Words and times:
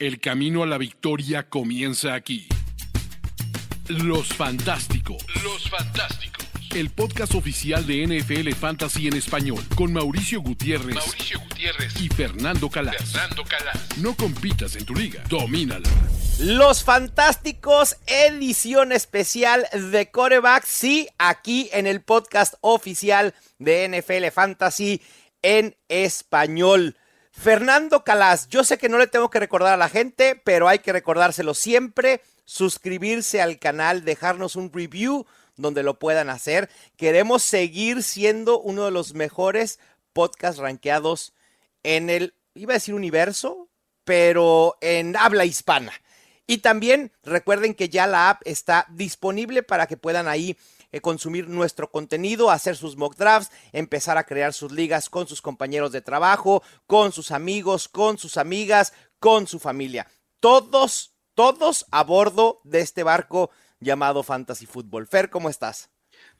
El 0.00 0.18
camino 0.18 0.62
a 0.62 0.66
la 0.66 0.78
victoria 0.78 1.50
comienza 1.50 2.14
aquí. 2.14 2.48
Los 3.86 4.28
Fantásticos. 4.28 5.22
Los 5.44 5.68
Fantásticos. 5.68 6.46
El 6.74 6.88
podcast 6.88 7.34
oficial 7.34 7.86
de 7.86 8.06
NFL 8.06 8.50
Fantasy 8.52 9.08
en 9.08 9.16
español 9.16 9.62
con 9.76 9.92
Mauricio 9.92 10.40
Gutiérrez. 10.40 10.94
Mauricio 10.94 11.38
Gutiérrez 11.40 12.00
y 12.00 12.08
Fernando 12.08 12.70
Calas. 12.70 12.96
Fernando 13.12 13.44
Calas. 13.44 13.98
No 13.98 14.16
compitas 14.16 14.74
en 14.76 14.86
tu 14.86 14.94
liga, 14.94 15.22
domínala. 15.28 15.86
Los 16.38 16.82
Fantásticos, 16.82 17.98
edición 18.06 18.92
especial 18.92 19.66
de 19.92 20.10
Coreback, 20.10 20.64
sí, 20.64 21.08
aquí 21.18 21.68
en 21.74 21.86
el 21.86 22.00
podcast 22.00 22.54
oficial 22.62 23.34
de 23.58 23.86
NFL 23.86 24.30
Fantasy 24.32 25.02
en 25.42 25.76
español. 25.90 26.96
Fernando 27.32 28.04
Calas, 28.04 28.48
yo 28.48 28.64
sé 28.64 28.78
que 28.78 28.88
no 28.88 28.98
le 28.98 29.06
tengo 29.06 29.30
que 29.30 29.40
recordar 29.40 29.74
a 29.74 29.78
la 29.78 29.88
gente, 29.88 30.40
pero 30.44 30.68
hay 30.68 30.80
que 30.80 30.92
recordárselo 30.92 31.54
siempre. 31.54 32.20
Suscribirse 32.44 33.40
al 33.40 33.58
canal, 33.58 34.04
dejarnos 34.04 34.56
un 34.56 34.72
review 34.72 35.26
donde 35.56 35.82
lo 35.82 35.98
puedan 35.98 36.28
hacer. 36.28 36.68
Queremos 36.96 37.42
seguir 37.42 38.02
siendo 38.02 38.60
uno 38.60 38.84
de 38.84 38.90
los 38.90 39.14
mejores 39.14 39.78
podcasts 40.12 40.60
rankeados 40.60 41.32
en 41.82 42.10
el, 42.10 42.34
iba 42.54 42.72
a 42.72 42.74
decir 42.74 42.94
universo, 42.94 43.68
pero 44.04 44.76
en 44.80 45.16
habla 45.16 45.44
hispana. 45.44 45.92
Y 46.46 46.58
también 46.58 47.12
recuerden 47.22 47.74
que 47.74 47.88
ya 47.88 48.08
la 48.08 48.30
app 48.30 48.42
está 48.44 48.86
disponible 48.90 49.62
para 49.62 49.86
que 49.86 49.96
puedan 49.96 50.26
ahí 50.26 50.56
eh, 50.92 51.00
consumir 51.00 51.48
nuestro 51.48 51.90
contenido, 51.90 52.50
hacer 52.50 52.76
sus 52.76 52.96
mock 52.96 53.16
drafts, 53.16 53.52
empezar 53.72 54.18
a 54.18 54.24
crear 54.24 54.52
sus 54.52 54.72
ligas 54.72 55.08
con 55.08 55.26
sus 55.28 55.40
compañeros 55.40 55.92
de 55.92 56.00
trabajo, 56.00 56.62
con 56.86 57.12
sus 57.12 57.30
amigos, 57.30 57.88
con 57.88 58.18
sus 58.18 58.36
amigas, 58.36 58.92
con 59.18 59.46
su 59.46 59.58
familia. 59.58 60.06
Todos, 60.40 61.14
todos 61.34 61.86
a 61.90 62.02
bordo 62.02 62.60
de 62.64 62.80
este 62.80 63.02
barco 63.02 63.50
llamado 63.78 64.22
Fantasy 64.22 64.66
Football. 64.66 65.06
Fer, 65.06 65.30
¿cómo 65.30 65.48
estás? 65.48 65.90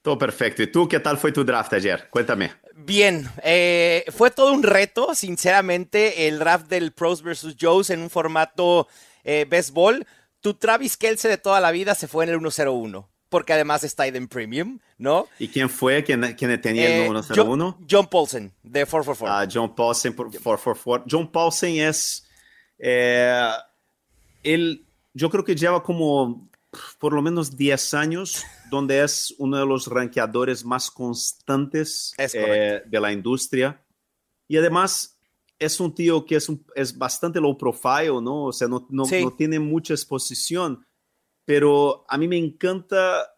Todo 0.02 0.18
perfecto. 0.18 0.62
¿Y 0.62 0.66
tú 0.66 0.88
qué 0.88 1.00
tal 1.00 1.18
fue 1.18 1.32
tu 1.32 1.44
draft 1.44 1.72
ayer? 1.74 2.08
Cuéntame. 2.10 2.52
Bien, 2.74 3.30
eh, 3.42 4.04
fue 4.08 4.30
todo 4.30 4.52
un 4.52 4.62
reto, 4.62 5.14
sinceramente, 5.14 6.26
el 6.26 6.38
draft 6.38 6.68
del 6.68 6.92
Pros 6.92 7.22
vs. 7.22 7.56
Joes 7.60 7.90
en 7.90 8.00
un 8.00 8.10
formato 8.10 8.88
eh. 9.24 9.46
Tu 10.40 10.54
Travis 10.54 10.96
Kelce 10.96 11.28
de 11.28 11.36
toda 11.36 11.60
la 11.60 11.70
vida 11.70 11.94
se 11.94 12.08
fue 12.08 12.24
en 12.24 12.30
el 12.30 12.40
1-0-1 12.40 13.09
porque 13.30 13.52
además 13.52 13.84
está 13.84 14.06
en 14.06 14.28
Premium, 14.28 14.78
¿no? 14.98 15.26
¿Y 15.38 15.48
quién 15.48 15.70
fue? 15.70 16.04
¿Quién, 16.04 16.20
quién 16.36 16.60
tenía 16.60 17.06
el 17.06 17.24
101? 17.24 17.78
Eh, 17.80 17.84
John, 17.88 18.06
Paulsen, 18.08 18.52
de 18.62 18.84
444. 18.84 19.26
Ah, 19.26 19.48
John 19.50 19.74
Paulsen 19.74 20.14
por 20.14 20.26
444. 20.26 21.06
John 21.08 21.30
Paulsen 21.30 21.76
es. 21.76 22.28
Eh, 22.78 23.50
él, 24.42 24.84
yo 25.14 25.30
creo 25.30 25.44
que 25.44 25.54
lleva 25.54 25.82
como 25.82 26.50
por 26.98 27.12
lo 27.12 27.22
menos 27.22 27.56
10 27.56 27.94
años, 27.94 28.44
donde 28.70 29.02
es 29.02 29.34
uno 29.38 29.58
de 29.58 29.66
los 29.66 29.86
rankeadores 29.86 30.64
más 30.64 30.90
constantes 30.90 32.12
eh, 32.18 32.82
de 32.84 33.00
la 33.00 33.12
industria. 33.12 33.80
Y 34.48 34.56
además 34.56 35.16
es 35.58 35.78
un 35.78 35.94
tío 35.94 36.24
que 36.24 36.36
es, 36.36 36.50
es 36.74 36.96
bastante 36.96 37.40
low 37.40 37.56
profile, 37.56 38.20
¿no? 38.22 38.44
O 38.46 38.52
sea, 38.52 38.66
no, 38.66 38.86
no, 38.90 39.04
no 39.04 39.32
tiene 39.32 39.58
mucha 39.58 39.94
exposición 39.94 40.84
pero 41.50 42.04
a 42.06 42.16
mí 42.16 42.28
me 42.28 42.38
encanta 42.38 43.28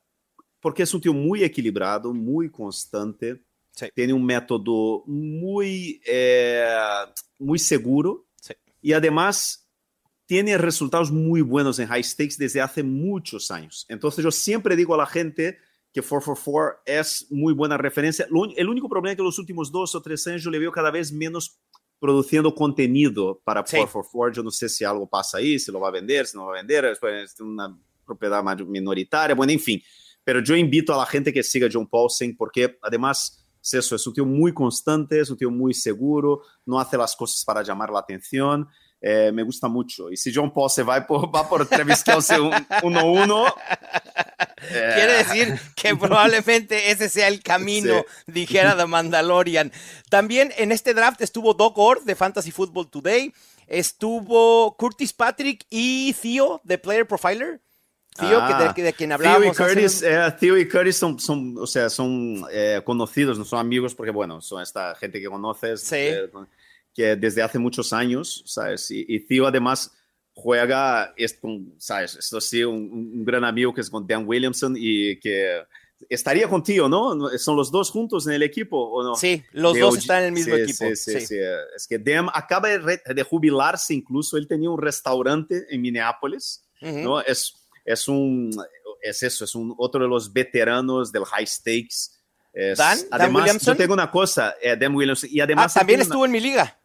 porque 0.61 0.83
es 0.83 0.93
un 0.93 1.01
tío 1.01 1.15
muy 1.15 1.43
equilibrado, 1.43 2.13
muy 2.13 2.51
constante, 2.51 3.43
sí. 3.71 3.87
tiene 3.95 4.13
un 4.13 4.23
método 4.23 5.03
muy, 5.07 5.99
eh, 6.07 6.63
muy 7.39 7.59
seguro 7.59 8.27
sí. 8.37 8.53
y 8.83 8.93
además 8.93 9.67
tiene 10.27 10.59
resultados 10.59 11.11
muy 11.11 11.41
buenos 11.41 11.79
en 11.79 11.89
high 11.89 12.05
stakes 12.05 12.35
desde 12.37 12.61
hace 12.61 12.83
muchos 12.83 13.51
años. 13.51 13.87
Entonces 13.89 14.23
yo 14.23 14.31
siempre 14.31 14.77
digo 14.77 14.93
a 14.93 14.99
la 14.99 15.07
gente 15.07 15.57
que 15.91 16.03
444 16.03 16.83
es 16.85 17.29
muy 17.31 17.55
buena 17.55 17.79
referencia. 17.79 18.27
El 18.57 18.69
único 18.69 18.91
problema 18.91 19.13
es 19.13 19.17
que 19.17 19.23
los 19.23 19.39
últimos 19.39 19.73
dos 19.73 19.95
o 19.95 20.03
tres 20.03 20.27
años 20.27 20.43
yo 20.43 20.51
le 20.51 20.59
veo 20.59 20.71
cada 20.71 20.91
vez 20.91 21.13
menos 21.13 21.63
produciendo 21.99 22.55
contenido 22.55 23.41
para 23.43 23.63
444. 23.63 24.35
Yo 24.35 24.43
no 24.43 24.51
sé 24.51 24.69
si 24.69 24.85
algo 24.85 25.09
pasa 25.09 25.39
ahí, 25.39 25.59
si 25.59 25.73
lo 25.73 25.81
va 25.81 25.89
a 25.89 25.93
vender, 25.93 26.27
si 26.27 26.37
no 26.37 26.45
va 26.45 26.53
a 26.53 26.57
vender. 26.57 26.85
Es 26.85 27.41
una 27.41 27.75
propiedad 28.05 28.43
minoritaria, 28.67 29.35
bueno, 29.35 29.53
en 29.53 29.61
fin. 29.61 29.83
Pero 30.25 30.41
yo 30.41 30.55
invito 30.55 30.95
a 30.95 30.99
la 30.99 31.07
gente 31.07 31.33
que 31.33 31.43
siga 31.43 31.69
John 31.73 31.87
Paulsen 31.87 32.37
porque 32.37 32.79
además 32.83 33.45
es 33.63 33.75
eso, 33.75 33.97
es 33.97 34.07
un 34.07 34.15
tío 34.15 34.27
muy 34.27 34.53
constante, 34.53 35.21
es 35.21 35.31
un 35.31 35.37
tío 35.37 35.51
muy 35.51 35.75
seguro, 35.75 36.43
no 36.67 36.79
hace 36.81 36.97
las 36.97 37.15
cosas 37.15 37.45
para 37.45 37.63
llamar 37.63 37.91
la 37.91 38.01
atención. 38.01 38.69
Eh, 39.05 39.33
me 39.35 39.43
gusta 39.43 39.67
mucho. 39.67 40.13
Y 40.13 40.17
si 40.17 40.33
John 40.33 40.53
Paul 40.53 40.71
se 40.71 40.85
va 40.85 41.05
por, 41.05 41.35
va 41.35 41.49
por 41.49 41.67
Travis 41.67 42.05
Kelce 42.05 42.39
1-1. 42.39 43.55
Eh. 44.71 44.93
Quiere 44.95 45.13
decir 45.15 45.61
que 45.75 45.97
probablemente 45.97 46.93
ese 46.93 47.09
sea 47.09 47.27
el 47.27 47.43
camino, 47.43 48.05
dijera 48.29 48.77
The 48.77 48.87
Mandalorian. 48.87 49.73
También 50.09 50.53
en 50.57 50.71
este 50.71 50.95
draft 50.95 51.21
estuvo 51.21 51.55
Doc 51.55 51.77
Orr 51.79 52.05
de 52.05 52.15
Fantasy 52.15 52.53
Football 52.53 52.89
Today, 52.89 53.35
estuvo 53.67 54.77
Curtis 54.77 55.13
Patrick 55.13 55.67
y 55.69 56.15
Theo 56.15 56.61
de 56.63 56.79
Player 56.79 57.09
Profiler. 57.09 57.61
Tío, 58.19 58.39
ah, 58.41 58.75
de, 58.77 58.83
de, 58.83 58.93
quien 58.93 59.11
hablábamos. 59.13 59.57
Theo 59.57 59.67
y 59.67 59.75
Curtis, 59.75 60.03
eh, 60.03 60.35
Theo 60.39 60.59
y 60.59 60.69
Curtis 60.69 60.97
son, 60.97 61.19
son, 61.19 61.57
o 61.57 61.67
sea, 61.67 61.89
son 61.89 62.45
eh, 62.53 62.83
conocidos, 62.85 63.39
no 63.39 63.45
son 63.47 63.59
amigos, 63.59 63.95
porque 63.95 64.11
bueno, 64.11 64.43
son 64.43 64.63
esta 64.63 64.95
gente 64.97 65.19
que 65.19 65.29
conoces, 65.29 65.81
sí. 65.81 65.97
eh, 65.97 66.31
que 66.95 67.17
desde 67.17 67.43
hace 67.43 67.59
muchos 67.59 67.93
años, 67.95 68.43
¿sabes? 68.45 68.91
Y, 68.91 69.07
y 69.09 69.21
Theo 69.21 69.47
además 69.47 69.93
juega, 70.35 71.15
es 71.17 71.33
con, 71.33 71.75
¿sabes? 71.79 72.17
Esto 72.17 72.39
sí, 72.41 72.63
un, 72.63 72.91
un, 72.93 73.25
gran 73.25 73.45
amigo 73.45 73.73
que 73.73 73.81
es 73.81 73.89
con 73.89 74.07
Dan 74.07 74.27
Williamson 74.27 74.75
y 74.77 75.19
que 75.19 75.63
estaría 76.11 76.49
contigo, 76.49 76.91
¿no? 76.91 77.31
¿Son 77.39 77.57
los 77.57 77.71
dos 77.71 77.91
juntos 77.91 78.27
en 78.27 78.35
el 78.35 78.43
equipo 78.43 78.77
o 78.79 79.03
no? 79.03 79.15
Sí, 79.15 79.43
los 79.53 79.79
dos 79.79 79.97
están 79.97 80.19
en 80.19 80.25
el 80.27 80.33
mismo 80.33 80.55
sí, 80.55 80.61
equipo. 80.61 80.85
Sí, 80.95 80.97
sí, 80.97 81.21
sí, 81.27 81.37
Es 81.75 81.87
que 81.87 81.99
Dan 81.99 82.29
acaba 82.35 82.69
de, 82.69 83.01
de, 83.07 83.23
jubilarse 83.23 83.95
incluso, 83.95 84.37
él 84.37 84.47
tenía 84.47 84.69
un 84.69 84.81
restaurante 84.81 85.65
en 85.71 85.81
Minneapolis, 85.81 86.63
uh 86.83 86.87
-huh. 86.87 87.03
¿no? 87.03 87.21
Es 87.23 87.62
es 87.85 88.09
un, 88.09 88.51
es 89.01 89.23
eso, 89.23 89.45
es 89.45 89.55
un 89.55 89.75
otro 89.79 90.03
de 90.03 90.09
los 90.09 90.33
veteranos 90.33 91.13
del 91.13 91.25
high 91.25 91.47
stakes. 91.47 92.11
Es, 92.53 92.79
Dan, 92.79 92.99
además, 93.11 93.19
Dan 93.19 93.37
Williamson. 93.37 93.75
yo 93.75 93.79
tengo 93.79 93.95
una 93.95 94.11
cosa, 94.11 94.55
eh, 94.61 94.77
Dan 94.77 94.95
Williamson, 94.95 95.31
y 95.33 95.41
además... 95.41 95.77
Ah, 95.77 95.81
también 95.81 96.01
estuvo 96.01 96.21
una... 96.21 96.27
en 96.27 96.33
mi 96.33 96.41
liga. 96.41 96.79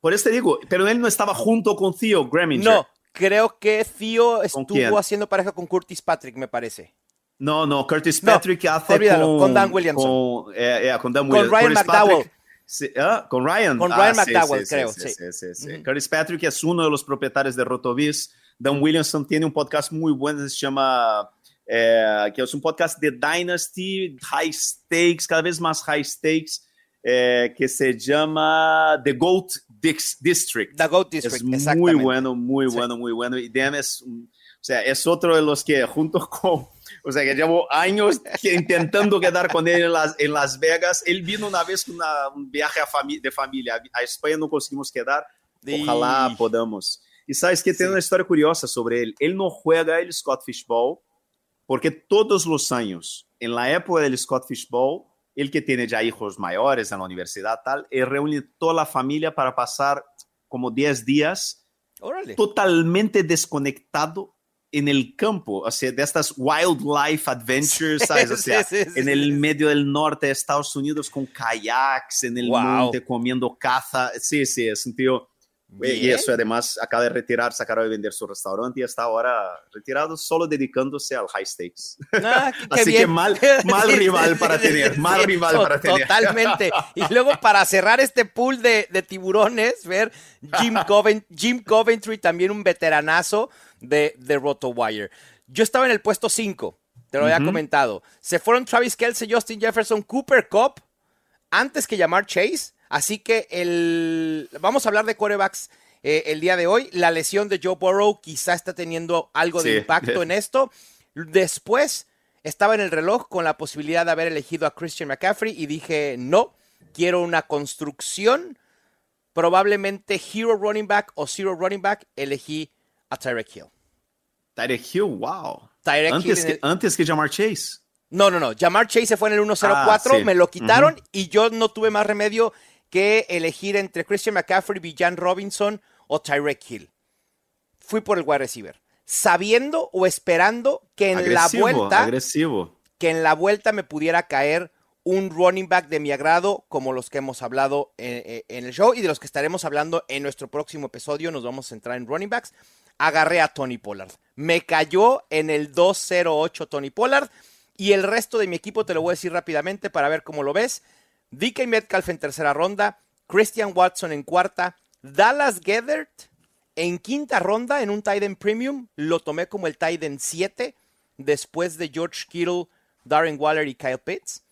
Por 0.00 0.12
eso 0.12 0.24
te 0.24 0.30
digo, 0.30 0.60
pero 0.68 0.86
él 0.86 1.00
no 1.00 1.08
estaba 1.08 1.34
junto 1.34 1.74
con 1.74 1.94
Theo 1.94 2.28
Greminger. 2.28 2.72
No, 2.72 2.86
creo 3.12 3.58
que 3.58 3.84
Theo 3.98 4.42
estuvo 4.42 4.98
haciendo 4.98 5.28
pareja 5.28 5.52
con 5.52 5.66
Curtis 5.66 6.02
Patrick, 6.02 6.36
me 6.36 6.48
parece. 6.48 6.94
No, 7.38 7.66
no, 7.66 7.86
Curtis 7.86 8.20
Patrick 8.20 8.64
no, 8.64 8.70
hace 8.72 8.94
olvídalo, 8.94 9.26
con, 9.26 9.38
con 9.38 9.54
Dan 9.54 9.72
Williamson. 9.72 10.44
Con, 10.44 10.54
eh, 10.54 10.90
eh, 10.90 10.98
con 11.00 11.12
Dan. 11.12 11.28
Con 11.28 11.50
Ryan 11.50 11.66
Curtis 11.66 11.86
McDowell. 11.86 12.16
Patrick, 12.16 12.32
sí, 12.64 12.90
¿ah? 12.96 13.26
con 13.28 13.44
Ryan. 13.44 13.78
Con 13.78 13.90
Ryan 13.90 14.18
ah, 14.18 14.24
McDowell, 14.24 14.66
sí, 14.66 14.74
creo. 14.74 14.92
Sí, 14.92 15.08
sí, 15.08 15.32
sí, 15.32 15.54
sí. 15.54 15.68
-huh. 15.68 15.84
Curtis 15.84 16.08
Patrick 16.08 16.42
es 16.44 16.64
uno 16.64 16.84
de 16.84 16.90
los 16.90 17.04
propietarios 17.04 17.56
de 17.56 17.64
Rotoviz. 17.64 18.32
Dan 18.58 18.82
Williamson 18.82 19.26
tiene 19.26 19.46
un 19.46 19.52
podcast 19.52 19.92
muy 19.92 20.12
bueno 20.12 20.42
que 20.42 20.48
se 20.48 20.56
llama 20.56 21.30
eh, 21.66 22.32
que 22.34 22.42
es 22.42 22.54
un 22.54 22.60
podcast 22.60 22.98
de 23.00 23.10
Dynasty, 23.10 24.16
high 24.22 24.52
stakes, 24.52 25.26
cada 25.26 25.42
vez 25.42 25.60
más 25.60 25.82
high 25.82 26.04
stakes, 26.04 26.62
eh, 27.02 27.52
que 27.56 27.68
se 27.68 27.98
llama 27.98 29.00
The 29.04 29.12
Goat 29.14 29.50
Dix 29.68 30.16
District. 30.20 30.76
The 30.76 30.86
Goat 30.86 31.10
District, 31.10 31.44
es 31.52 31.76
muy 31.76 31.94
bueno, 31.94 32.34
muy 32.36 32.66
bueno, 32.66 32.94
sí. 32.94 33.00
muy 33.00 33.12
bueno. 33.12 33.36
Y 33.36 33.48
Dan 33.48 33.74
es, 33.74 34.02
o 34.02 34.28
sea, 34.60 34.80
es 34.82 35.06
otro 35.08 35.34
de 35.34 35.42
los 35.42 35.64
que 35.64 35.84
junto 35.86 36.20
con, 36.30 36.68
o 37.02 37.12
sea, 37.12 37.24
que 37.24 37.34
llevo 37.34 37.70
años 37.72 38.20
intentando 38.42 39.18
quedar 39.18 39.50
con 39.50 39.66
él 39.66 39.82
en 39.82 39.92
Las, 39.92 40.14
en 40.18 40.32
Las 40.32 40.60
Vegas. 40.60 41.02
Él 41.04 41.22
vino 41.22 41.48
una 41.48 41.64
vez 41.64 41.84
con 41.84 41.96
un 42.36 42.50
viaje 42.50 42.78
a 42.78 42.86
fami 42.86 43.18
de 43.18 43.32
familia 43.32 43.82
a 43.92 44.02
España, 44.02 44.36
no 44.36 44.48
conseguimos 44.48 44.92
quedar. 44.92 45.26
Ojalá 45.82 46.32
podamos. 46.38 47.02
Y 47.26 47.34
sabes 47.34 47.62
que 47.62 47.74
tiene 47.74 47.90
una 47.90 47.98
historia 47.98 48.26
curiosa 48.26 48.66
sobre 48.66 49.02
él. 49.02 49.14
Él 49.18 49.36
no 49.36 49.50
juega 49.50 49.98
el 50.00 50.12
Scott 50.12 50.42
Fishbowl 50.44 50.98
porque 51.66 51.90
todos 51.90 52.46
los 52.46 52.70
años, 52.70 53.28
en 53.40 53.54
la 53.54 53.72
época 53.72 54.02
del 54.02 54.16
Scott 54.16 54.46
Fishbowl, 54.46 55.02
el 55.34 55.50
que 55.50 55.60
tiene 55.60 55.86
ya 55.88 56.02
hijos 56.02 56.38
mayores 56.38 56.92
en 56.92 56.98
la 57.00 57.04
universidad, 57.04 57.58
tal, 57.64 57.86
él 57.90 58.06
reúne 58.06 58.42
toda 58.58 58.72
la 58.72 58.86
familia 58.86 59.34
para 59.34 59.54
pasar 59.54 60.02
como 60.48 60.70
10 60.70 61.04
días 61.04 61.66
Órale. 62.00 62.34
totalmente 62.36 63.22
desconectado 63.24 64.34
en 64.72 64.88
el 64.88 65.14
campo, 65.16 65.60
o 65.60 65.70
sea, 65.70 65.90
de 65.92 66.02
estas 66.02 66.34
wildlife 66.36 67.30
adventures, 67.30 68.02
¿sabes? 68.06 68.30
O 68.30 68.36
sea, 68.36 68.62
sí, 68.64 68.76
sí, 68.84 68.90
sí, 68.90 69.00
en 69.00 69.08
el 69.08 69.32
medio 69.32 69.68
del 69.68 69.90
norte 69.90 70.26
de 70.26 70.32
Estados 70.32 70.74
Unidos 70.76 71.08
con 71.08 71.24
kayaks, 71.26 72.24
en 72.24 72.36
el 72.38 72.48
Wow. 72.48 72.60
monte 72.60 73.04
comiendo 73.04 73.56
caza. 73.58 74.10
Sí, 74.20 74.44
sí, 74.44 74.68
es 74.68 74.84
un 74.86 74.94
tío 74.94 75.28
Y 75.82 76.10
eso 76.10 76.32
además 76.32 76.78
acaba 76.80 77.02
de 77.02 77.08
retirarse, 77.10 77.62
acaba 77.62 77.82
de 77.82 77.88
vender 77.88 78.12
su 78.12 78.26
restaurante 78.26 78.80
y 78.80 78.82
está 78.84 79.02
ahora 79.02 79.60
retirado 79.72 80.16
solo 80.16 80.46
dedicándose 80.46 81.14
al 81.14 81.26
high 81.28 81.44
stakes. 81.44 81.98
Ah, 82.12 82.52
Así 82.70 82.92
que 82.92 83.06
mal, 83.06 83.38
mal 83.64 83.92
rival 83.96 84.38
para 84.38 84.58
tener, 84.58 84.96
mal 84.96 85.24
rival 85.24 85.56
para 85.56 85.80
tener. 85.80 86.02
Totalmente. 86.02 86.70
Y 86.94 87.02
luego 87.12 87.32
para 87.40 87.64
cerrar 87.64 88.00
este 88.00 88.24
pool 88.24 88.62
de, 88.62 88.86
tiburones, 89.06 89.84
ver 89.84 90.12
Jim, 90.58 90.76
Jim, 91.36 91.62
Coventry, 91.62 92.18
también 92.18 92.52
un 92.52 92.62
veteranazo 92.62 93.50
de, 93.80 94.14
de 94.18 94.38
RotoWire. 94.38 95.10
Yo 95.48 95.62
estaba 95.62 95.84
en 95.84 95.92
el 95.92 96.00
puesto 96.00 96.28
5, 96.28 96.78
te 97.10 97.18
lo 97.18 97.24
había 97.24 97.44
comentado. 97.44 98.02
Se 98.20 98.38
fueron 98.38 98.64
Travis 98.64 98.96
Kelsey, 98.96 99.30
Justin 99.30 99.60
Jefferson, 99.60 100.00
Cooper 100.02 100.48
Cup, 100.48 100.80
antes 101.50 101.86
que 101.86 101.96
llamar 101.96 102.24
Chase 102.24 102.75
Así 102.88 103.18
que 103.18 103.48
el, 103.50 104.48
vamos 104.60 104.86
a 104.86 104.88
hablar 104.88 105.04
de 105.06 105.16
corebacks 105.16 105.70
eh, 106.02 106.24
el 106.26 106.40
día 106.40 106.56
de 106.56 106.66
hoy. 106.66 106.88
La 106.92 107.10
lesión 107.10 107.48
de 107.48 107.60
Joe 107.62 107.76
Burrow 107.76 108.20
quizá 108.20 108.54
está 108.54 108.74
teniendo 108.74 109.30
algo 109.32 109.62
de 109.62 109.78
impacto 109.78 110.22
en 110.22 110.30
esto. 110.30 110.70
Después 111.14 112.06
estaba 112.42 112.74
en 112.76 112.80
el 112.80 112.90
reloj 112.90 113.28
con 113.28 113.44
la 113.44 113.56
posibilidad 113.56 114.06
de 114.06 114.12
haber 114.12 114.28
elegido 114.28 114.66
a 114.66 114.74
Christian 114.74 115.08
McCaffrey 115.08 115.52
y 115.60 115.66
dije, 115.66 116.16
no, 116.18 116.54
quiero 116.92 117.22
una 117.22 117.42
construcción. 117.42 118.56
Probablemente 119.32 120.20
Hero 120.32 120.56
Running 120.56 120.86
Back 120.86 121.12
o 121.16 121.26
Zero 121.26 121.54
Running 121.54 121.82
Back, 121.82 122.06
elegí 122.14 122.70
a 123.10 123.16
Tyreek 123.16 123.56
Hill. 123.56 123.66
Tyreek 124.54 124.94
Hill, 124.94 125.02
wow. 125.02 125.68
antes, 125.84 126.44
que, 126.44 126.58
antes 126.62 126.96
que 126.96 127.04
Jamar 127.04 127.28
Chase. 127.30 127.80
No, 128.10 128.30
no, 128.30 128.38
no. 128.38 128.52
Jamar 128.58 128.86
Chase 128.86 129.06
se 129.06 129.16
fue 129.16 129.28
en 129.30 129.40
el 129.40 129.44
104, 129.44 130.14
ah, 130.14 130.18
me 130.24 130.34
lo 130.34 130.48
quitaron 130.48 130.96
y 131.12 131.28
yo 131.28 131.50
no 131.50 131.68
tuve 131.68 131.90
más 131.90 132.06
remedio 132.06 132.52
que 132.96 133.26
elegir 133.28 133.76
entre 133.76 134.06
Christian 134.06 134.36
McCaffrey, 134.36 134.80
Villan 134.80 135.18
Robinson 135.18 135.82
o 136.06 136.22
Tyreek 136.22 136.70
Hill. 136.70 136.90
Fui 137.78 138.00
por 138.00 138.16
el 138.16 138.24
wide 138.26 138.38
receiver, 138.38 138.80
sabiendo 139.04 139.90
o 139.92 140.06
esperando 140.06 140.80
que 140.94 141.12
en 141.12 141.34
la 141.34 141.46
vuelta 141.48 142.04
agresivo. 142.04 142.80
que 142.96 143.10
en 143.10 143.22
la 143.22 143.34
vuelta 143.34 143.72
me 143.72 143.84
pudiera 143.84 144.26
caer 144.28 144.72
un 145.04 145.28
running 145.28 145.68
back 145.68 145.88
de 145.88 146.00
mi 146.00 146.10
agrado, 146.10 146.64
como 146.70 146.94
los 146.94 147.10
que 147.10 147.18
hemos 147.18 147.42
hablado 147.42 147.92
en, 147.98 148.42
el 148.48 148.72
show 148.72 148.94
y 148.94 149.02
de 149.02 149.08
los 149.08 149.20
que 149.20 149.26
estaremos 149.26 149.66
hablando 149.66 150.06
en 150.08 150.22
nuestro 150.22 150.48
próximo 150.48 150.86
episodio. 150.86 151.30
Nos 151.30 151.44
vamos 151.44 151.66
a 151.66 151.68
centrar 151.68 151.98
en 151.98 152.06
running 152.06 152.30
backs. 152.30 152.54
Agarré 152.96 153.42
a 153.42 153.48
Tony 153.48 153.76
Pollard. 153.76 154.12
Me 154.36 154.62
cayó 154.62 155.26
en 155.28 155.50
el 155.50 155.70
208 155.72 156.66
Tony 156.66 156.88
Pollard. 156.88 157.28
Y 157.76 157.92
el 157.92 158.04
resto 158.04 158.38
de 158.38 158.46
mi 158.46 158.56
equipo 158.56 158.86
te 158.86 158.94
lo 158.94 159.02
voy 159.02 159.10
a 159.10 159.12
decir 159.12 159.34
rápidamente 159.34 159.90
para 159.90 160.08
ver 160.08 160.22
cómo 160.22 160.42
lo 160.42 160.54
ves. 160.54 160.82
DK 161.30 161.66
Metcalf 161.66 162.08
en 162.08 162.18
tercera 162.18 162.52
ronda, 162.52 163.00
Christian 163.26 163.72
Watson 163.74 164.12
en 164.12 164.22
cuarta, 164.22 164.76
Dallas 165.02 165.60
Gethert 165.64 166.10
en 166.76 166.98
quinta 166.98 167.38
ronda 167.38 167.82
en 167.82 167.90
un 167.90 168.02
Titan 168.02 168.36
Premium, 168.36 168.88
lo 168.96 169.20
tomé 169.20 169.48
como 169.48 169.66
el 169.66 169.78
Titan 169.78 170.18
7 170.18 170.74
después 171.16 171.78
de 171.78 171.88
George 171.88 172.24
Kittle, 172.28 172.66
Darren 173.04 173.36
Waller 173.38 173.66
y 173.66 173.74
Kyle 173.74 173.98
Pitts. 173.98 174.42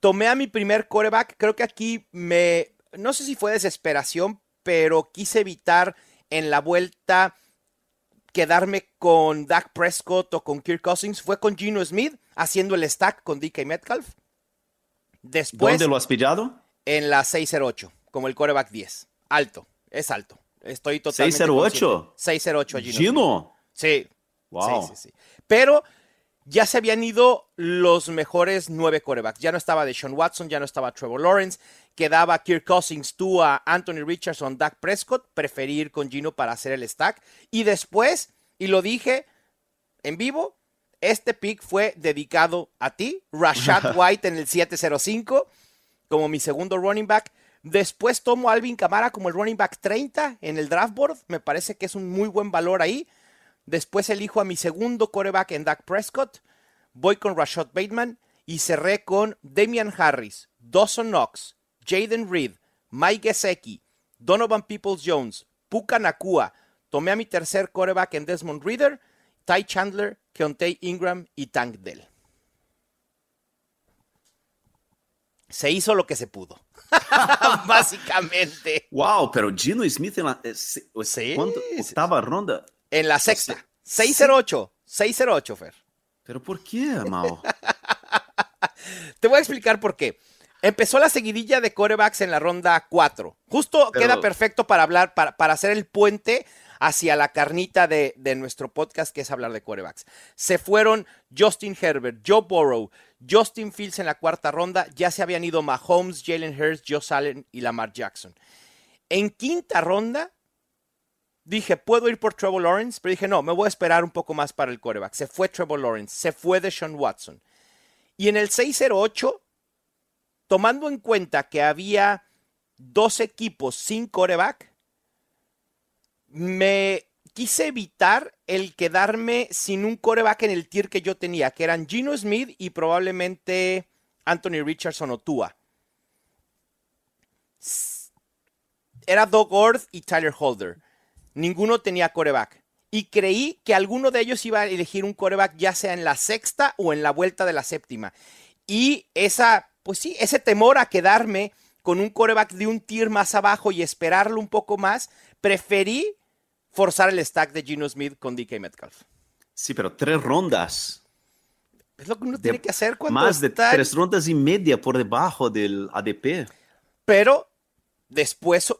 Tomé 0.00 0.28
a 0.28 0.34
mi 0.34 0.46
primer 0.46 0.88
coreback, 0.88 1.34
creo 1.36 1.54
que 1.54 1.64
aquí 1.64 2.06
me, 2.12 2.72
no 2.92 3.12
sé 3.12 3.24
si 3.24 3.34
fue 3.34 3.52
desesperación, 3.52 4.40
pero 4.62 5.10
quise 5.12 5.40
evitar 5.40 5.96
en 6.30 6.50
la 6.50 6.60
vuelta 6.60 7.36
quedarme 8.32 8.88
con 8.98 9.46
Dak 9.46 9.72
Prescott 9.72 10.32
o 10.34 10.44
con 10.44 10.60
Kirk 10.60 10.82
Cousins. 10.82 11.22
Fue 11.22 11.40
con 11.40 11.56
Gino 11.56 11.84
Smith 11.84 12.14
haciendo 12.36 12.74
el 12.74 12.88
stack 12.88 13.22
con 13.22 13.40
DK 13.40 13.64
Metcalf. 13.64 14.10
Después, 15.22 15.74
¿Dónde 15.74 15.88
lo 15.88 15.96
has 15.96 16.06
pillado? 16.06 16.62
En 16.84 17.10
la 17.10 17.24
608, 17.24 17.92
como 18.10 18.28
el 18.28 18.34
coreback 18.34 18.70
10. 18.70 19.08
Alto, 19.28 19.66
es 19.90 20.10
alto. 20.10 20.38
Estoy 20.62 21.00
totalmente. 21.00 21.36
608. 21.36 22.14
608 22.16 22.78
Gino. 22.78 22.98
Gino. 22.98 23.56
Sí. 23.72 24.06
Wow. 24.50 24.82
Sí, 24.82 24.88
sí, 24.94 25.08
sí. 25.08 25.14
Pero 25.46 25.84
ya 26.44 26.64
se 26.64 26.78
habían 26.78 27.04
ido 27.04 27.50
los 27.56 28.08
mejores 28.08 28.70
nueve 28.70 29.02
corebacks. 29.02 29.38
Ya 29.38 29.52
no 29.52 29.58
estaba 29.58 29.84
Deshaun 29.84 30.14
Watson, 30.14 30.48
ya 30.48 30.58
no 30.58 30.64
estaba 30.64 30.92
Trevor 30.92 31.20
Lawrence, 31.20 31.58
quedaba 31.94 32.38
Kirk 32.42 32.64
Cousins, 32.64 33.14
tú 33.14 33.42
a 33.42 33.62
Anthony 33.66 34.04
Richardson, 34.06 34.56
Dak 34.56 34.78
Prescott. 34.80 35.26
Preferí 35.34 35.78
ir 35.78 35.90
con 35.90 36.10
Gino 36.10 36.32
para 36.32 36.52
hacer 36.52 36.72
el 36.72 36.88
stack. 36.88 37.20
Y 37.50 37.64
después, 37.64 38.30
y 38.58 38.68
lo 38.68 38.80
dije 38.80 39.26
en 40.02 40.16
vivo, 40.16 40.56
este 41.00 41.34
pick 41.34 41.62
fue 41.62 41.94
dedicado 41.96 42.70
a 42.78 42.96
ti, 42.96 43.22
Rashad 43.32 43.94
White 43.96 44.28
en 44.28 44.36
el 44.36 44.46
705, 44.46 45.46
como 46.08 46.28
mi 46.28 46.40
segundo 46.40 46.76
running 46.76 47.06
back. 47.06 47.32
Después 47.62 48.22
tomo 48.22 48.48
a 48.48 48.52
Alvin 48.52 48.76
Camara 48.76 49.10
como 49.10 49.28
el 49.28 49.34
running 49.34 49.56
back 49.56 49.78
30 49.80 50.38
en 50.40 50.58
el 50.58 50.68
draft 50.68 50.94
board. 50.94 51.18
Me 51.26 51.40
parece 51.40 51.76
que 51.76 51.86
es 51.86 51.94
un 51.94 52.08
muy 52.08 52.28
buen 52.28 52.50
valor 52.50 52.82
ahí. 52.82 53.08
Después 53.66 54.08
elijo 54.10 54.40
a 54.40 54.44
mi 54.44 54.56
segundo 54.56 55.10
coreback 55.10 55.52
en 55.52 55.64
Dak 55.64 55.84
Prescott. 55.84 56.40
Voy 56.94 57.16
con 57.16 57.36
Rashad 57.36 57.68
Bateman 57.72 58.18
y 58.46 58.60
cerré 58.60 59.04
con 59.04 59.36
Damian 59.42 59.92
Harris, 59.96 60.48
Dawson 60.58 61.08
Knox, 61.08 61.56
Jaden 61.86 62.32
Reed, 62.32 62.52
Mike 62.90 63.28
Gesecki, 63.28 63.82
Donovan 64.18 64.62
Peoples 64.62 65.02
Jones, 65.04 65.46
Puka 65.68 65.98
Nakua. 65.98 66.54
Tomé 66.88 67.10
a 67.10 67.16
mi 67.16 67.26
tercer 67.26 67.70
coreback 67.70 68.14
en 68.14 68.24
Desmond 68.24 68.64
Reader, 68.64 69.00
Ty 69.48 69.64
Chandler, 69.64 70.20
Keontae 70.34 70.76
Ingram 70.82 71.26
y 71.34 71.46
Tank 71.46 71.76
Dell. 71.78 72.06
Se 75.48 75.70
hizo 75.70 75.94
lo 75.94 76.06
que 76.06 76.16
se 76.16 76.26
pudo. 76.26 76.60
Básicamente. 77.66 78.88
Wow, 78.90 79.30
pero 79.32 79.50
Gino 79.56 79.88
Smith 79.88 80.18
en 80.18 80.26
la 80.26 80.38
eh, 80.44 81.36
octava 81.78 82.20
ronda. 82.20 82.66
En 82.90 83.08
la 83.08 83.18
sexta. 83.18 83.56
608. 83.84 84.74
608, 84.84 85.56
Fer. 85.56 85.74
¿Pero 86.24 86.42
por 86.42 86.62
qué, 86.62 87.02
Mao? 87.08 87.40
Te 89.20 89.28
voy 89.28 89.38
a 89.38 89.40
explicar 89.40 89.80
por 89.80 89.96
qué. 89.96 90.20
Empezó 90.60 90.98
la 90.98 91.08
seguidilla 91.08 91.62
de 91.62 91.72
corebacks 91.72 92.20
en 92.20 92.30
la 92.30 92.38
ronda 92.38 92.86
4. 92.90 93.34
Justo 93.48 93.92
queda 93.92 94.20
perfecto 94.20 94.66
para 94.66 94.82
hablar, 94.82 95.14
para, 95.14 95.38
para 95.38 95.54
hacer 95.54 95.70
el 95.70 95.86
puente 95.86 96.44
hacia 96.80 97.16
la 97.16 97.28
carnita 97.28 97.86
de, 97.86 98.14
nuestro 98.36 98.72
podcast, 98.72 99.14
que 99.14 99.22
es 99.22 99.30
hablar 99.30 99.52
de 99.52 99.62
corebacks. 99.62 100.04
Se 100.34 100.58
fueron 100.58 101.06
Justin 101.36 101.76
Herbert, 101.80 102.22
Joe 102.26 102.42
Burrow, 102.42 102.90
Justin 103.28 103.72
Fields 103.72 103.98
en 103.98 104.06
la 104.06 104.18
cuarta 104.18 104.50
ronda, 104.50 104.86
ya 104.94 105.10
se 105.10 105.22
habían 105.22 105.44
ido 105.44 105.62
Mahomes, 105.62 106.22
Jalen 106.24 106.60
Hurts, 106.60 106.82
Joe 106.86 107.00
Allen 107.10 107.46
y 107.52 107.60
Lamar 107.60 107.92
Jackson. 107.92 108.34
En 109.08 109.30
quinta 109.30 109.80
ronda, 109.80 110.32
dije, 111.44 111.76
puedo 111.76 112.08
ir 112.08 112.20
por 112.20 112.34
Trevor 112.34 112.62
Lawrence, 112.62 113.00
pero 113.02 113.10
dije, 113.10 113.26
no, 113.26 113.42
me 113.42 113.52
voy 113.52 113.64
a 113.64 113.68
esperar 113.68 114.04
un 114.04 114.10
poco 114.10 114.34
más 114.34 114.52
para 114.52 114.70
el 114.70 114.80
coreback. 114.80 115.14
Se 115.14 115.26
fue 115.26 115.48
Trevor 115.48 115.80
Lawrence, 115.80 116.14
se 116.14 116.32
fue 116.32 116.60
de 116.60 116.70
Sean 116.70 116.94
Watson. 116.94 117.42
Y 118.16 118.28
en 118.28 118.36
el 118.36 118.50
608, 118.50 119.42
tomando 120.46 120.88
en 120.88 120.98
cuenta 120.98 121.48
que 121.48 121.62
había 121.62 122.24
dos 122.76 123.20
equipos 123.20 123.76
sin 123.76 124.06
coreback, 124.06 124.67
me 126.28 127.06
quise 127.32 127.68
evitar 127.68 128.34
el 128.46 128.74
quedarme 128.74 129.48
sin 129.50 129.84
un 129.84 129.96
coreback 129.96 130.42
en 130.42 130.50
el 130.50 130.68
tier 130.68 130.88
que 130.88 131.02
yo 131.02 131.16
tenía, 131.16 131.50
que 131.52 131.64
eran 131.64 131.86
Gino 131.86 132.16
Smith 132.16 132.54
y 132.58 132.70
probablemente 132.70 133.88
Anthony 134.24 134.64
Richardson 134.64 135.10
o 135.10 135.18
Tua. 135.18 135.56
Era 139.06 139.26
Doug 139.26 139.52
Orth 139.52 139.84
y 139.92 140.02
Tyler 140.02 140.34
Holder. 140.36 140.78
Ninguno 141.34 141.80
tenía 141.80 142.08
coreback. 142.10 142.62
Y 142.90 143.04
creí 143.04 143.60
que 143.64 143.74
alguno 143.74 144.10
de 144.10 144.20
ellos 144.20 144.44
iba 144.46 144.60
a 144.60 144.66
elegir 144.66 145.04
un 145.04 145.12
coreback 145.14 145.56
ya 145.56 145.74
sea 145.74 145.92
en 145.92 146.04
la 146.04 146.16
sexta 146.16 146.74
o 146.76 146.92
en 146.92 147.02
la 147.02 147.10
vuelta 147.10 147.44
de 147.44 147.52
la 147.52 147.62
séptima. 147.62 148.12
Y 148.66 149.06
esa, 149.14 149.70
pues 149.82 149.98
sí, 149.98 150.16
ese 150.18 150.38
temor 150.38 150.78
a 150.78 150.86
quedarme 150.86 151.52
con 151.82 152.00
un 152.00 152.10
coreback 152.10 152.52
de 152.52 152.66
un 152.66 152.80
tier 152.80 153.10
más 153.10 153.34
abajo 153.34 153.72
y 153.72 153.82
esperarlo 153.82 154.40
un 154.40 154.48
poco 154.48 154.76
más, 154.76 155.08
preferí 155.40 156.17
forzar 156.72 157.10
el 157.10 157.24
stack 157.24 157.52
de 157.52 157.62
Gino 157.62 157.88
Smith 157.88 158.18
con 158.18 158.36
DK 158.36 158.60
Metcalf. 158.60 159.02
Sí, 159.54 159.74
pero 159.74 159.92
tres 159.92 160.22
rondas. 160.22 161.04
Es 161.96 162.06
lo 162.06 162.16
que 162.16 162.24
uno 162.24 162.38
tiene 162.38 162.60
que 162.60 162.70
hacer 162.70 162.96
cuando 162.96 163.20
Más 163.20 163.40
de 163.40 163.50
tres 163.50 163.92
rondas 163.92 164.28
y 164.28 164.34
media 164.34 164.80
por 164.80 164.96
debajo 164.96 165.50
del 165.50 165.88
ADP. 165.92 166.48
Pero 167.04 167.50
después 168.08 168.72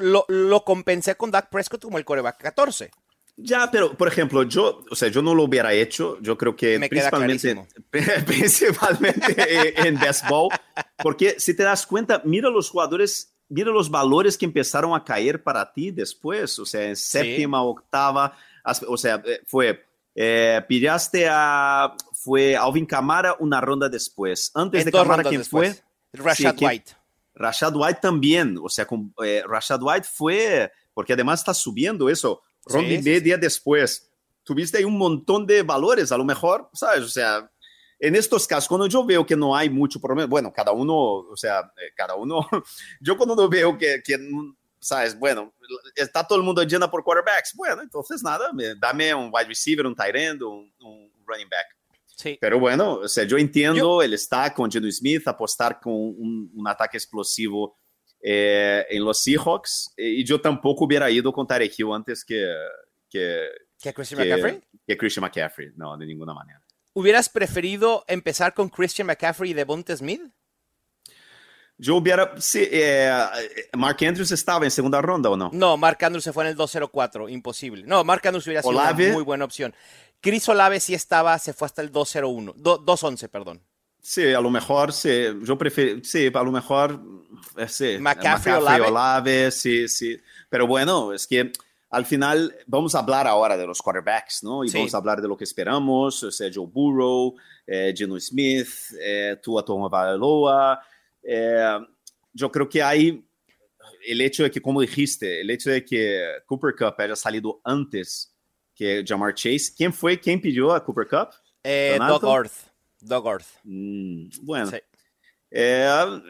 lo, 0.00 0.64
compensé 0.64 1.16
con 1.16 1.30
Dak 1.30 1.50
Prescott 1.50 1.82
como 1.82 1.98
el 1.98 2.04
coreback 2.04 2.40
14. 2.40 2.90
Ya, 3.36 3.70
pero 3.70 3.96
por 3.96 4.08
ejemplo, 4.08 4.42
yo, 4.42 4.84
o 4.90 4.94
sea, 4.96 5.08
yo 5.08 5.22
no 5.22 5.34
lo 5.34 5.44
hubiera 5.44 5.72
hecho. 5.72 6.18
Yo 6.20 6.36
creo 6.36 6.56
que 6.56 6.78
principalmente, 6.88 7.66
principalmente 8.26 9.86
en 9.86 9.94
baseball, 9.94 10.48
porque 11.02 11.36
si 11.38 11.54
te 11.54 11.62
das 11.62 11.86
cuenta, 11.86 12.20
mira 12.24 12.50
los 12.50 12.68
jugadores 12.70 13.37
mira 13.48 13.70
los 13.70 13.90
valores 13.90 14.36
que 14.36 14.46
empezaron 14.46 14.94
a 14.94 15.04
caer 15.04 15.42
para 15.42 15.72
ti 15.72 15.90
después, 15.90 16.58
o 16.58 16.66
sea, 16.66 16.84
en 16.84 16.96
séptima, 16.96 17.62
octava, 17.62 18.36
o 18.86 18.96
sea, 18.96 19.22
eh, 19.24 19.40
fue, 19.46 19.84
eh, 20.14 20.62
pillaste 20.68 21.26
a, 21.30 21.94
fue 22.12 22.56
Alvin 22.56 22.86
Camara 22.86 23.36
una 23.38 23.60
ronda 23.60 23.88
después. 23.88 24.50
Antes 24.54 24.84
de 24.84 24.92
Camara, 24.92 25.22
¿quién 25.22 25.44
fue? 25.44 25.74
Rashad 26.12 26.56
White. 26.60 26.92
Rashad 27.34 27.74
White 27.74 28.00
también, 28.02 28.58
o 28.60 28.68
sea, 28.68 28.86
con, 28.86 29.14
eh, 29.24 29.42
Rashad 29.46 29.80
White 29.82 30.08
fue, 30.10 30.70
porque 30.92 31.12
además 31.12 31.40
está 31.40 31.54
subiendo 31.54 32.08
eso, 32.08 32.42
ronda 32.64 32.92
y 32.92 33.02
media 33.02 33.38
después. 33.38 34.10
Tuviste 34.42 34.78
ahí 34.78 34.84
un 34.84 34.98
montón 34.98 35.46
de 35.46 35.62
valores, 35.62 36.10
a 36.10 36.16
lo 36.16 36.24
mejor, 36.24 36.68
¿sabes? 36.72 37.02
O 37.02 37.08
sea, 37.08 37.50
en 38.00 38.14
estos 38.14 38.46
casos, 38.46 38.68
cuando 38.68 38.86
yo 38.86 39.04
veo 39.04 39.26
que 39.26 39.36
no 39.36 39.56
hay 39.56 39.68
mucho 39.68 40.00
problema, 40.00 40.26
bueno, 40.26 40.52
cada 40.52 40.72
uno, 40.72 40.94
o 40.94 41.36
sea, 41.36 41.60
eh, 41.76 41.92
cada 41.96 42.14
uno, 42.14 42.46
yo 43.00 43.16
cuando 43.16 43.48
veo 43.48 43.76
que, 43.76 44.00
que, 44.04 44.18
sabes, 44.78 45.18
bueno, 45.18 45.52
está 45.96 46.26
todo 46.26 46.38
el 46.38 46.44
mundo 46.44 46.62
lleno 46.62 46.90
por 46.90 47.02
quarterbacks, 47.02 47.54
bueno, 47.54 47.82
entonces 47.82 48.22
nada, 48.22 48.50
dame 48.80 49.14
un 49.14 49.30
wide 49.32 49.48
receiver, 49.48 49.86
un 49.86 49.94
tight 49.94 50.14
end, 50.14 50.42
un, 50.42 50.72
un 50.80 51.12
running 51.26 51.48
back. 51.48 51.66
Sí. 52.16 52.38
Pero 52.40 52.58
bueno, 52.58 52.94
o 52.94 53.08
sea, 53.08 53.24
yo 53.24 53.36
entiendo 53.36 53.76
yo, 53.76 54.02
el 54.02 54.14
estar 54.14 54.52
con 54.52 54.70
Geno 54.70 54.90
Smith, 54.90 55.26
apostar 55.28 55.80
con 55.80 55.92
un, 55.92 56.50
un 56.52 56.68
ataque 56.68 56.96
explosivo 56.96 57.78
eh, 58.20 58.84
en 58.90 59.04
los 59.04 59.22
Seahawks, 59.22 59.94
y 59.96 60.24
yo 60.24 60.40
tampoco 60.40 60.84
hubiera 60.84 61.10
ido 61.10 61.32
con 61.32 61.46
Tarek 61.46 61.72
Hill 61.78 61.92
antes 61.92 62.24
que... 62.24 62.52
¿Que, 63.10 63.48
¿Que 63.80 63.94
Christian 63.94 64.20
que, 64.20 64.28
McCaffrey? 64.28 64.64
Que 64.86 64.96
Christian 64.96 65.22
McCaffrey, 65.22 65.70
no, 65.76 65.96
de 65.96 66.06
ninguna 66.06 66.34
manera. 66.34 66.60
¿Hubieras 66.98 67.28
preferido 67.28 68.04
empezar 68.08 68.54
con 68.54 68.68
Christian 68.68 69.06
McCaffrey 69.06 69.52
y 69.52 69.54
Devonta 69.54 69.96
Smith? 69.96 70.20
Yo 71.76 71.94
hubiera. 71.94 72.32
Sí, 72.40 72.66
eh, 72.72 73.08
Mark 73.76 73.98
Andrews 74.00 74.32
estaba 74.32 74.64
en 74.64 74.72
segunda 74.72 75.00
ronda 75.00 75.30
o 75.30 75.36
no? 75.36 75.48
No, 75.52 75.76
Mark 75.76 76.04
Andrews 76.04 76.24
se 76.24 76.32
fue 76.32 76.42
en 76.42 76.50
el 76.50 76.56
204, 76.56 77.28
imposible. 77.28 77.84
No, 77.86 78.02
Mark 78.02 78.26
Andrews 78.26 78.48
hubiera 78.48 78.62
sido 78.62 78.74
una 78.74 78.92
muy 79.12 79.22
buena 79.22 79.44
opción. 79.44 79.72
Chris 80.20 80.48
Olave 80.48 80.80
sí 80.80 80.92
estaba, 80.92 81.38
se 81.38 81.52
fue 81.52 81.66
hasta 81.66 81.82
el 81.82 81.92
201, 81.92 82.54
211, 82.56 83.28
perdón. 83.28 83.62
Sí, 84.02 84.32
a 84.32 84.40
lo 84.40 84.50
mejor, 84.50 84.92
sí, 84.92 85.08
yo 85.44 85.56
prefiero, 85.56 86.00
sí, 86.02 86.32
a 86.34 86.42
lo 86.42 86.50
mejor, 86.50 87.00
eh, 87.58 87.68
sí. 87.68 87.98
McCaffrey, 88.00 88.56
Olave. 88.56 88.86
Olave, 88.86 89.50
sí, 89.52 89.86
sí. 89.86 90.20
Pero 90.50 90.66
bueno, 90.66 91.12
es 91.12 91.28
que 91.28 91.52
al 91.90 92.04
final 92.04 92.54
vamos 92.66 92.94
a 92.94 92.98
hablar 92.98 93.26
ahora 93.26 93.56
de 93.56 93.66
los 93.66 93.80
quarterbacks, 93.80 94.42
¿no? 94.42 94.64
Y 94.64 94.68
sí. 94.68 94.76
vamos 94.76 94.94
a 94.94 94.98
hablar 94.98 95.22
de 95.22 95.28
lo 95.28 95.36
que 95.36 95.44
esperamos, 95.44 96.22
o 96.22 96.30
sea, 96.30 96.50
Joe 96.52 96.66
Burrow, 96.66 97.34
eh, 97.66 97.94
Geno 97.96 98.18
Smith, 98.20 98.68
eh, 99.00 99.36
Tua 99.42 99.64
Tagovailoa. 99.64 100.80
Eh, 101.22 101.78
yo 102.32 102.50
creo 102.50 102.68
que 102.68 102.82
hay 102.82 103.24
el 104.06 104.20
hecho 104.20 104.42
de 104.42 104.50
que, 104.50 104.60
como 104.60 104.80
dijiste, 104.80 105.40
el 105.40 105.50
hecho 105.50 105.70
de 105.70 105.84
que 105.84 106.22
Cooper 106.46 106.74
Cup 106.76 106.94
haya 106.98 107.16
salido 107.16 107.60
antes 107.64 108.34
que 108.74 109.04
Jamar 109.06 109.34
Chase. 109.34 109.72
¿Quién 109.76 109.92
fue? 109.92 110.20
¿Quién 110.20 110.40
pidió 110.40 110.72
a 110.72 110.84
Cooper 110.84 111.08
Cup? 111.08 111.30
Eh, 111.64 111.98
Doug 111.98 112.24
Orth. 112.24 112.52
Doug 113.00 113.26
Orth. 113.26 113.46
Mm, 113.64 114.28
bueno. 114.42 114.70
Sí. 114.70 114.78
Eh, 115.50 116.20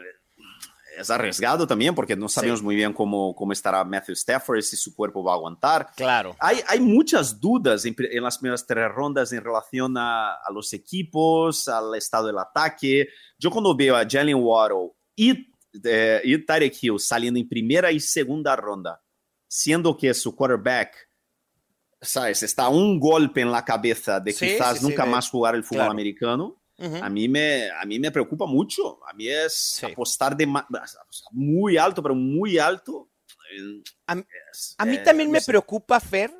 es 0.97 1.09
arriesgado 1.09 1.65
también 1.67 1.95
porque 1.95 2.15
no 2.15 2.27
sabemos 2.29 2.59
sí. 2.59 2.65
muy 2.65 2.75
bien 2.75 2.93
cómo, 2.93 3.35
cómo 3.35 3.53
estará 3.53 3.83
Matthew 3.83 4.13
Stafford, 4.13 4.61
si 4.61 4.77
su 4.77 4.95
cuerpo 4.95 5.23
va 5.23 5.33
a 5.33 5.35
aguantar. 5.35 5.89
Claro. 5.95 6.35
Hay, 6.39 6.59
hay 6.67 6.79
muchas 6.79 7.39
dudas 7.39 7.85
en, 7.85 7.95
en, 7.97 8.23
las 8.23 8.37
primeras 8.37 8.65
tres 8.65 8.89
rondas 8.91 9.31
en 9.31 9.43
relación 9.43 9.97
a, 9.97 10.33
a, 10.33 10.51
los 10.53 10.73
equipos, 10.73 11.67
al 11.67 11.95
estado 11.95 12.27
del 12.27 12.37
ataque. 12.37 13.07
Yo 13.37 13.49
cuando 13.51 13.75
veo 13.75 13.95
a 13.95 14.05
Jalen 14.09 14.37
Waddle 14.37 14.91
y, 15.15 15.51
eh, 15.83 16.21
y 16.23 16.45
Tyreek 16.45 16.77
Hill 16.81 16.99
saliendo 16.99 17.39
en 17.39 17.47
primera 17.47 17.91
y 17.91 17.99
segunda 17.99 18.55
ronda, 18.55 19.01
siendo 19.47 19.95
que 19.95 20.13
su 20.13 20.35
quarterback 20.35 21.09
sabes, 22.01 22.43
está 22.43 22.69
un 22.69 22.99
golpe 22.99 23.41
en 23.41 23.51
la 23.51 23.65
cabeza 23.65 24.19
de 24.19 24.31
sí, 24.31 24.47
quizás 24.47 24.79
sí, 24.79 24.85
nunca 24.85 25.05
más 25.05 25.29
jugar 25.29 25.55
el 25.55 25.63
fútbol 25.63 25.79
claro. 25.79 25.91
americano, 25.91 26.58
uh 26.79 26.83
-huh. 26.83 27.03
a, 27.03 27.09
mí 27.09 27.27
me, 27.27 27.69
a 27.69 27.85
mí 27.85 27.99
me 27.99 28.11
preocupa 28.11 28.45
mucho. 28.45 28.99
A 29.07 29.13
mí 29.13 29.27
es 29.27 29.83
apostar 29.83 30.35
de 30.35 30.47
muy 31.31 31.77
alto, 31.77 32.01
pero 32.01 32.15
muy 32.15 32.57
alto. 32.57 33.09
A, 34.07 34.15
es, 34.51 34.75
a 34.77 34.85
mí 34.85 34.95
eh, 34.95 34.99
también 34.99 35.29
no 35.29 35.33
me 35.33 35.41
sé. 35.41 35.51
preocupa, 35.51 35.99
Fer. 35.99 36.33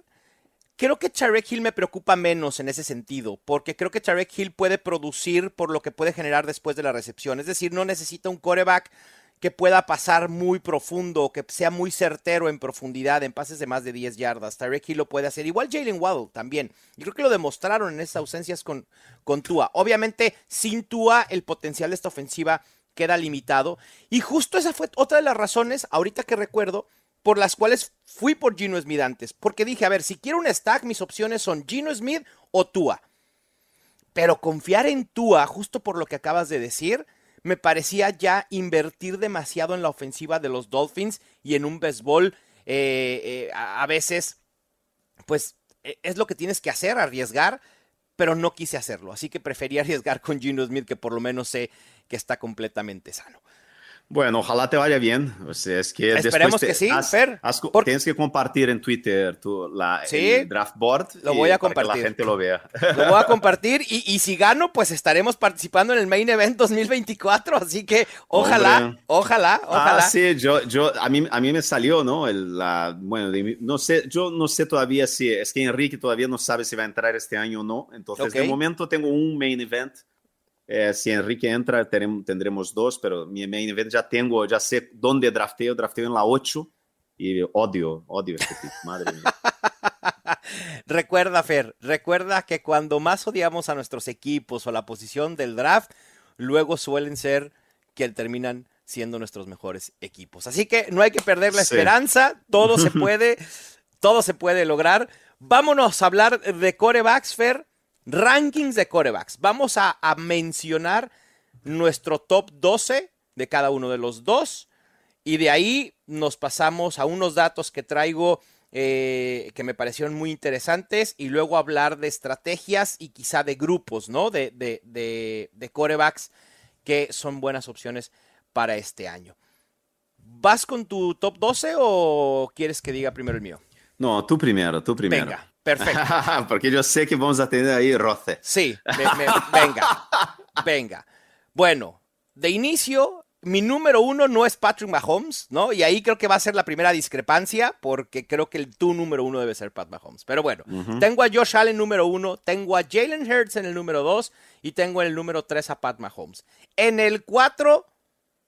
Creo 0.76 0.98
que 0.98 1.10
Charek 1.10 1.52
Hill 1.52 1.62
me 1.62 1.74
preocupa 1.74 2.16
menos 2.16 2.62
en 2.62 2.70
ese 2.70 2.86
sentido, 2.86 3.38
porque 3.44 3.76
creo 3.76 3.92
que 3.92 4.00
Charek 4.00 4.32
Hill 4.38 4.54
puede 4.54 4.78
producir 4.78 5.52
por 5.52 5.72
lo 5.72 5.82
que 5.82 5.92
puede 5.92 6.14
generar 6.14 6.46
después 6.46 6.78
de 6.78 6.84
la 6.84 6.94
recepción. 6.94 7.42
Es 7.42 7.48
decir, 7.48 7.74
no 7.74 7.84
necesita 7.84 8.30
un 8.30 8.38
coreback 8.38 8.90
que 9.40 9.52
pueda 9.52 9.86
pasar 9.86 10.28
muy 10.28 10.60
profundo, 10.60 11.32
que 11.32 11.46
sea 11.48 11.72
muy 11.72 11.92
certero 11.92 12.50
en 12.50 12.60
profundidad, 12.60 13.24
en 13.24 13.32
pases 13.32 13.58
de 13.60 13.68
más 13.68 13.84
de 13.86 13.94
10 13.94 14.18
yardas. 14.18 14.58
Tyreek 14.58 14.90
Hill 14.90 14.98
lo 14.98 15.08
puede 15.08 15.28
hacer. 15.28 15.46
Igual 15.46 15.70
Jalen 15.72 16.00
Waddle 16.00 16.30
también. 16.34 16.74
Yo 16.98 17.04
creo 17.06 17.14
que 17.14 17.24
lo 17.24 17.30
demostraron 17.30 17.94
en 17.94 18.02
esas 18.02 18.18
ausencias 18.18 18.64
con, 18.64 18.86
con 19.24 19.42
Tua. 19.42 19.72
Obviamente, 19.74 20.36
sin 20.48 20.84
Tua, 20.84 21.26
el 21.30 21.44
potencial 21.44 21.92
de 21.92 21.96
esta 21.96 22.10
ofensiva 22.10 22.62
queda 22.94 23.16
limitado. 23.16 23.78
Y 24.10 24.20
justo 24.20 24.58
esa 24.58 24.74
fue 24.74 24.90
otra 24.98 25.20
de 25.20 25.24
las 25.24 25.38
razones, 25.38 25.88
ahorita 25.90 26.24
que 26.24 26.36
recuerdo, 26.36 26.88
por 27.24 27.38
las 27.38 27.56
cuales 27.56 27.94
fui 28.06 28.36
por 28.36 28.58
Gino 28.58 28.80
Smith 28.82 29.00
antes. 29.00 29.32
Porque 29.32 29.64
dije, 29.64 29.86
a 29.86 29.90
ver, 29.90 30.04
si 30.04 30.16
quiero 30.16 30.40
un 30.40 30.48
stack, 30.48 30.84
mis 30.84 31.02
opciones 31.02 31.42
son 31.42 31.66
Gino 31.66 31.96
Smith 31.96 32.26
o 32.52 32.68
Tua. 32.68 33.02
Pero 34.12 34.42
confiar 34.42 34.86
en 34.86 35.06
Tua, 35.06 35.48
justo 35.48 35.80
por 35.80 35.98
lo 35.98 36.06
que 36.06 36.16
acabas 36.16 36.50
de 36.50 36.60
decir, 36.60 37.06
me 37.44 37.58
parecía 37.58 38.10
ya 38.10 38.48
invertir 38.50 39.18
demasiado 39.18 39.76
en 39.76 39.82
la 39.82 39.90
ofensiva 39.90 40.40
de 40.40 40.50
los 40.50 40.70
Dolphins 40.70 41.22
y 41.44 41.56
en 41.56 41.66
un 41.66 41.80
béisbol 41.80 42.36
eh, 42.66 43.22
eh, 43.24 43.52
a, 43.54 43.86
veces, 43.88 44.38
pues 45.26 45.56
e, 45.84 46.00
es 46.04 46.18
lo 46.18 46.28
que 46.28 46.36
tienes 46.36 46.62
que 46.62 46.70
hacer, 46.70 46.98
arriesgar, 46.98 47.62
pero 48.16 48.36
no 48.36 48.54
quise 48.54 48.78
hacerlo. 48.78 49.12
Así 49.12 49.30
que 49.30 49.40
preferí 49.40 49.80
arriesgar 49.80 50.22
con 50.22 50.40
Gino 50.40 50.66
Smith, 50.66 50.86
que 50.86 50.96
por 50.96 51.14
lo 51.14 51.20
menos 51.20 51.50
sé 51.50 51.72
que 52.08 52.16
está 52.16 52.38
completamente 52.38 53.14
sano. 53.14 53.42
Bueno, 54.12 54.40
ojalá 54.40 54.68
te 54.68 54.76
vaya 54.76 54.98
bien. 54.98 55.36
O 55.48 55.54
sea, 55.54 55.80
es 55.80 55.94
que 55.94 56.14
Esperemos 56.14 56.60
te, 56.60 56.66
que 56.66 56.74
sí, 56.74 56.90
has, 56.90 57.12
Fer. 57.12 57.40
Has. 57.44 57.62
Tienes 57.86 58.04
que 58.04 58.16
compartir 58.16 58.68
en 58.70 58.82
Twitter 58.82 59.36
tu, 59.36 59.70
la, 59.70 60.02
¿Sí? 60.04 60.32
el 60.32 60.50
draft 60.50 60.76
board. 60.78 61.10
Lo 61.22 61.36
voy 61.36 61.52
a 61.52 61.60
compartir. 61.60 61.88
Para 61.88 61.94
que 61.94 62.02
la 62.02 62.08
gente 62.08 62.26
lo 62.26 62.36
vea. 62.36 62.68
Lo 62.98 63.06
voy 63.06 63.20
a 63.20 63.24
compartir 63.28 63.84
y, 63.88 64.04
y, 64.12 64.18
si 64.18 64.36
gano, 64.36 64.74
pues 64.74 64.90
estaremos 64.90 65.38
participando 65.38 65.94
en 65.94 66.00
el 66.00 66.08
Main 66.08 66.28
Event 66.28 66.58
2024. 66.58 67.58
Así 67.58 67.86
que 67.86 68.08
ojalá, 68.28 68.78
Hombre. 68.78 69.04
ojalá, 69.06 69.62
ojalá. 69.68 69.98
Ah, 69.98 70.02
sí, 70.02 70.36
yo, 70.38 70.64
yo, 70.64 70.92
a 71.00 71.08
mí, 71.08 71.28
a 71.30 71.40
mí 71.40 71.54
me 71.54 71.62
salió, 71.62 72.04
¿no? 72.04 72.28
El, 72.28 72.58
la, 72.58 72.98
bueno, 73.00 73.32
no 73.60 73.78
sé, 73.78 74.06
yo 74.10 74.32
no 74.32 74.48
sé 74.48 74.66
todavía 74.66 75.06
si, 75.06 75.32
es 75.32 75.54
que 75.54 75.64
Enrique 75.64 76.00
todavía 76.00 76.28
no 76.28 76.40
sabe 76.40 76.66
si 76.66 76.76
va 76.76 76.82
a 76.82 76.88
entrar 76.88 77.16
este 77.16 77.38
año 77.38 77.62
o 77.62 77.64
no. 77.64 77.90
Entonces, 77.94 78.26
okay. 78.30 78.42
de 78.42 78.48
momento 78.48 78.90
tengo 78.90 79.08
un 79.08 79.38
Main 79.38 79.62
Event 79.62 79.94
eh, 80.72 80.94
si 80.94 81.10
Enrique 81.10 81.50
entra, 81.50 81.90
teremos, 81.90 82.24
tendremos 82.24 82.76
dos, 82.76 83.00
pero 83.00 83.26
mi 83.26 83.48
main 83.48 83.68
event 83.68 83.90
ya 83.92 84.08
tengo, 84.08 84.46
ya 84.46 84.60
sé 84.60 84.92
dónde 84.94 85.32
drafteo, 85.32 85.74
drafteo 85.74 86.06
en 86.06 86.14
la 86.14 86.24
8 86.24 86.72
y 87.18 87.42
odio, 87.54 88.04
odio 88.06 88.36
este 88.36 88.54
pick, 88.62 88.72
madre 88.84 89.12
mía. 89.12 89.24
recuerda, 90.86 91.42
Fer, 91.42 91.76
recuerda 91.82 92.44
que 92.44 92.62
cuando 92.62 93.00
más 93.00 93.28
odiamos 93.28 93.68
a 93.68 93.74
nuestros 93.74 94.08
equipos 94.08 94.68
o 94.68 94.72
la 94.72 94.86
posición 94.86 95.36
del 95.36 95.56
draft, 95.56 95.90
luego 96.38 96.78
suelen 96.78 97.18
ser 97.18 97.52
que 97.96 98.08
terminan 98.10 98.70
siendo 98.86 99.18
nuestros 99.18 99.48
mejores 99.48 99.94
equipos. 100.02 100.46
Así 100.46 100.68
que 100.68 100.86
no 100.92 101.02
hay 101.02 101.10
que 101.10 101.24
perder 101.24 101.56
la 101.56 101.66
sí. 101.66 101.74
esperanza, 101.74 102.44
todo 102.52 102.78
se 102.78 102.92
puede, 103.00 103.40
todo 104.00 104.22
se 104.22 104.36
puede 104.36 104.66
lograr. 104.66 105.10
Vámonos 105.40 106.00
a 106.04 106.06
hablar 106.06 106.40
de 106.42 106.78
corebacks, 106.78 107.34
Fer 107.34 107.66
rankings 108.12 108.76
de 108.76 108.88
corebacks. 108.88 109.40
Vamos 109.40 109.78
a, 109.78 109.98
a, 110.02 110.16
mencionar 110.16 111.12
nuestro 111.64 112.20
top 112.20 112.52
12 112.54 113.12
de 113.36 113.48
cada 113.48 113.70
uno 113.70 113.90
de 113.90 113.98
los 113.98 114.24
dos. 114.24 114.70
Y 115.24 115.38
de 115.38 115.50
ahí 115.50 115.94
nos 116.06 116.38
pasamos 116.38 117.00
a 117.00 117.06
unos 117.06 117.36
datos 117.36 117.72
que 117.72 117.84
traigo 117.84 118.40
eh, 118.72 119.52
que 119.56 119.64
me 119.64 119.74
parecieron 119.74 120.16
muy 120.16 120.32
interesantes. 120.32 121.16
Y 121.18 121.30
luego 121.30 121.58
hablar 121.58 121.98
de 121.98 122.08
estrategias 122.08 122.96
y 123.00 123.10
quizá 123.10 123.44
de 123.44 123.56
grupos, 123.56 124.10
¿no? 124.10 124.30
De, 124.30 124.52
de, 124.52 124.82
de, 124.84 125.50
de 125.54 125.70
corebacks 125.70 126.32
que 126.84 127.10
son 127.12 127.42
buenas 127.42 127.68
opciones 127.68 128.12
para 128.54 128.76
este 128.76 129.08
año. 129.08 129.36
¿Vas 130.18 130.66
con 130.66 130.86
tu 130.86 131.16
top 131.16 131.38
12 131.40 131.74
o 131.78 132.52
quieres 132.56 132.82
que 132.82 132.92
diga 132.92 133.12
primero 133.12 133.38
el 133.38 133.42
mío? 133.42 133.60
No, 133.98 134.26
tú 134.26 134.38
primero, 134.38 134.82
tú 134.84 134.96
primero. 134.96 135.26
Venga. 135.26 135.49
Perfecto. 135.64 136.02
Porque 136.48 136.72
yo 136.72 136.84
sé 136.84 137.06
que 137.06 137.16
vamos 137.16 137.40
a 137.40 137.50
tener 137.50 137.72
ahí 137.72 137.96
roce. 137.96 138.40
Sí, 138.42 138.78
me, 138.98 139.04
me, 139.16 139.26
venga, 139.52 140.10
venga. 140.66 141.06
Bueno, 141.54 142.02
de 142.34 142.50
inicio, 142.50 143.26
mi 143.42 143.62
número 143.62 144.02
uno 144.02 144.28
no 144.28 144.46
es 144.46 144.58
Patrick 144.58 144.90
Mahomes, 144.90 145.48
¿no? 145.50 145.72
Y 145.72 145.84
ahí 145.84 146.02
creo 146.02 146.18
que 146.18 146.28
va 146.28 146.36
a 146.36 146.40
ser 146.40 146.56
la 146.56 146.66
primera 146.66 146.92
discrepancia, 146.92 147.76
porque 147.80 148.28
creo 148.28 148.50
que 148.50 148.58
el 148.58 148.76
tu 148.76 148.94
número 148.94 149.24
uno 149.24 149.40
debe 149.40 149.56
ser 149.56 149.72
Pat 149.72 149.90
Mahomes. 149.90 150.26
Pero 150.26 150.44
bueno, 150.44 150.64
uh 150.68 150.84
-huh. 150.84 151.00
tengo 151.00 151.24
a 151.24 151.30
Josh 151.32 151.56
Allen 151.56 151.78
número 151.78 152.06
uno, 152.06 152.38
tengo 152.38 152.76
a 152.76 152.84
Jalen 152.84 153.30
Hurts 153.32 153.56
en 153.56 153.66
el 153.66 153.74
número 153.74 154.04
dos 154.04 154.32
y 154.62 154.74
tengo 154.74 155.02
en 155.02 155.10
el 155.10 155.16
número 155.16 155.44
tres 155.44 155.70
a 155.70 155.80
Pat 155.80 156.00
Mahomes. 156.00 156.46
En 156.76 157.00
el 157.00 157.24
cuatro, 157.24 157.86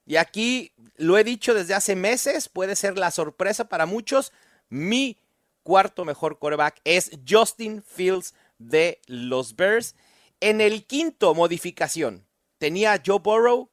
y 0.06 0.18
aquí 0.18 0.74
lo 0.98 1.18
he 1.18 1.24
dicho 1.24 1.54
desde 1.54 1.74
hace 1.74 1.96
meses, 1.96 2.50
puede 2.50 2.76
ser 2.76 2.98
la 2.98 3.12
sorpresa 3.12 3.70
para 3.70 3.86
muchos, 3.86 4.34
mi 4.70 5.18
cuarto 5.64 6.06
mejor 6.06 6.40
quarterback 6.40 6.82
es 6.84 7.12
Justin 7.28 7.84
Fields 7.84 8.34
de 8.58 9.02
los 9.08 9.56
Bears. 9.56 9.96
En 10.40 10.62
el 10.62 10.86
quinto, 10.86 11.34
modificación, 11.36 12.26
tenía 12.58 12.94
a 12.94 13.02
Joe 13.06 13.20
Burrow 13.20 13.72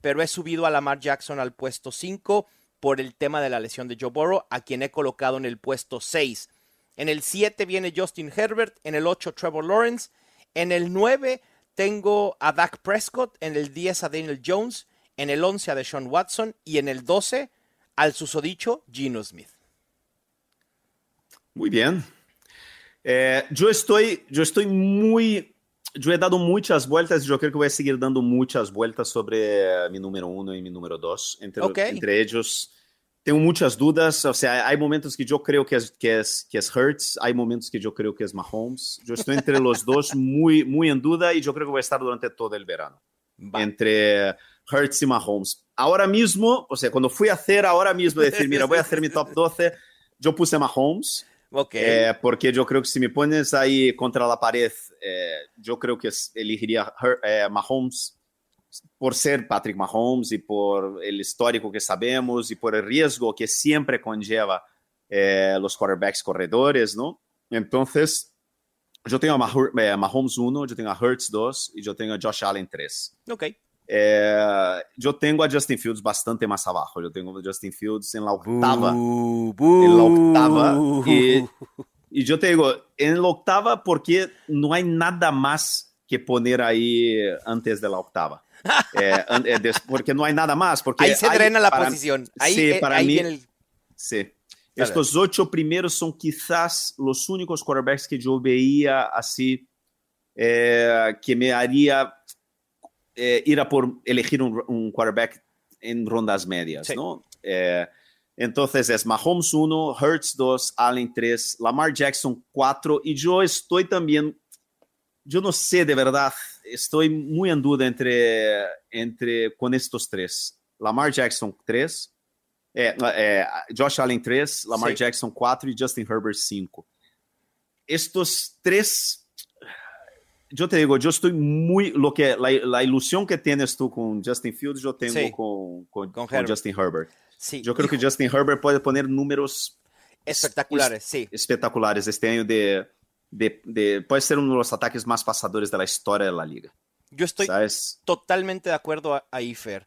pero 0.00 0.22
he 0.22 0.26
subido 0.26 0.66
a 0.66 0.70
Lamar 0.70 1.00
Jackson 1.00 1.40
al 1.40 1.52
puesto 1.52 1.92
5 1.92 2.46
por 2.80 3.00
el 3.00 3.14
tema 3.14 3.40
de 3.40 3.50
la 3.50 3.60
lesión 3.60 3.88
de 3.88 3.96
Joe 4.00 4.10
Burrow, 4.10 4.44
a 4.50 4.60
quien 4.62 4.82
he 4.82 4.90
colocado 4.90 5.36
en 5.36 5.44
el 5.44 5.58
puesto 5.58 6.00
6. 6.00 6.48
En 6.96 7.08
el 7.08 7.22
7 7.22 7.66
viene 7.66 7.92
Justin 7.94 8.32
Herbert, 8.34 8.78
en 8.84 8.94
el 8.94 9.06
8 9.06 9.34
Trevor 9.34 9.64
Lawrence, 9.64 10.10
en 10.54 10.72
el 10.72 10.92
9 10.92 11.42
tengo 11.74 12.36
a 12.40 12.52
Dak 12.52 12.78
Prescott, 12.78 13.36
en 13.40 13.56
el 13.56 13.72
10 13.72 14.04
a 14.04 14.08
Daniel 14.08 14.42
Jones, 14.44 14.86
en 15.16 15.30
el 15.30 15.44
11 15.44 15.70
a 15.70 15.74
Deshaun 15.74 16.06
Watson 16.06 16.56
y 16.64 16.78
en 16.78 16.88
el 16.88 17.04
12 17.04 17.50
al 17.96 18.14
susodicho 18.14 18.84
Gino 18.90 19.22
Smith. 19.22 19.59
Muy 21.54 21.70
bien. 21.70 22.04
Eh, 23.02 23.44
yo, 23.50 23.68
estoy, 23.68 24.24
yo 24.28 24.42
estoy 24.42 24.66
muy 24.66 25.54
yo 25.94 26.12
he 26.12 26.18
dado 26.18 26.38
muchas 26.38 26.88
vueltas 26.88 27.24
y 27.24 27.26
yo 27.26 27.38
creo 27.38 27.50
que 27.50 27.58
voy 27.58 27.66
a 27.66 27.70
seguir 27.70 27.98
dando 27.98 28.22
muchas 28.22 28.72
vueltas 28.72 29.08
sobre 29.08 29.88
mi 29.90 29.98
número 29.98 30.28
uno 30.28 30.54
y 30.54 30.62
mi 30.62 30.70
número 30.70 30.96
dos. 30.96 31.36
Entre, 31.40 31.62
okay. 31.62 31.90
entre 31.90 32.20
ellos, 32.20 32.72
tengo 33.22 33.38
muchas 33.38 33.76
dudas. 33.76 34.24
O 34.24 34.34
sea, 34.34 34.66
hay 34.68 34.76
momentos 34.76 35.16
que 35.16 35.24
yo 35.24 35.42
creo 35.42 35.66
que 35.66 35.76
es, 35.76 35.90
que, 35.90 36.20
es, 36.20 36.46
que 36.48 36.58
es 36.58 36.74
Hertz, 36.74 37.18
hay 37.20 37.34
momentos 37.34 37.70
que 37.70 37.80
yo 37.80 37.92
creo 37.92 38.14
que 38.14 38.24
es 38.24 38.32
Mahomes. 38.32 39.00
Yo 39.04 39.14
estoy 39.14 39.36
entre 39.36 39.58
los 39.58 39.84
dos 39.84 40.14
muy, 40.14 40.64
muy 40.64 40.90
en 40.90 41.02
duda 41.02 41.34
y 41.34 41.40
yo 41.40 41.52
creo 41.52 41.66
que 41.66 41.72
voy 41.72 41.80
a 41.80 41.80
estar 41.80 42.00
durante 42.00 42.30
todo 42.30 42.54
el 42.54 42.64
verano. 42.64 43.00
Va. 43.38 43.62
Entre 43.62 44.36
Hertz 44.70 45.02
y 45.02 45.06
Mahomes. 45.06 45.66
Ahora 45.74 46.06
mismo, 46.06 46.66
o 46.68 46.76
sea, 46.76 46.90
cuando 46.90 47.08
fui 47.08 47.28
a 47.28 47.34
hacer 47.34 47.66
ahora 47.66 47.94
mismo, 47.94 48.22
decir, 48.22 48.48
mira, 48.48 48.66
voy 48.66 48.78
a 48.78 48.82
hacer 48.82 49.00
mi 49.00 49.08
top 49.08 49.30
12, 49.32 49.72
yo 50.18 50.34
puse 50.34 50.58
Mahomes. 50.58 51.26
Okay. 51.52 51.82
Eh, 51.84 52.14
porque 52.22 52.52
yo 52.52 52.64
creo 52.64 52.80
que 52.80 52.88
si 52.88 53.00
me 53.00 53.08
pones 53.08 53.52
ahí 53.54 53.94
contra 53.96 54.26
la 54.26 54.38
pared, 54.38 54.72
eh, 55.02 55.38
yo 55.56 55.78
creo 55.78 55.98
que 55.98 56.10
elegiría 56.34 56.92
Her, 57.00 57.18
eh, 57.24 57.48
Mahomes 57.50 58.20
por 58.98 59.14
ser 59.14 59.48
Patrick 59.48 59.76
Mahomes 59.76 60.32
y 60.32 60.38
por 60.38 61.04
el 61.04 61.20
histórico 61.20 61.72
que 61.72 61.80
sabemos 61.80 62.50
y 62.50 62.56
por 62.56 62.74
el 62.74 62.84
riesgo 62.84 63.34
que 63.34 63.48
siempre 63.48 64.00
conlleva 64.00 64.62
eh, 65.08 65.56
los 65.60 65.76
quarterbacks 65.76 66.22
corredores, 66.22 66.96
¿no? 66.96 67.20
Entonces, 67.50 68.32
yo 69.04 69.18
tengo 69.18 69.34
a 69.34 69.96
Mahomes 69.96 70.38
1, 70.38 70.66
yo 70.66 70.76
tengo 70.76 70.90
a 70.90 70.98
Hurts 70.98 71.30
2 71.30 71.72
y 71.74 71.82
yo 71.82 71.96
tengo 71.96 72.14
a 72.14 72.18
Josh 72.20 72.44
Allen 72.44 72.68
3. 72.68 73.18
Ok. 73.30 73.44
Eh, 73.92 74.82
yo 74.96 75.16
tengo 75.16 75.42
a 75.42 75.50
Justin 75.50 75.76
Fields 75.76 76.00
bastante 76.00 76.46
más 76.46 76.64
abajo. 76.64 77.02
Yo 77.02 77.10
tengo 77.10 77.36
a 77.36 77.42
Justin 77.42 77.72
Fields 77.72 78.14
en 78.14 78.24
la 78.24 78.32
octava. 78.32 78.92
Uh, 78.92 79.52
uh, 79.58 79.84
en 79.84 79.96
la 79.96 80.02
octava. 80.04 81.10
Y, 81.10 81.44
y, 82.10 82.24
yo 82.24 82.38
te 82.38 82.50
digo, 82.50 82.72
en 82.96 83.20
la 83.20 83.26
octava 83.26 83.82
porque 83.82 84.30
no 84.46 84.72
hay 84.72 84.84
nada 84.84 85.32
más 85.32 85.92
que 86.06 86.20
poner 86.20 86.62
ahí 86.62 87.16
antes 87.44 87.80
de 87.80 87.88
la 87.88 87.98
octava. 87.98 88.44
eh, 89.00 89.24
porque 89.88 90.14
no 90.14 90.24
hay 90.24 90.34
nada 90.34 90.54
más. 90.54 90.84
Porque 90.84 91.06
ahí 91.06 91.16
se 91.16 91.26
hay, 91.26 91.38
drena 91.38 91.58
la 91.58 91.72
posición. 91.72 92.28
Ahí, 92.38 92.54
sí, 92.54 92.74
para 92.80 92.98
ahí 92.98 93.06
mí, 93.06 93.14
viene 93.14 93.28
el... 93.30 93.48
Sí. 93.96 94.32
Estos 94.76 95.16
ocho 95.16 95.50
primeros 95.50 95.94
son 95.94 96.16
quizás 96.16 96.94
los 96.96 97.28
únicos 97.28 97.64
quarterbacks 97.64 98.06
que 98.06 98.18
yo 98.18 98.40
veía 98.40 99.02
así 99.02 99.68
eh, 100.34 101.16
que 101.20 101.36
me 101.36 101.52
haría 101.52 102.14
eh, 103.14 103.42
ir 103.46 103.60
a 103.60 103.68
por 103.68 104.00
elegir 104.04 104.42
un, 104.42 104.62
un, 104.68 104.92
quarterback 104.92 105.42
en 105.80 106.06
rondas 106.06 106.46
medias, 106.46 106.86
sí. 106.86 106.94
¿no? 106.94 107.26
Eh, 107.42 107.86
entonces 108.36 108.88
es 108.88 109.04
Mahomes 109.04 109.52
1, 109.52 109.96
Hurts 110.00 110.36
2, 110.36 110.74
Allen 110.76 111.12
3, 111.12 111.58
Lamar 111.60 111.92
Jackson 111.92 112.42
4 112.52 113.02
y 113.04 113.14
yo 113.14 113.42
estoy 113.42 113.84
también, 113.84 114.38
yo 115.24 115.40
no 115.40 115.52
sé 115.52 115.84
de 115.84 115.94
verdad, 115.94 116.32
estoy 116.64 117.10
muy 117.10 117.50
en 117.50 117.60
duda 117.60 117.86
entre, 117.86 118.64
entre 118.90 119.54
con 119.56 119.74
estos 119.74 120.08
tres. 120.08 120.58
Lamar 120.78 121.12
Jackson 121.12 121.54
3, 121.64 122.14
eh, 122.72 122.96
eh, 123.14 123.44
Josh 123.76 124.00
Allen 124.00 124.22
3, 124.22 124.64
Lamar 124.66 124.90
Sí. 124.90 124.96
Jackson 124.96 125.30
4 125.30 125.70
y 125.70 125.74
Justin 125.78 126.06
Herbert 126.08 126.36
5. 126.36 126.86
Estos 127.86 128.58
tres, 128.62 129.19
yo 130.50 130.68
te 130.68 130.76
digo, 130.76 130.96
yo 130.96 131.10
estoy 131.10 131.32
muy, 131.32 131.90
lo 131.92 132.12
que, 132.12 132.36
la, 132.36 132.50
la 132.50 132.82
ilusión 132.82 133.26
que 133.26 133.38
tienes 133.38 133.76
tú 133.76 133.90
con 133.90 134.22
Justin 134.22 134.54
Fields, 134.54 134.80
yo 134.82 134.94
tengo 134.94 135.14
Sí. 135.14 135.30
con, 135.30 135.84
con, 135.86 136.10
Con 136.12 136.26
con 136.26 136.34
Herbert. 136.34 136.50
Justin 136.50 136.74
Herbert. 136.78 137.10
Sí, 137.38 137.62
Yo 137.62 137.74
creo 137.74 137.88
que 137.88 137.96
hijo, 137.96 138.04
Justin 138.04 138.30
Herbert 138.32 138.60
puede 138.60 138.80
poner 138.80 139.08
números 139.08 139.80
espectaculares, 140.26 141.02
sí. 141.04 141.28
espectaculares 141.30 142.06
este 142.06 142.28
año 142.28 142.44
de, 142.44 142.86
de, 143.30 143.60
de- 143.64 144.02
puede 144.02 144.20
ser 144.20 144.38
uno 144.38 144.52
de 144.52 144.58
los 144.58 144.72
ataques 144.72 145.06
más 145.06 145.24
pasadores 145.24 145.70
de 145.70 145.78
la 145.78 145.84
historia 145.84 146.26
de 146.26 146.32
la 146.32 146.44
liga. 146.44 146.72
Yo 147.10 147.24
estoy 147.24 147.46
¿Sabes? 147.46 148.00
totalmente 148.04 148.68
de 148.68 148.74
acuerdo 148.74 149.14
a- 149.14 149.26
ahí, 149.30 149.54
Fer. 149.54 149.86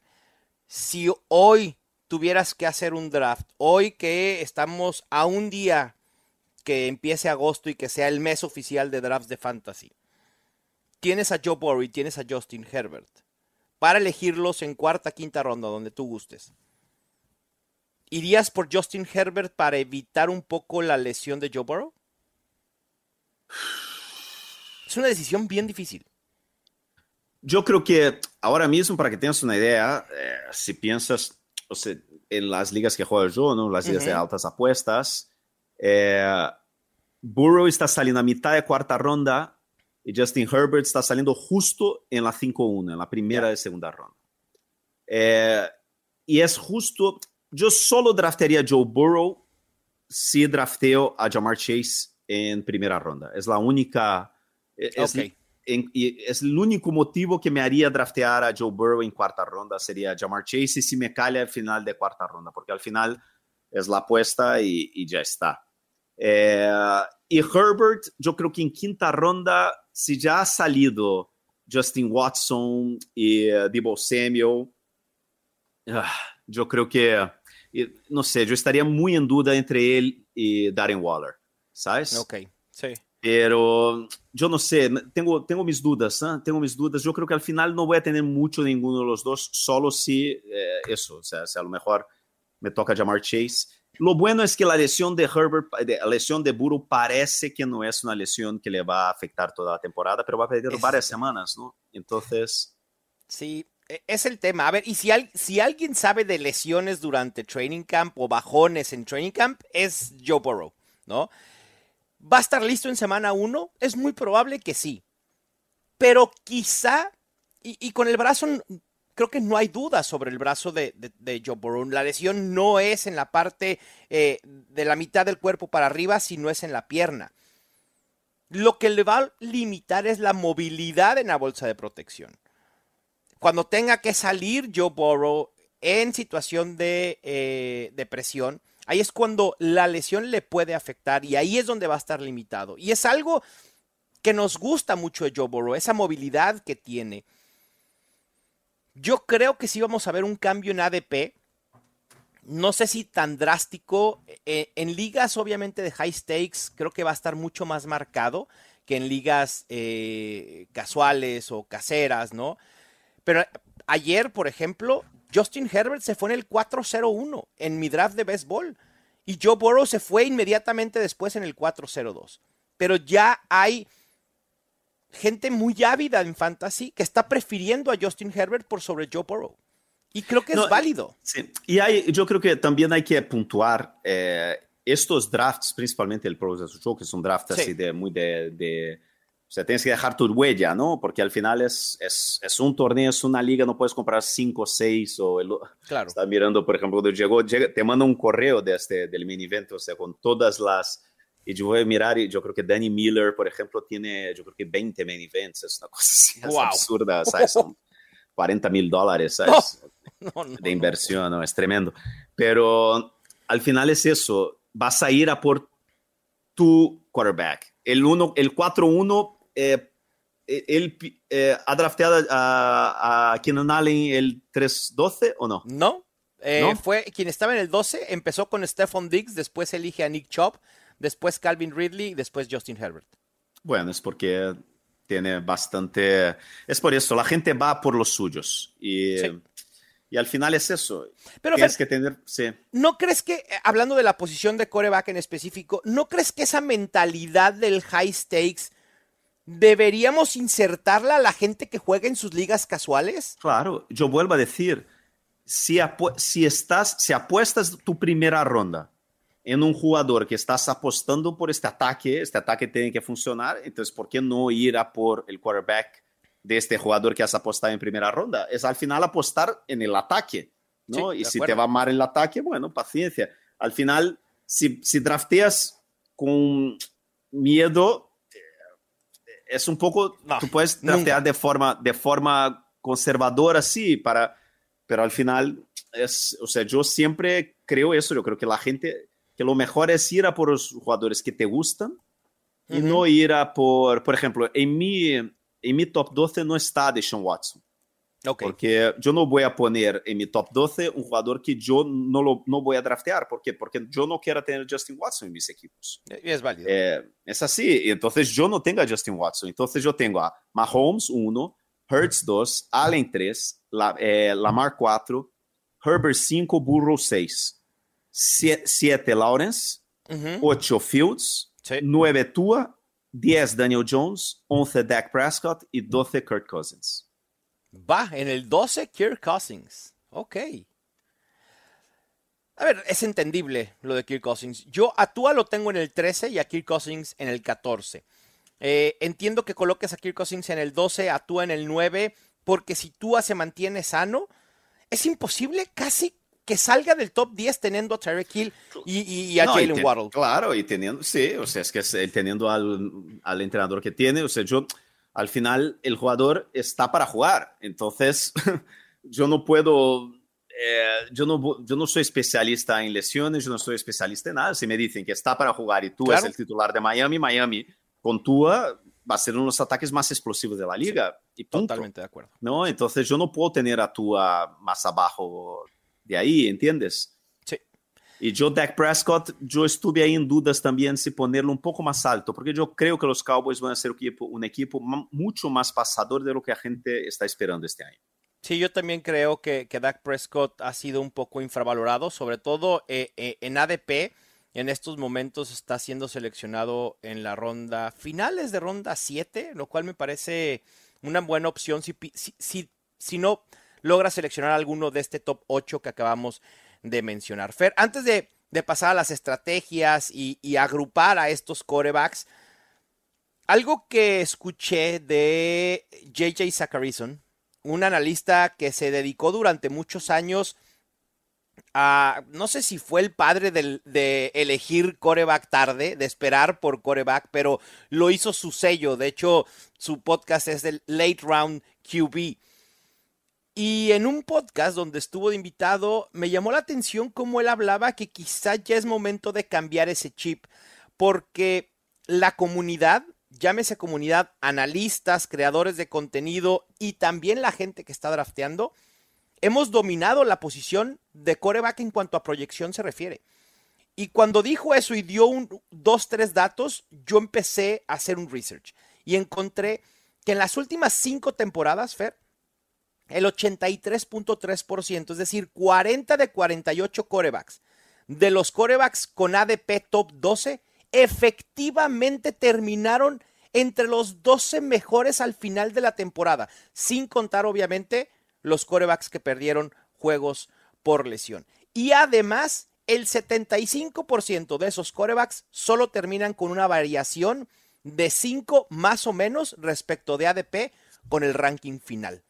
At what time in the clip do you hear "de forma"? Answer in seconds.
281.22-281.78, 281.82-282.66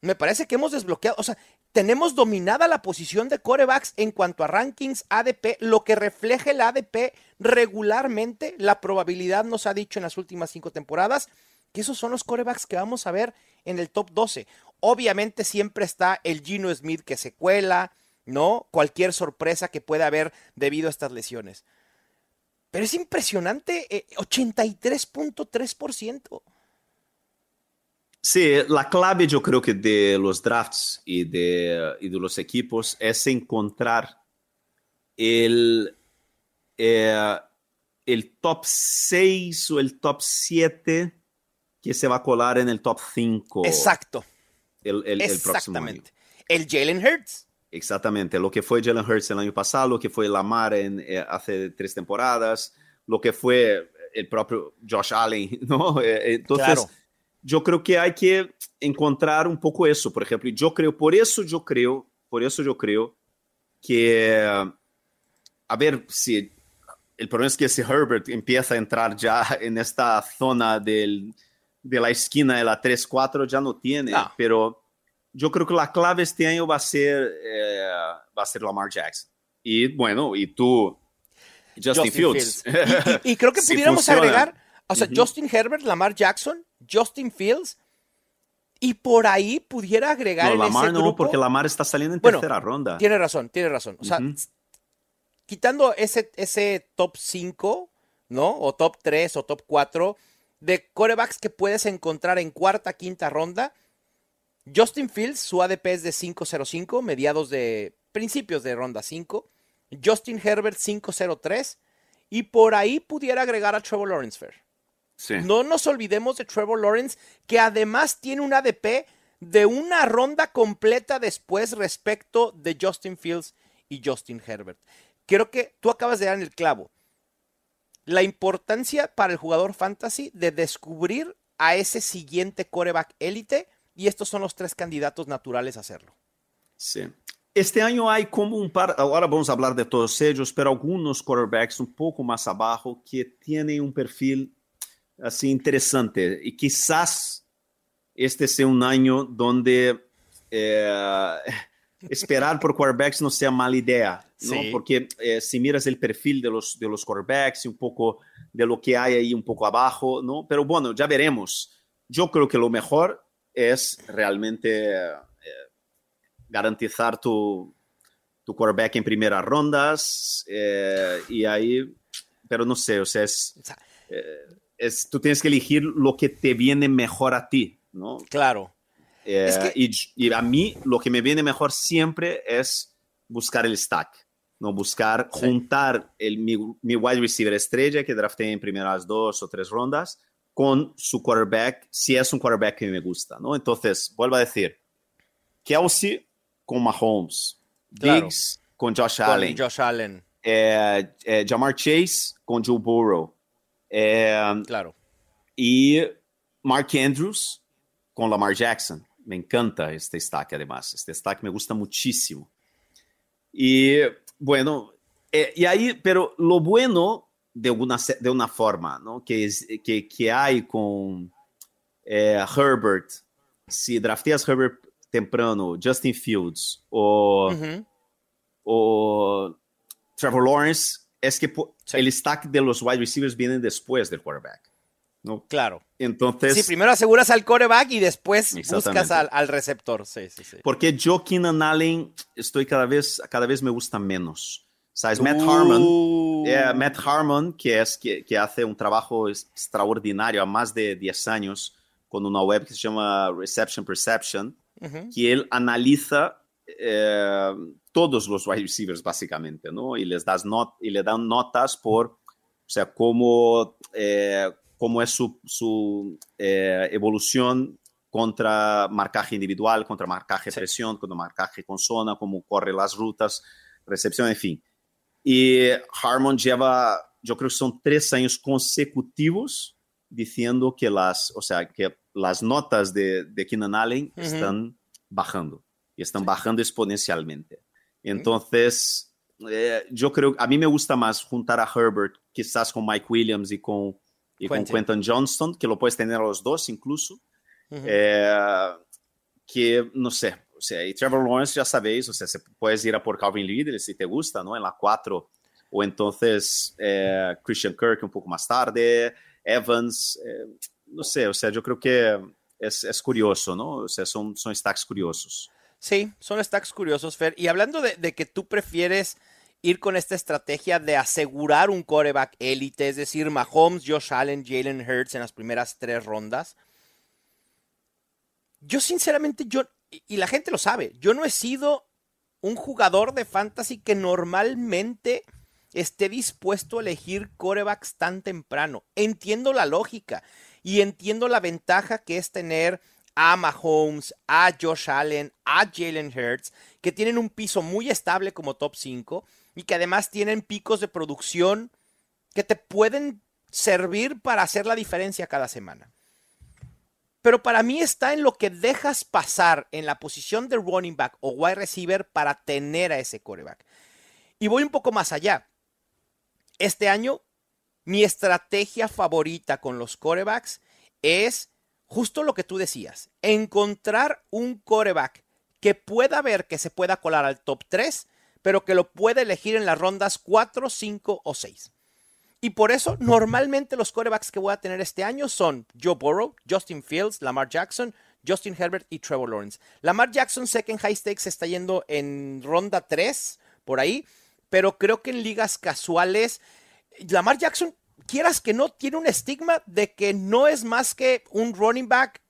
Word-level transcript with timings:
Me 0.00 0.14
parece 0.14 0.46
que 0.46 0.54
hemos 0.56 0.72
desbloqueado, 0.72 1.16
o 1.18 1.22
sea, 1.22 1.38
tenemos 1.72 2.14
dominada 2.14 2.68
la 2.68 2.82
posición 2.82 3.28
de 3.28 3.38
corebacks 3.38 3.92
en 3.96 4.10
cuanto 4.10 4.44
a 4.44 4.46
rankings 4.46 5.06
ADP, 5.08 5.56
lo 5.60 5.84
que 5.84 5.94
refleja 5.94 6.50
el 6.50 6.60
ADP 6.60 7.14
regularmente. 7.38 8.54
La 8.58 8.80
probabilidad 8.80 9.44
nos 9.44 9.66
ha 9.66 9.74
dicho 9.74 9.98
en 9.98 10.04
las 10.04 10.16
últimas 10.16 10.50
cinco 10.50 10.70
temporadas 10.70 11.28
que 11.72 11.82
esos 11.82 11.98
son 11.98 12.12
los 12.12 12.24
corebacks 12.24 12.66
que 12.66 12.76
vamos 12.76 13.06
a 13.06 13.10
ver 13.10 13.34
en 13.64 13.78
el 13.78 13.90
top 13.90 14.10
12. 14.12 14.46
Obviamente 14.80 15.44
siempre 15.44 15.84
está 15.84 16.18
el 16.24 16.42
Gino 16.42 16.74
Smith 16.74 17.02
que 17.02 17.18
se 17.18 17.34
cuela, 17.34 17.92
¿no? 18.24 18.68
Cualquier 18.70 19.12
sorpresa 19.12 19.68
que 19.68 19.82
pueda 19.82 20.06
haber 20.06 20.32
debido 20.54 20.88
a 20.88 20.90
estas 20.90 21.12
lesiones. 21.12 21.66
Pero 22.70 22.84
es 22.84 22.94
impresionante, 22.94 24.06
83.3%. 24.16 26.42
Sí, 28.28 28.54
la 28.66 28.88
clave 28.88 29.28
yo 29.28 29.40
creo 29.40 29.62
que 29.62 29.72
de 29.72 30.18
los 30.18 30.42
drafts 30.42 31.00
y 31.04 31.22
de, 31.22 31.94
y 32.00 32.08
de 32.08 32.18
los 32.18 32.38
equipos 32.38 32.96
es 32.98 33.24
encontrar 33.28 34.20
el, 35.16 35.96
eh, 36.76 37.38
el 38.04 38.36
top 38.40 38.64
6 38.64 39.70
o 39.70 39.78
el 39.78 40.00
top 40.00 40.22
7 40.22 41.22
que 41.80 41.94
se 41.94 42.08
va 42.08 42.16
a 42.16 42.22
colar 42.24 42.58
en 42.58 42.68
el 42.68 42.82
top 42.82 42.98
5. 43.14 43.64
Exacto. 43.64 44.24
El, 44.82 45.04
el, 45.06 45.20
Exactamente. 45.20 46.12
El, 46.48 46.66
Jalen 46.68 46.98
Hurts. 46.98 47.46
Exactamente. 47.70 48.40
Lo 48.40 48.50
que 48.50 48.60
fue 48.60 48.82
Jalen 48.82 49.08
Hurts 49.08 49.30
el 49.30 49.38
año 49.38 49.54
pasado, 49.54 49.90
lo 49.90 50.00
que 50.00 50.10
fue 50.10 50.28
Lamar 50.28 50.74
en, 50.74 50.98
eh, 50.98 51.24
hace 51.28 51.70
tres 51.70 51.94
temporadas, 51.94 52.74
lo 53.06 53.20
que 53.20 53.32
fue 53.32 53.88
el 54.12 54.28
propio 54.28 54.74
Josh 54.84 55.14
Allen, 55.14 55.60
¿no? 55.68 56.00
Eh, 56.00 56.34
entonces, 56.34 56.88
yo 57.42 57.62
creo 57.62 57.82
que 57.82 57.98
hay 57.98 58.14
que 58.14 58.54
encontrar 58.80 59.46
un 59.46 59.58
poco 59.58 59.86
eso. 59.86 60.12
Por 60.12 60.22
ejemplo, 60.22 60.50
yo 60.50 60.74
creo, 60.74 60.96
por 60.96 61.14
eso 61.14 61.42
yo 61.42 61.64
creo, 61.64 62.06
por 62.28 62.42
eso 62.42 62.62
yo 62.62 62.76
creo 62.76 63.16
que, 63.80 64.42
a 65.68 65.76
ver 65.76 66.04
si 66.08 66.52
el 67.16 67.28
problema 67.28 67.46
es 67.46 67.56
que 67.56 67.68
si 67.68 67.82
Herbert 67.82 68.28
empieza 68.28 68.74
a 68.74 68.78
entrar 68.78 69.16
ya 69.16 69.58
en 69.60 69.78
esta 69.78 70.22
zona 70.22 70.78
del 70.78 71.34
de 71.88 72.00
la 72.00 72.10
esquina 72.10 72.58
de 72.58 72.64
la 72.64 72.80
3-4 72.80 73.46
ya 73.46 73.60
no 73.60 73.76
tiene, 73.76 74.12
pero 74.36 74.82
yo 75.32 75.50
creo 75.50 75.66
que 75.66 75.74
la 75.74 75.92
clave 75.92 76.22
este 76.22 76.46
año 76.46 76.66
va 76.66 76.76
a 76.76 76.80
ser, 76.80 77.32
eh, 77.44 77.88
va 78.36 78.42
a 78.42 78.46
ser 78.46 78.62
Lamar 78.62 78.90
Jackson. 78.90 79.30
Y 79.62 79.88
bueno, 79.88 80.34
y 80.34 80.48
tú, 80.48 80.98
Justin, 81.82 82.12
Fields. 82.12 82.64
Y, 83.22 83.36
creo 83.36 83.52
que 83.52 83.60
pudiéramos 83.66 84.08
agregar, 84.08 84.54
o 84.88 84.94
sea, 84.94 85.08
Justin 85.14 85.48
Herbert, 85.50 85.82
Lamar 85.82 86.14
Jackson, 86.14 86.64
Justin 86.90 87.30
Fields, 87.30 87.78
y 88.78 88.94
por 88.94 89.26
ahí 89.26 89.60
pudiera 89.60 90.10
agregar 90.10 90.50
no, 90.50 90.56
Lamar 90.56 90.92
no, 90.92 91.16
porque 91.16 91.36
Lamar 91.36 91.66
está 91.66 91.84
saliendo 91.84 92.14
en 92.14 92.20
tercera 92.20 92.60
ronda. 92.60 92.98
Tiene 92.98 93.16
razón, 93.18 93.48
tiene 93.48 93.68
razón. 93.68 93.96
O 94.00 94.04
sea, 94.04 94.20
quitando 95.46 95.94
ese, 95.94 96.30
ese 96.36 96.90
top 96.94 97.16
5, 97.16 97.90
¿no? 98.28 98.58
O 98.58 98.74
top 98.74 98.98
3 99.02 99.36
o 99.36 99.44
top 99.44 99.62
4 99.66 100.16
de 100.60 100.90
corebacks 100.92 101.38
que 101.38 101.50
puedes 101.50 101.86
encontrar 101.86 102.38
en 102.38 102.50
cuarta, 102.50 102.92
quinta 102.92 103.30
ronda. 103.30 103.72
Justin 104.74 105.08
Fields, 105.08 105.40
su 105.40 105.62
ADP 105.62 105.86
es 105.86 106.02
de 106.02 106.10
5.05, 106.10 107.02
mediados 107.02 107.50
de 107.50 107.96
principios 108.12 108.62
de 108.62 108.74
ronda 108.74 109.02
5. 109.02 109.48
Justin 110.04 110.40
Herbert 110.42 110.76
5.03. 110.76 111.78
Y 112.28 112.44
por 112.44 112.74
ahí 112.74 112.98
pudiera 113.00 113.42
agregar 113.42 113.74
a 113.74 113.80
Trevor 113.80 114.08
Lawrence 114.08 114.38
Fair. 114.38 114.65
No 115.44 115.62
nos 115.62 115.86
olvidemos 115.86 116.36
de 116.36 116.44
Trevor 116.44 116.80
Lawrence, 116.80 117.18
que 117.46 117.58
además 117.58 118.20
tiene 118.20 118.42
un 118.42 118.52
ADP 118.52 119.06
de 119.40 119.66
una 119.66 120.06
ronda 120.06 120.52
completa 120.52 121.18
después 121.18 121.72
respecto 121.72 122.52
de 122.52 122.76
Justin 122.80 123.16
Fields 123.16 123.54
y 123.88 124.02
Justin 124.04 124.42
Herbert. 124.46 124.78
Creo 125.26 125.50
que 125.50 125.74
tú 125.80 125.90
acabas 125.90 126.18
de 126.18 126.26
dar 126.26 126.36
en 126.36 126.42
el 126.42 126.50
clavo 126.50 126.90
la 128.04 128.22
importancia 128.22 129.12
para 129.14 129.32
el 129.32 129.38
jugador 129.38 129.74
fantasy 129.74 130.30
de 130.32 130.52
descubrir 130.52 131.36
a 131.58 131.74
ese 131.74 132.00
siguiente 132.00 132.66
coreback 132.66 133.14
élite 133.18 133.68
y 133.94 134.06
estos 134.06 134.28
son 134.28 134.42
los 134.42 134.54
tres 134.54 134.74
candidatos 134.74 135.26
naturales 135.26 135.76
a 135.76 135.80
hacerlo. 135.80 136.14
Sí. 136.76 137.08
Este 137.52 137.82
año 137.82 138.08
hay 138.08 138.26
como 138.26 138.58
un 138.58 138.70
par, 138.70 138.94
ahora 138.98 139.26
vamos 139.26 139.48
a 139.48 139.52
hablar 139.52 139.74
de 139.74 139.86
todos 139.86 140.20
ellos, 140.20 140.52
pero 140.52 140.70
algunos 140.70 141.22
quarterbacks 141.22 141.80
un 141.80 141.92
poco 141.92 142.22
más 142.22 142.46
abajo 142.46 143.02
que 143.10 143.24
tienen 143.24 143.80
un 143.80 143.92
perfil 143.92 144.54
así 145.22 145.50
interesante 145.50 146.40
y 146.42 146.56
quizás 146.56 147.46
este 148.14 148.48
sea 148.48 148.66
un 148.66 148.82
año 148.82 149.24
donde 149.24 149.98
eh, 150.50 151.36
esperar 152.08 152.58
por 152.60 152.74
quarterbacks 152.74 153.22
no 153.22 153.30
sea 153.30 153.50
mala 153.50 153.76
idea, 153.76 154.30
¿no? 154.42 154.56
Porque 154.72 155.08
eh, 155.18 155.40
si 155.40 155.60
miras 155.60 155.86
el 155.86 155.98
perfil 155.98 156.40
de 156.40 156.50
los, 156.50 156.78
de 156.78 156.88
los 156.88 157.04
quarterbacks 157.04 157.64
y 157.64 157.68
un 157.68 157.76
poco 157.76 158.20
de 158.52 158.66
lo 158.66 158.80
que 158.80 158.96
hay 158.96 159.14
ahí 159.14 159.34
un 159.34 159.42
poco 159.42 159.66
abajo, 159.66 160.22
¿no? 160.22 160.46
Pero 160.48 160.64
bueno, 160.64 160.94
ya 160.94 161.06
veremos. 161.06 161.72
Yo 162.08 162.30
creo 162.30 162.48
que 162.48 162.58
lo 162.58 162.70
mejor 162.70 163.24
es 163.52 163.98
realmente 164.06 164.94
eh, 164.94 165.12
garantizar 166.48 167.18
tu, 167.18 167.74
tu 168.44 168.54
quarterback 168.54 168.96
en 168.96 169.04
primeras 169.04 169.44
rondas 169.44 170.44
eh, 170.46 171.20
y 171.28 171.44
ahí, 171.44 171.94
pero 172.48 172.64
no 172.64 172.76
sé, 172.76 173.00
o 173.00 173.04
sea, 173.04 173.24
es, 173.24 173.60
es, 174.78 175.08
tú 175.10 175.20
tienes 175.20 175.42
que 175.42 175.48
elegir 175.48 175.82
lo 175.82 176.16
que 176.16 176.28
te 176.28 176.54
viene 176.54 176.88
mejor 176.88 177.34
a 177.34 177.48
ti, 177.48 177.80
¿no? 177.92 178.18
Claro. 178.28 178.74
Eh, 179.24 179.72
y, 179.74 180.32
a 180.32 180.40
mí 180.40 180.76
lo 180.84 181.00
que 181.00 181.10
me 181.10 181.20
viene 181.20 181.42
mejor 181.42 181.72
siempre 181.72 182.42
es 182.46 182.96
buscar 183.26 183.66
el 183.66 183.76
stack, 183.76 184.08
no 184.60 184.72
buscar 184.72 185.28
juntar 185.32 186.14
el, 186.16 186.38
mi, 186.38 186.54
wide 186.94 187.20
receiver 187.20 187.52
estrella 187.52 188.04
que 188.04 188.14
drafté 188.14 188.52
en 188.52 188.60
primeras 188.60 189.04
dos 189.04 189.42
o 189.42 189.48
tres 189.48 189.68
rondas 189.68 190.20
con 190.54 190.94
su 190.96 191.22
quarterback, 191.22 191.88
si 191.90 192.16
es 192.16 192.32
un 192.32 192.38
quarterback 192.38 192.76
que 192.76 192.86
me 192.86 193.00
gusta, 193.00 193.38
¿no? 193.40 193.56
Entonces, 193.56 194.14
vuelvo 194.16 194.36
a 194.36 194.40
decir, 194.40 194.78
Kelsey 195.64 196.24
con 196.64 196.82
Mahomes, 196.82 197.60
Diggs 197.90 198.62
con 198.76 198.94
Josh 198.94 199.22
Allen, 199.22 199.56
Josh 199.58 199.80
Allen. 199.80 200.22
Eh, 200.42 201.14
eh, 201.24 201.44
Jamar 201.46 201.74
Chase 201.74 202.34
con 202.44 202.62
Joe 202.64 202.78
Burrow, 202.78 203.35
claro. 203.88 204.94
y 205.54 206.00
Mark 206.62 206.88
Andrews 206.94 207.62
con 208.12 208.30
Lamar 208.30 208.54
Jackson. 208.54 209.06
Me 209.24 209.36
encanta 209.36 209.92
este 209.92 210.18
stack, 210.18 210.54
además. 210.54 210.94
Este 210.94 211.12
stack 211.12 211.42
me 211.42 211.50
gusta 211.50 211.74
muchísimo. 211.74 212.50
Y 213.52 213.98
bueno, 214.38 214.92
eh, 215.32 215.52
y 215.56 215.64
ahí, 215.64 215.94
pero 215.94 216.34
lo 216.38 216.60
bueno 216.60 217.28
de 217.52 217.70
una, 217.70 217.96
de 218.20 218.30
una 218.30 218.48
forma, 218.48 218.98
¿no? 218.98 219.24
Que, 219.24 219.44
es, 219.44 219.66
que, 219.82 220.06
que 220.06 220.30
hay 220.30 220.66
con 220.66 221.32
eh, 222.04 222.44
Herbert, 222.56 223.10
si 223.66 223.98
drafteas 223.98 224.48
Herbert 224.48 224.86
temprano, 225.10 225.76
Justin 225.82 226.14
Fields 226.14 226.84
o, 226.90 227.50
o 228.64 229.56
Trevor 230.16 230.44
Lawrence, 230.44 231.00
es 231.20 231.38
que 231.38 231.52
el 231.92 232.12
stack 232.12 232.46
de 232.46 232.60
los 232.60 232.82
wide 232.82 232.98
receivers 232.98 233.36
viene 233.36 233.58
después 233.58 234.10
del 234.10 234.22
quarterback. 234.22 234.70
¿no? 235.26 235.44
Claro. 235.48 235.82
Entonces. 235.98 236.54
Sí, 236.54 236.62
primero 236.62 236.90
aseguras 236.90 237.30
al 237.30 237.44
coreback 237.44 237.90
y 237.90 238.00
después 238.00 238.54
buscas 238.70 239.10
al, 239.10 239.48
receptor. 239.48 240.06
Sí, 240.06 240.30
sí, 240.30 240.44
sí. 240.44 240.58
Porque 240.62 240.96
yo, 240.96 241.22
Keenan 241.24 241.60
Allen, 241.62 242.14
estoy 242.36 242.64
cada 242.64 242.86
vez, 242.86 243.20
cada 243.28 243.46
vez 243.46 243.62
me 243.62 243.70
gusta 243.70 243.98
menos. 243.98 244.62
¿Sabes? 244.92 245.20
Matt 245.20 245.42
Harmon, 245.42 246.46
eh, 246.46 246.72
Matt 246.74 246.96
Harmon, 247.04 247.52
que, 247.52 247.82
es, 247.82 247.98
que, 247.98 248.24
que, 248.24 248.38
hace 248.38 248.64
un 248.64 248.74
trabajo 248.74 249.28
extraordinario 249.28 250.40
a 250.40 250.46
más 250.46 250.72
de 250.72 250.96
10 250.96 251.28
años 251.28 251.76
con 252.08 252.24
una 252.24 252.42
web 252.42 252.64
que 252.64 252.72
se 252.72 252.80
llama 252.80 253.30
Reception 253.36 253.84
Perception, 253.84 254.56
que 255.14 255.32
él 255.32 255.46
analiza 255.50 256.40
eh, 256.66 257.54
todos 257.92 258.28
los 258.28 258.46
wide 258.46 258.62
receivers 258.62 259.02
básicamente, 259.02 259.70
¿no? 259.72 259.96
Y 259.96 260.04
les 260.04 260.24
das 260.24 260.44
not 260.44 260.74
y 260.80 260.90
le 260.90 261.02
dan 261.02 261.26
notas 261.28 261.76
por, 261.76 262.06
o 262.06 262.18
sea, 262.68 262.92
cómo, 262.92 263.78
eh, 263.92 264.50
cómo 264.76 265.00
es 265.00 265.10
su, 265.10 265.40
su 265.44 266.18
evolución 266.36 267.78
contra 268.10 268.88
marcaje 268.90 269.34
individual, 269.34 269.84
contra 269.84 270.06
marcaje 270.06 270.50
sí. 270.50 270.58
presión, 270.58 270.96
contra 270.96 271.16
marcaje 271.16 271.64
con 271.64 271.78
zona, 271.78 272.16
cómo 272.18 272.42
corre 272.42 272.72
las 272.72 272.94
rutas, 272.94 273.42
recepción, 273.84 274.28
en 274.28 274.36
fin. 274.36 274.64
Y 275.22 275.68
Harmon 276.02 276.38
lleva, 276.38 276.98
yo 277.20 277.36
creo 277.36 277.48
que 277.48 277.54
son 277.54 277.80
tres 277.82 278.12
años 278.12 278.38
consecutivos 278.38 279.76
diciendo 280.08 280.74
que 280.76 280.88
las, 280.88 281.32
o 281.36 281.42
sea, 281.42 281.68
que 281.68 281.98
las 282.14 282.42
notas 282.42 282.94
de, 282.94 283.24
de 283.24 283.46
Keenan 283.46 283.74
Allen 283.74 284.12
uh 284.16 284.20
-huh. 284.20 284.22
están 284.22 284.78
bajando 285.08 285.65
y 285.96 286.02
están 286.02 286.22
sí. 286.22 286.26
bajando 286.26 286.62
exponencialmente. 286.62 287.60
Entonces, 288.02 289.14
eh, 289.50 289.84
yo 289.90 290.12
creo, 290.12 290.34
a 290.38 290.46
mí 290.46 290.58
me 290.58 290.66
gusta 290.66 290.94
más 290.96 291.22
juntar 291.24 291.58
a 291.60 291.68
Herbert 291.72 292.14
quizás 292.32 292.72
con 292.72 292.86
Mike 292.86 293.06
Williams 293.08 293.50
y 293.50 293.58
con, 293.58 293.98
y 294.38 294.48
Quentin. 294.48 294.64
con 294.64 294.84
Quentin 294.86 295.02
Johnston, 295.04 295.54
que 295.54 295.66
lo 295.66 295.78
puedes 295.78 295.96
tener 295.96 296.16
a 296.16 296.24
los 296.24 296.42
dos 296.42 296.68
incluso, 296.68 297.14
uh 297.14 297.76
-huh. 297.76 297.84
eh, 297.84 298.76
que, 299.46 299.90
no 299.94 300.10
sé, 300.10 300.36
o 300.56 300.60
sea, 300.60 300.84
y 300.86 300.94
Trevor 300.94 301.28
Lawrence 301.28 301.54
ya 301.54 301.64
sabéis, 301.64 302.08
o 302.08 302.12
sea, 302.12 302.26
se 302.26 302.40
puedes 302.58 302.84
ir 302.84 302.94
a 302.94 303.02
por 303.02 303.18
Calvin 303.18 303.46
Ridley 303.46 303.78
si 303.78 303.94
te 303.94 304.04
gusta, 304.04 304.42
¿no? 304.42 304.56
En 304.56 304.62
la 304.62 304.74
4, 304.78 305.30
o 305.70 305.82
entonces 305.82 306.74
eh, 306.78 307.36
Christian 307.42 307.76
Kirk 307.78 308.02
un 308.02 308.10
poco 308.10 308.28
más 308.28 308.46
tarde, 308.46 309.14
Evans, 309.44 310.18
eh, 310.24 310.56
no 310.86 311.04
sé, 311.04 311.28
o 311.28 311.34
sea, 311.34 311.50
yo 311.50 311.62
creo 311.62 311.78
que 311.78 312.18
es, 312.58 312.84
es, 312.84 313.02
curioso, 313.02 313.54
¿no? 313.54 313.70
O 313.78 313.88
sea, 313.88 314.06
son, 314.06 314.36
son 314.36 314.54
stacks 314.54 314.84
curiosos. 314.84 315.50
Sí, 315.78 316.12
son 316.18 316.42
stacks 316.42 316.72
curiosos, 316.72 317.16
Fer. 317.16 317.34
Y 317.36 317.48
hablando 317.48 317.80
de, 317.80 318.14
que 318.14 318.26
tú 318.26 318.46
prefieres 318.46 319.18
ir 319.62 319.78
con 319.78 319.96
esta 319.96 320.14
estrategia 320.14 320.78
de 320.78 320.96
asegurar 320.96 321.70
un 321.70 321.82
coreback 321.82 322.36
élite, 322.38 322.88
es 322.88 322.96
decir, 322.96 323.30
Mahomes, 323.30 323.84
Josh 323.86 324.12
Allen, 324.12 324.44
Jalen 324.44 324.80
Hurts 324.80 325.14
en 325.14 325.20
las 325.20 325.32
primeras 325.32 325.78
tres 325.78 326.04
rondas. 326.04 326.56
Yo 328.60 328.80
sinceramente, 328.80 329.44
yo, 329.46 329.64
y 329.90 330.16
la 330.16 330.26
gente 330.26 330.50
lo 330.50 330.58
sabe, 330.58 330.92
yo 330.98 331.14
no 331.14 331.24
he 331.24 331.30
sido 331.30 331.86
un 332.40 332.56
jugador 332.56 333.12
de 333.12 333.24
fantasy 333.24 333.78
que 333.78 333.94
normalmente 333.94 335.24
esté 335.72 336.08
dispuesto 336.08 336.78
a 336.78 336.80
elegir 336.80 337.30
corebacks 337.36 337.96
tan 337.96 338.22
temprano. 338.22 338.84
Entiendo 338.94 339.52
la 339.52 339.66
lógica 339.66 340.22
y 340.62 340.80
entiendo 340.80 341.28
la 341.28 341.40
ventaja 341.40 341.98
que 341.98 342.16
es 342.16 342.30
tener 342.30 342.80
a 343.16 343.36
Mahomes, 343.36 344.14
a 344.28 344.52
Josh 344.60 344.88
Allen, 344.88 345.32
a 345.44 345.66
Jalen 345.66 346.12
Hurts, 346.16 346.52
que 346.80 346.92
tienen 346.92 347.18
un 347.18 347.28
piso 347.28 347.62
muy 347.62 347.90
estable 347.90 348.32
como 348.32 348.54
top 348.54 348.76
5 348.76 349.24
y 349.56 349.64
que 349.64 349.74
además 349.74 350.10
tienen 350.10 350.42
picos 350.42 350.78
de 350.78 350.86
producción 350.86 351.72
que 352.34 352.44
te 352.44 352.54
pueden 352.54 353.22
servir 353.50 354.20
para 354.20 354.42
hacer 354.42 354.66
la 354.66 354.76
diferencia 354.76 355.26
cada 355.26 355.48
semana 355.48 355.90
pero 357.26 357.42
para 357.42 357.64
mí 357.64 357.80
está 357.80 358.12
en 358.12 358.22
lo 358.22 358.34
que 358.34 358.50
dejas 358.50 359.04
pasar 359.04 359.66
en 359.72 359.84
la 359.84 359.98
posición 359.98 360.48
de 360.48 360.58
running 360.58 360.94
back 360.94 361.16
o 361.18 361.30
wide 361.30 361.56
receiver 361.56 362.08
para 362.08 362.44
tener 362.44 362.92
a 362.92 363.00
ese 363.00 363.18
coreback. 363.18 363.66
Y 364.38 364.46
voy 364.46 364.62
un 364.62 364.68
poco 364.68 364.92
más 364.92 365.10
allá. 365.10 365.48
Este 366.60 366.88
año, 366.88 367.22
mi 367.84 368.04
estrategia 368.04 368.86
favorita 368.86 369.60
con 369.60 369.76
los 369.76 369.96
corebacks 369.96 370.60
es 371.02 371.50
justo 371.86 372.22
lo 372.22 372.34
que 372.34 372.44
tú 372.44 372.58
decías, 372.58 373.10
encontrar 373.22 374.24
un 374.30 374.58
coreback 374.58 375.24
que 375.60 375.74
pueda 375.74 376.22
ver 376.22 376.46
que 376.46 376.58
se 376.58 376.70
pueda 376.70 376.98
colar 376.98 377.24
al 377.24 377.40
top 377.40 377.64
3, 377.68 378.06
pero 378.42 378.64
que 378.64 378.74
lo 378.74 378.92
pueda 378.92 379.22
elegir 379.22 379.56
en 379.56 379.66
las 379.66 379.78
rondas 379.78 380.18
4, 380.18 380.70
5 380.70 381.22
o 381.24 381.34
6. 381.34 381.72
Y 382.40 382.50
por 382.50 382.70
eso, 382.70 382.96
normalmente 383.00 383.76
los 383.76 383.92
corebacks 383.92 384.30
que 384.30 384.38
voy 384.38 384.52
a 384.52 384.58
tener 384.58 384.80
este 384.80 385.02
año 385.02 385.28
son 385.28 385.66
Joe 385.82 385.94
Burrow, 385.94 386.36
Justin 386.48 386.82
Fields, 386.82 387.22
Lamar 387.22 387.48
Jackson, 387.48 387.94
Justin 388.26 388.54
Herbert 388.58 388.86
y 388.90 388.98
Trevor 388.98 389.30
Lawrence. 389.30 389.58
Lamar 389.80 390.10
Jackson 390.10 390.46
sé 390.46 390.62
que 390.62 390.72
en 390.72 390.78
high 390.78 390.94
stakes 390.94 391.28
está 391.28 391.46
yendo 391.46 391.84
en 391.88 392.42
ronda 392.44 392.82
3, 392.82 393.40
por 393.64 393.80
ahí, 393.80 394.04
pero 394.50 394.78
creo 394.78 395.02
que 395.02 395.10
en 395.10 395.22
ligas 395.22 395.58
casuales, 395.58 396.40
Lamar 397.08 397.38
Jackson, 397.38 397.74
quieras 398.06 398.40
que 398.40 398.54
no, 398.54 398.68
tiene 398.70 398.96
un 398.96 399.06
estigma 399.06 399.62
de 399.66 399.92
que 399.92 400.14
no 400.14 400.48
es 400.48 400.64
más 400.64 400.94
que 400.94 401.24
un 401.30 401.54
running 401.54 401.88
back 401.88 402.22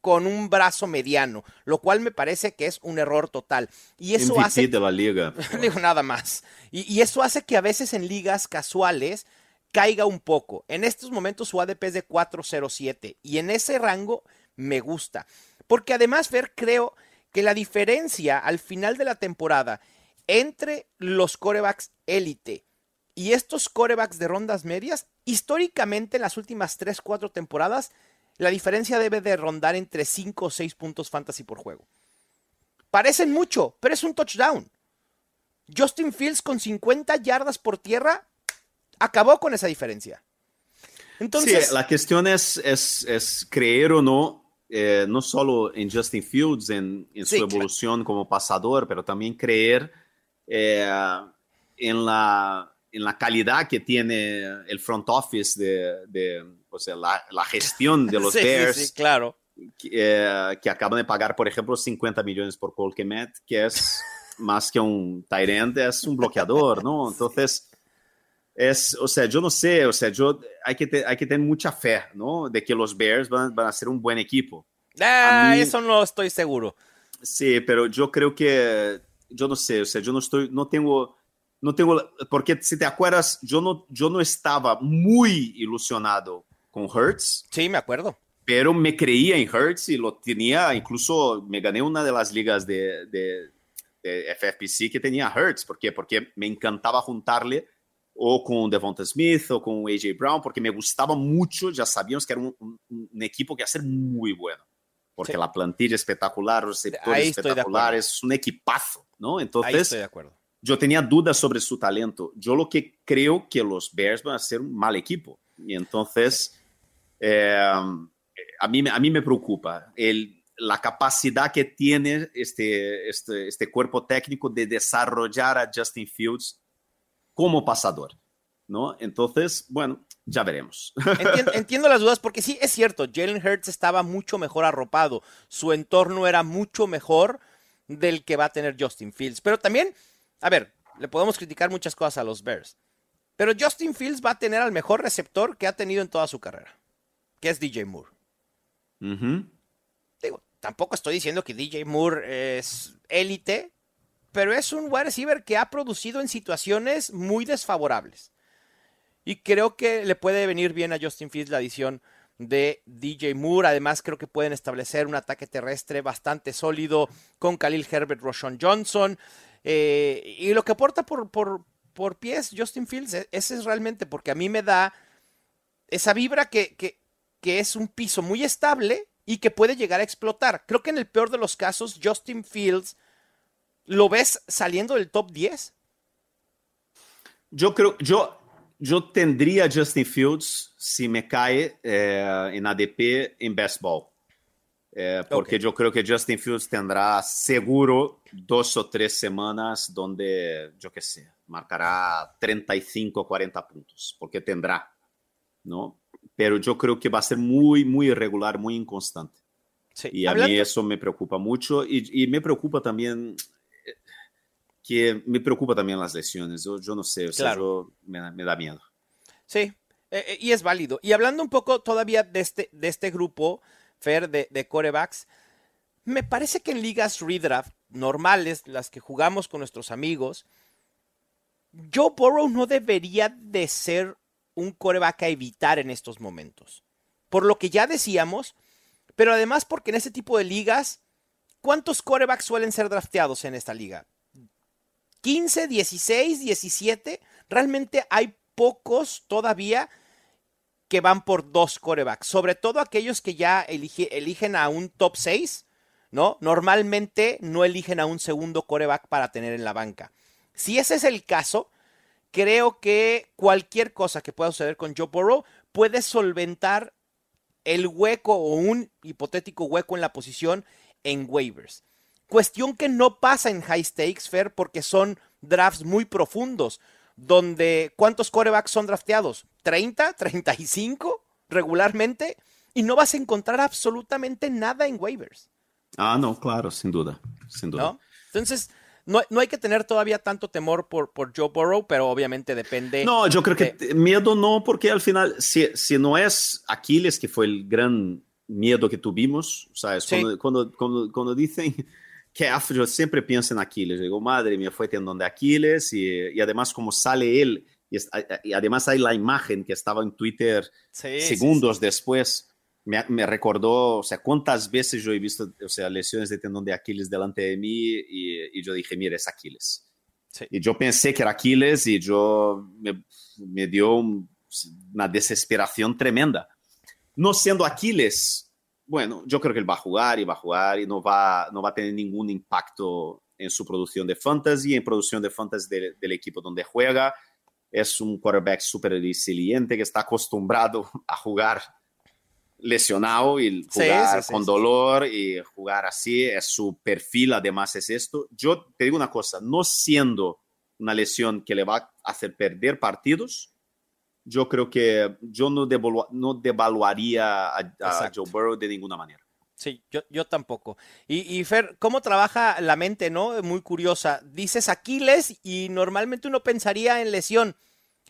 con 0.00 0.26
un 0.26 0.50
brazo 0.50 0.86
mediano, 0.86 1.44
lo 1.64 1.78
cual 1.78 2.00
me 2.00 2.10
parece 2.10 2.54
que 2.54 2.66
es 2.66 2.78
un 2.82 2.98
error 2.98 3.28
total. 3.28 3.70
Y 3.98 4.14
eso 4.14 4.34
MVP 4.34 4.46
hace... 4.46 4.68
de 4.68 4.80
la 4.80 4.90
liga. 4.90 5.32
digo 5.60 5.80
nada 5.80 6.02
más. 6.02 6.44
Y, 6.70 6.82
y 6.92 7.00
eso 7.00 7.22
hace 7.22 7.42
que 7.42 7.56
a 7.56 7.62
veces 7.62 7.94
en 7.94 8.06
ligas 8.06 8.46
casuales 8.46 9.26
caiga 9.72 10.04
un 10.04 10.20
poco. 10.20 10.64
En 10.68 10.84
estos 10.84 11.10
momentos 11.10 11.48
su 11.48 11.60
ADP 11.60 11.84
es 11.84 11.94
de 11.94 12.02
407 12.02 13.16
y 13.22 13.38
en 13.38 13.50
ese 13.50 13.78
rango 13.78 14.22
me 14.56 14.80
gusta. 14.80 15.26
Porque 15.66 15.94
además, 15.94 16.30
Ver, 16.30 16.52
creo 16.54 16.94
que 17.32 17.42
la 17.42 17.54
diferencia 17.54 18.38
al 18.38 18.58
final 18.58 18.96
de 18.96 19.04
la 19.04 19.16
temporada 19.16 19.80
entre 20.26 20.86
los 20.98 21.36
corebacks 21.36 21.90
élite 22.06 22.64
y 23.14 23.32
estos 23.32 23.68
corebacks 23.68 24.18
de 24.18 24.28
rondas 24.28 24.64
medias, 24.64 25.06
históricamente 25.24 26.16
en 26.16 26.22
las 26.22 26.36
últimas 26.36 26.76
3, 26.76 27.00
4 27.00 27.30
temporadas, 27.30 27.92
la 28.38 28.50
diferencia 28.50 28.98
debe 28.98 29.20
de 29.20 29.36
rondar 29.36 29.76
entre 29.76 30.04
5 30.04 30.46
o 30.46 30.50
6 30.50 30.74
puntos 30.74 31.10
fantasy 31.10 31.44
por 31.44 31.58
juego. 31.58 31.86
Parecen 32.90 33.32
mucho, 33.32 33.76
pero 33.80 33.94
es 33.94 34.02
un 34.02 34.14
touchdown. 34.14 34.68
Justin 35.76 36.12
Fields 36.12 36.42
con 36.42 36.60
50 36.60 37.16
yardas 37.16 37.58
por 37.58 37.78
tierra 37.78 38.26
acabó 38.98 39.38
con 39.38 39.54
esa 39.54 39.66
diferencia. 39.66 40.22
Entonces, 41.20 41.68
sí, 41.68 41.74
la 41.74 41.86
cuestión 41.86 42.26
es, 42.26 42.56
es, 42.58 43.04
es 43.04 43.46
creer 43.48 43.92
o 43.92 44.02
no, 44.02 44.44
eh, 44.68 45.06
no 45.08 45.22
solo 45.22 45.74
en 45.74 45.90
Justin 45.90 46.22
Fields, 46.22 46.70
en, 46.70 47.08
en 47.14 47.26
sí, 47.26 47.38
su 47.38 47.44
evolución 47.44 48.00
claro. 48.00 48.04
como 48.04 48.28
pasador, 48.28 48.88
pero 48.88 49.04
también 49.04 49.34
creer 49.34 49.92
eh, 50.46 50.88
en, 51.76 52.04
la, 52.04 52.73
en 52.94 53.04
la 53.04 53.18
calidad 53.18 53.66
que 53.68 53.80
tiene 53.80 54.42
el 54.66 54.78
front 54.78 55.08
office 55.08 55.62
de, 55.62 56.06
de 56.06 56.44
o 56.70 56.78
sea, 56.78 56.94
la, 56.94 57.22
la, 57.30 57.44
gestión 57.44 58.06
de 58.06 58.20
los 58.20 58.32
sí, 58.32 58.42
Bears. 58.42 58.76
Sí, 58.76 58.92
claro. 58.92 59.36
Que, 59.78 59.88
eh, 59.92 60.58
que, 60.62 60.70
acaban 60.70 60.98
de 60.98 61.04
pagar, 61.04 61.36
por 61.36 61.46
ejemplo, 61.48 61.76
50 61.76 62.22
millones 62.22 62.56
por 62.56 62.74
Cole 62.74 62.94
Kemet, 62.94 63.30
que 63.46 63.66
es 63.66 64.00
más 64.38 64.70
que 64.70 64.80
un 64.80 65.26
end, 65.30 65.78
es 65.78 66.04
un 66.04 66.16
bloqueador, 66.16 66.82
¿no? 66.82 67.10
Entonces 67.10 67.68
es, 68.54 68.96
o 69.00 69.08
sea, 69.08 69.26
yo 69.26 69.40
no 69.40 69.50
sé, 69.50 69.84
o 69.84 69.92
sea, 69.92 70.10
yo 70.10 70.38
hay 70.64 70.76
que, 70.76 70.86
te, 70.86 71.04
hay 71.04 71.16
que 71.16 71.26
tener 71.26 71.46
mucha 71.46 71.72
fe, 71.72 72.02
¿no? 72.14 72.48
De 72.48 72.62
que 72.62 72.74
los 72.74 72.96
Bears 72.96 73.28
van, 73.28 73.54
van 73.54 73.66
a 73.66 73.72
ser 73.72 73.88
un 73.88 74.00
buen 74.00 74.18
equipo. 74.18 74.66
Ah, 75.00 75.52
mí, 75.54 75.60
eso 75.60 75.80
no 75.80 76.02
estoy 76.02 76.30
seguro. 76.30 76.76
Sí, 77.20 77.60
pero 77.60 77.86
yo 77.86 78.12
creo 78.12 78.34
que, 78.34 79.00
yo 79.28 79.48
no 79.48 79.56
sé, 79.56 79.80
o 79.80 79.84
sea, 79.84 80.00
yo 80.00 80.12
no 80.12 80.20
estoy, 80.20 80.48
no 80.50 80.68
tengo, 80.68 81.16
no 81.64 81.74
tengo, 81.74 82.10
porque 82.28 82.58
si 82.60 82.78
te 82.78 82.84
acuerdas, 82.84 83.38
yo 83.40 83.58
no, 83.62 83.86
yo 83.88 84.10
no 84.10 84.20
estaba 84.20 84.78
muy 84.82 85.54
ilusionado 85.56 86.44
con 86.70 86.86
Hertz. 86.94 87.46
Sí, 87.50 87.70
me 87.70 87.78
acuerdo. 87.78 88.18
Pero 88.44 88.74
me 88.74 88.94
creía 88.94 89.38
en 89.38 89.48
Hertz 89.48 89.88
y 89.88 89.96
lo 89.96 90.18
tenía, 90.18 90.74
incluso 90.74 91.42
me 91.48 91.62
gané 91.62 91.80
una 91.80 92.04
de 92.04 92.12
las 92.12 92.34
ligas 92.34 92.66
de, 92.66 93.06
de, 93.06 93.48
de 94.02 94.36
FFPC 94.38 94.92
que 94.92 95.00
tenía 95.00 95.32
Hertz. 95.34 95.64
¿Por 95.64 95.78
qué? 95.78 95.90
Porque 95.90 96.34
me 96.36 96.46
encantaba 96.46 97.00
juntarle 97.00 97.66
o 98.14 98.68
Devonta 98.70 99.02
Smith, 99.06 99.50
o 99.50 99.88
AJ 99.88 100.18
Brown, 100.18 100.42
porque 100.42 100.60
me 100.60 100.68
gustava 100.68 101.16
muito, 101.16 101.72
já 101.72 101.86
sabíamos 101.86 102.26
que 102.26 102.34
era 102.34 102.42
um 102.42 103.22
equipo 103.22 103.56
que 103.56 103.66
ser 103.66 103.82
muito 103.82 104.36
bueno, 104.38 104.62
porque 105.16 105.32
sí. 105.32 105.38
a 105.40 105.48
plantilla 105.48 105.94
espetacular, 105.94 106.66
os 106.66 106.82
receptores 106.84 107.28
espetaculares, 107.28 108.22
um 108.22 108.30
equipazo, 108.32 109.06
¿no? 109.18 109.40
Entonces, 109.40 109.96
eu 110.72 110.76
tinha 110.76 111.02
dúvidas 111.02 111.36
sobre 111.36 111.60
seu 111.60 111.76
talento. 111.76 112.32
Eu 112.44 112.54
lo 112.54 112.66
que 112.66 112.94
creio 113.04 113.40
que 113.48 113.62
os 113.62 113.88
Bears 113.88 114.22
vão 114.22 114.38
ser 114.38 114.60
um 114.60 114.70
mal 114.70 114.94
equipo. 114.96 115.38
E 115.58 115.74
então, 115.74 116.08
eh, 117.20 117.72
a, 118.60 118.68
mim, 118.68 118.88
a 118.88 118.98
mim 118.98 119.10
me 119.10 119.22
preocupa 119.22 119.92
la 120.58 120.78
capacidad 120.78 121.50
que 121.50 121.64
tiene 121.64 122.30
este, 122.34 123.08
este, 123.08 123.48
este 123.48 123.70
cuerpo 123.70 124.04
técnico 124.04 124.48
de 124.48 124.66
desarrollar 124.66 125.58
a 125.58 125.70
Justin 125.74 126.06
Fields 126.06 126.60
como 127.32 127.64
pasador, 127.64 128.12
¿no? 128.68 128.96
Entonces, 129.00 129.66
bueno, 129.68 130.04
ya 130.24 130.44
veremos. 130.44 130.92
Entiendo, 131.18 131.52
entiendo, 131.54 131.88
las 131.88 132.00
dudas 132.00 132.20
porque 132.20 132.40
sí, 132.40 132.56
es 132.60 132.70
cierto, 132.70 133.06
Jalen 133.12 133.44
Hurts 133.44 133.68
estaba 133.68 134.02
mucho 134.02 134.38
mejor 134.38 134.64
arropado, 134.64 135.22
su 135.48 135.72
entorno 135.72 136.26
era 136.26 136.42
mucho 136.42 136.86
mejor 136.86 137.40
del 137.88 138.24
que 138.24 138.36
va 138.36 138.46
a 138.46 138.52
tener 138.52 138.76
Justin 138.78 139.12
Fields, 139.12 139.40
pero 139.40 139.58
también, 139.58 139.92
a 140.44 140.50
ver, 140.50 140.74
le 140.98 141.08
podemos 141.08 141.38
criticar 141.38 141.70
muchas 141.70 141.96
cosas 141.96 142.18
a 142.18 142.24
los 142.24 142.44
Bears. 142.44 142.76
Pero 143.34 143.52
Justin 143.58 143.94
Fields 143.94 144.20
va 144.22 144.32
a 144.32 144.38
tener 144.38 144.60
al 144.60 144.72
mejor 144.72 145.02
receptor 145.02 145.56
que 145.56 145.66
ha 145.66 145.72
tenido 145.72 146.02
en 146.02 146.08
toda 146.08 146.26
su 146.26 146.38
carrera, 146.38 146.78
que 147.40 147.48
es 147.48 147.58
DJ 147.58 147.86
Moore. 147.86 148.10
Digo, 149.00 150.42
tampoco 150.60 150.96
estoy 150.96 151.14
diciendo 151.14 151.42
que 151.42 151.54
DJ 151.54 151.86
Moore 151.86 152.58
es 152.58 152.92
élite, 153.08 153.72
pero 154.32 154.52
es 154.52 154.70
un 154.74 154.92
wide 154.92 155.04
receiver 155.04 155.44
que 155.44 155.56
ha 155.56 155.70
producido 155.70 156.20
en 156.20 156.28
situaciones 156.28 157.10
muy 157.10 157.46
desfavorables. 157.46 158.30
Y 159.24 159.36
creo 159.36 159.76
que 159.76 160.04
le 160.04 160.14
puede 160.14 160.46
venir 160.46 160.74
bien 160.74 160.92
a 160.92 160.98
Justin 161.00 161.30
Fields 161.30 161.50
la 161.50 161.56
adición 161.56 162.02
de 162.36 162.82
DJ 162.84 163.34
Moore. 163.34 163.68
Además, 163.68 164.02
creo 164.02 164.18
que 164.18 164.26
pueden 164.26 164.52
establecer 164.52 165.06
un 165.06 165.14
ataque 165.14 165.46
terrestre 165.46 166.02
bastante 166.02 166.52
sólido 166.52 167.08
con 167.38 167.56
Khalil 167.56 167.86
Herbert, 167.90 168.20
Roshan 168.20 168.58
Johnson. 168.60 169.18
Eh, 169.64 170.36
y 170.38 170.52
lo 170.52 170.62
que 170.62 170.72
aporta 170.72 171.04
por, 171.04 171.30
por, 171.30 171.64
por, 171.94 172.16
pies 172.16 172.50
Justin 172.56 172.86
Fields, 172.86 173.14
e, 173.14 173.28
ese 173.32 173.54
es 173.54 173.64
realmente 173.64 174.04
porque 174.04 174.30
a 174.30 174.34
mí 174.34 174.50
me 174.50 174.62
da 174.62 174.92
esa 175.88 176.12
vibra 176.12 176.50
que, 176.50 176.74
que, 176.76 177.00
que 177.40 177.58
es 177.58 177.74
un 177.74 177.88
piso 177.88 178.20
muy 178.20 178.44
estable 178.44 179.08
y 179.26 179.38
que 179.38 179.50
puede 179.50 179.76
llegar 179.76 180.00
a 180.00 180.04
explotar. 180.04 180.64
Creo 180.66 180.82
que 180.82 180.90
en 180.90 180.98
el 180.98 181.06
peor 181.06 181.30
de 181.30 181.38
los 181.38 181.56
casos, 181.56 181.98
Justin 182.02 182.44
Fields, 182.44 182.96
¿lo 183.86 184.08
ves 184.08 184.42
saliendo 184.46 184.94
del 184.94 185.10
top 185.10 185.30
10? 185.32 185.72
Yo 187.50 187.74
creo, 187.74 187.96
yo, 187.98 188.38
yo 188.78 189.10
tendría 189.12 189.70
Justin 189.72 190.04
Fields 190.04 190.74
si 190.76 191.08
me 191.08 191.26
cae 191.26 191.78
eh, 191.82 192.50
en 192.52 192.66
ADP 192.66 193.36
en 193.38 193.54
best. 193.54 193.80
Eh, 194.96 195.24
porque 195.28 195.56
okay. 195.56 195.58
yo 195.58 195.74
creo 195.74 195.90
que 195.90 196.04
Justin 196.06 196.38
Fields 196.38 196.68
tendrá 196.68 197.20
seguro 197.20 198.22
dos 198.30 198.76
o 198.76 198.88
tres 198.88 199.18
semanas 199.18 199.92
donde, 199.92 200.72
yo 200.78 200.92
qué 200.92 201.00
sé, 201.00 201.32
marcará 201.48 202.36
35 202.38 203.20
o 203.20 203.26
40 203.26 203.66
puntos, 203.66 204.16
porque 204.20 204.40
tendrá, 204.40 204.88
¿no? 205.64 206.00
Pero 206.36 206.58
yo 206.58 206.78
creo 206.78 207.00
que 207.00 207.08
va 207.08 207.18
a 207.18 207.22
ser 207.22 207.38
muy, 207.38 207.84
muy 207.84 208.06
irregular, 208.06 208.56
muy 208.56 208.76
inconstante. 208.76 209.40
Sí. 209.92 210.10
Y 210.12 210.26
a 210.26 210.30
Hablando... 210.30 210.52
mí 210.52 210.60
eso 210.60 210.82
me 210.84 210.96
preocupa 210.96 211.38
mucho 211.38 211.84
y, 211.84 212.22
y, 212.22 212.28
me 212.28 212.40
preocupa 212.40 212.80
también 212.80 213.34
eh, 213.84 213.94
que 214.80 215.22
me 215.26 215.40
preocupa 215.40 215.74
también 215.74 215.98
las 215.98 216.14
lesiones. 216.14 216.62
Yo, 216.62 216.80
yo 216.80 216.94
no 216.94 217.02
sé, 217.02 217.28
o 217.28 217.32
sea, 217.32 217.46
claro. 217.46 217.62
yo, 217.62 217.92
me, 218.06 218.30
me, 218.30 218.44
da 218.44 218.54
miedo. 218.54 218.80
Sí, 219.46 219.72
eh, 220.12 220.38
y 220.40 220.52
es 220.52 220.62
válido. 220.62 221.00
Y 221.02 221.12
hablando 221.12 221.42
un 221.42 221.50
poco 221.50 221.80
todavía 221.80 222.22
de 222.22 222.40
este, 222.40 222.68
de 222.72 222.88
este 222.88 223.10
grupo, 223.10 223.60
De, 224.04 224.48
de 224.50 224.68
corebacks, 224.68 225.26
me 226.04 226.22
parece 226.22 226.60
que 226.60 226.72
en 226.72 226.82
ligas 226.82 227.20
redraft 227.20 227.72
normales, 227.88 228.62
las 228.66 228.90
que 228.90 229.00
jugamos 229.00 229.48
con 229.48 229.60
nuestros 229.60 229.90
amigos, 229.90 230.44
Joe 231.92 232.12
Burrow 232.16 232.48
no 232.48 232.66
debería 232.66 233.30
de 233.30 233.66
ser 233.68 234.16
un 234.54 234.72
coreback 234.72 235.22
a 235.22 235.28
evitar 235.28 235.78
en 235.78 235.90
estos 235.90 236.20
momentos. 236.20 236.84
Por 237.28 237.44
lo 237.44 237.58
que 237.58 237.70
ya 237.70 237.86
decíamos, 237.86 238.54
pero 239.16 239.32
además 239.32 239.64
porque 239.64 239.90
en 239.90 239.96
este 239.96 240.10
tipo 240.10 240.38
de 240.38 240.44
ligas, 240.44 241.00
¿cuántos 241.60 242.02
corebacks 242.02 242.44
suelen 242.44 242.72
ser 242.72 242.88
drafteados 242.88 243.44
en 243.44 243.54
esta 243.54 243.74
liga? 243.74 244.06
¿15, 245.22 245.66
16, 245.66 246.40
17? 246.40 247.20
Realmente 247.48 248.06
hay 248.10 248.36
pocos 248.54 249.24
todavía 249.26 249.88
que 250.88 251.00
van 251.00 251.24
por 251.24 251.50
dos 251.50 251.78
corebacks, 251.78 252.26
sobre 252.26 252.54
todo 252.54 252.80
aquellos 252.80 253.20
que 253.20 253.34
ya 253.34 253.62
elige, 253.62 254.16
eligen 254.16 254.56
a 254.56 254.68
un 254.68 254.88
top 254.90 255.16
6, 255.16 255.66
¿no? 256.10 256.36
Normalmente 256.40 257.38
no 257.40 257.64
eligen 257.64 258.00
a 258.00 258.06
un 258.06 258.18
segundo 258.18 258.62
coreback 258.62 259.08
para 259.08 259.32
tener 259.32 259.52
en 259.52 259.64
la 259.64 259.72
banca. 259.72 260.12
Si 260.54 260.78
ese 260.78 260.94
es 260.96 261.04
el 261.04 261.24
caso, 261.24 261.70
creo 262.30 262.80
que 262.80 263.32
cualquier 263.36 263.92
cosa 263.92 264.20
que 264.20 264.32
pueda 264.32 264.52
suceder 264.52 264.76
con 264.76 264.94
Joe 264.96 265.08
Burrow 265.10 265.44
puede 265.72 266.02
solventar 266.02 266.92
el 267.64 267.86
hueco 267.86 268.34
o 268.34 268.54
un 268.54 268.90
hipotético 269.02 269.64
hueco 269.64 269.96
en 269.96 270.00
la 270.00 270.12
posición 270.12 270.64
en 271.02 271.26
waivers. 271.28 271.84
Cuestión 272.28 272.76
que 272.76 272.88
no 272.88 273.20
pasa 273.20 273.50
en 273.50 273.62
high 273.62 273.84
stakes, 273.84 274.28
Fair, 274.28 274.54
porque 274.54 274.82
son 274.82 275.18
drafts 275.40 275.84
muy 275.84 276.04
profundos 276.04 276.80
donde 277.16 277.92
¿cuántos 277.96 278.30
corebacks 278.30 278.70
son 278.70 278.86
drafteados? 278.86 279.46
¿30? 279.64 280.16
¿35 280.16 281.20
regularmente? 281.48 282.36
Y 282.74 282.82
no 282.82 282.96
vas 282.96 283.14
a 283.14 283.16
encontrar 283.16 283.60
absolutamente 283.60 284.50
nada 284.50 284.86
en 284.86 284.96
waivers. 284.98 285.50
Ah, 285.96 286.18
no, 286.20 286.38
claro, 286.38 286.70
sin 286.70 286.90
duda, 286.90 287.20
sin 287.48 287.70
duda. 287.70 287.82
¿No? 287.82 288.00
Entonces, 288.26 288.70
no, 289.06 289.22
no, 289.30 289.40
hay 289.40 289.46
que 289.46 289.58
tener 289.58 289.84
todavía 289.84 290.18
tanto 290.18 290.48
temor 290.48 290.88
por, 290.88 291.12
por 291.12 291.32
Joe 291.36 291.50
Burrow, 291.54 291.86
pero 291.86 292.08
obviamente 292.08 292.54
depende. 292.54 293.04
No, 293.04 293.28
yo 293.28 293.42
creo 293.42 293.54
de... 293.54 293.76
que 293.76 293.94
miedo 293.94 294.34
no, 294.34 294.64
porque 294.64 294.90
al 294.90 295.00
final, 295.00 295.36
si, 295.38 295.68
si 295.74 295.98
no 295.98 296.18
es 296.18 296.64
Aquiles, 296.66 297.18
que 297.18 297.28
fue 297.28 297.46
el 297.46 297.68
gran 297.68 298.24
miedo 298.48 298.88
que 298.88 298.98
tuvimos, 298.98 299.68
¿sabes? 299.72 300.04
Sí. 300.04 300.20
Cuando, 300.38 300.72
cuando, 300.72 301.12
cuando 301.12 301.34
dicen 301.34 301.74
que 302.34 302.50
yo 302.70 302.86
siempre 302.86 303.22
pienso 303.22 303.54
en 303.54 303.60
Aquiles. 303.60 304.00
Digo, 304.00 304.20
madre 304.20 304.58
mía, 304.58 304.72
fue 304.72 304.88
tendón 304.88 305.18
de 305.18 305.24
Aquiles 305.24 305.92
y, 305.92 306.04
y 306.34 306.40
además 306.40 306.72
como 306.72 306.90
sale 306.90 307.40
él, 307.40 307.64
y, 307.88 307.96
es, 307.96 308.10
y, 308.42 308.52
además 308.52 308.88
hay 308.88 308.98
la 308.98 309.14
imagen 309.14 309.64
que 309.64 309.72
estaba 309.72 310.02
en 310.02 310.16
Twitter 310.16 310.68
sí, 310.90 311.20
segundos 311.20 311.76
sí, 311.76 311.80
sí. 311.80 311.86
después, 311.86 312.48
me, 312.84 313.04
me, 313.08 313.24
recordó, 313.24 313.98
o 313.98 314.02
sea, 314.02 314.18
cuántas 314.18 314.68
veces 314.68 315.02
yo 315.04 315.12
he 315.12 315.18
visto, 315.20 315.54
o 315.64 315.68
sea, 315.68 315.88
lesiones 315.88 316.28
de 316.28 316.38
tendón 316.38 316.64
de 316.64 316.72
Aquiles 316.72 317.08
delante 317.08 317.42
de 317.42 317.56
mí 317.56 317.92
y, 317.92 318.58
y 318.58 318.62
yo 318.64 318.72
dije, 318.72 318.96
mire, 318.96 319.16
es 319.16 319.28
Aquiles. 319.28 319.88
Y 320.50 320.60
yo 320.60 320.76
pensé 320.76 321.14
que 321.14 321.22
era 321.22 321.30
Aquiles 321.30 321.86
y 321.86 322.00
yo 322.00 322.68
me, 322.80 323.04
me 323.38 323.68
dio 323.68 323.94
un, 323.94 324.28
una 324.92 325.08
desesperación 325.08 325.96
tremenda. 325.96 326.48
No 327.16 327.32
siendo 327.32 327.64
Aquiles, 327.64 328.43
bueno, 328.86 329.22
yo 329.26 329.40
creo 329.40 329.52
que 329.52 329.60
él 329.60 329.68
va 329.68 329.74
a 329.74 329.78
jugar 329.78 330.18
y 330.18 330.24
va 330.24 330.34
a 330.34 330.36
jugar 330.36 330.78
y 330.78 330.86
no 330.86 331.02
va, 331.02 331.48
no 331.52 331.62
va 331.62 331.70
a 331.70 331.74
tener 331.74 331.94
ningún 331.94 332.30
impacto 332.30 333.22
en 333.38 333.50
su 333.50 333.64
producción 333.64 334.06
de 334.06 334.16
fantasy, 334.16 334.74
en 334.74 334.84
producción 334.84 335.22
de 335.22 335.30
fantasy 335.30 335.68
de, 335.68 335.94
del 336.00 336.12
equipo 336.12 336.40
donde 336.40 336.62
juega. 336.62 337.14
Es 337.70 338.00
un 338.00 338.18
quarterback 338.18 338.60
súper 338.60 338.92
resiliente 338.92 339.76
que 339.76 339.82
está 339.82 340.00
acostumbrado 340.00 340.88
a 341.08 341.16
jugar 341.16 341.62
lesionado 342.58 343.40
y 343.40 343.66
jugar 343.70 344.22
sí, 344.22 344.26
sí, 344.26 344.32
con 344.32 344.44
dolor 344.44 345.06
y 345.06 345.40
jugar 345.54 345.86
así. 345.86 346.24
Es 346.24 346.46
su 346.46 346.78
perfil, 346.82 347.32
además 347.32 347.74
es 347.76 347.90
esto. 347.90 348.26
Yo 348.30 348.66
te 348.76 348.84
digo 348.84 348.96
una 348.96 349.10
cosa, 349.10 349.40
no 349.42 349.64
siendo 349.64 350.40
una 350.78 350.94
lesión 350.94 351.42
que 351.42 351.54
le 351.54 351.64
va 351.64 351.76
a 351.76 351.90
hacer 352.04 352.36
perder 352.36 352.78
partidos, 352.78 353.53
yo 354.24 354.48
creo 354.48 354.70
que 354.70 355.16
yo 355.20 355.50
no, 355.50 355.66
devalu 355.66 356.06
no 356.10 356.34
devaluaría 356.34 357.48
a, 357.48 357.74
a 357.80 358.10
Joe 358.14 358.28
Burrow 358.30 358.56
de 358.56 358.68
ninguna 358.68 358.96
manera. 358.96 359.20
Sí, 359.54 359.82
yo, 359.90 360.02
yo 360.10 360.26
tampoco. 360.26 360.76
Y, 361.06 361.38
y, 361.38 361.44
Fer, 361.44 361.76
¿cómo 361.78 362.00
trabaja 362.00 362.60
la 362.60 362.76
mente, 362.76 363.08
no? 363.10 363.40
Muy 363.42 363.62
curiosa. 363.62 364.20
Dices 364.24 364.68
Aquiles 364.68 365.38
y 365.42 365.68
normalmente 365.70 366.28
uno 366.28 366.42
pensaría 366.42 367.00
en 367.00 367.12
lesión. 367.12 367.56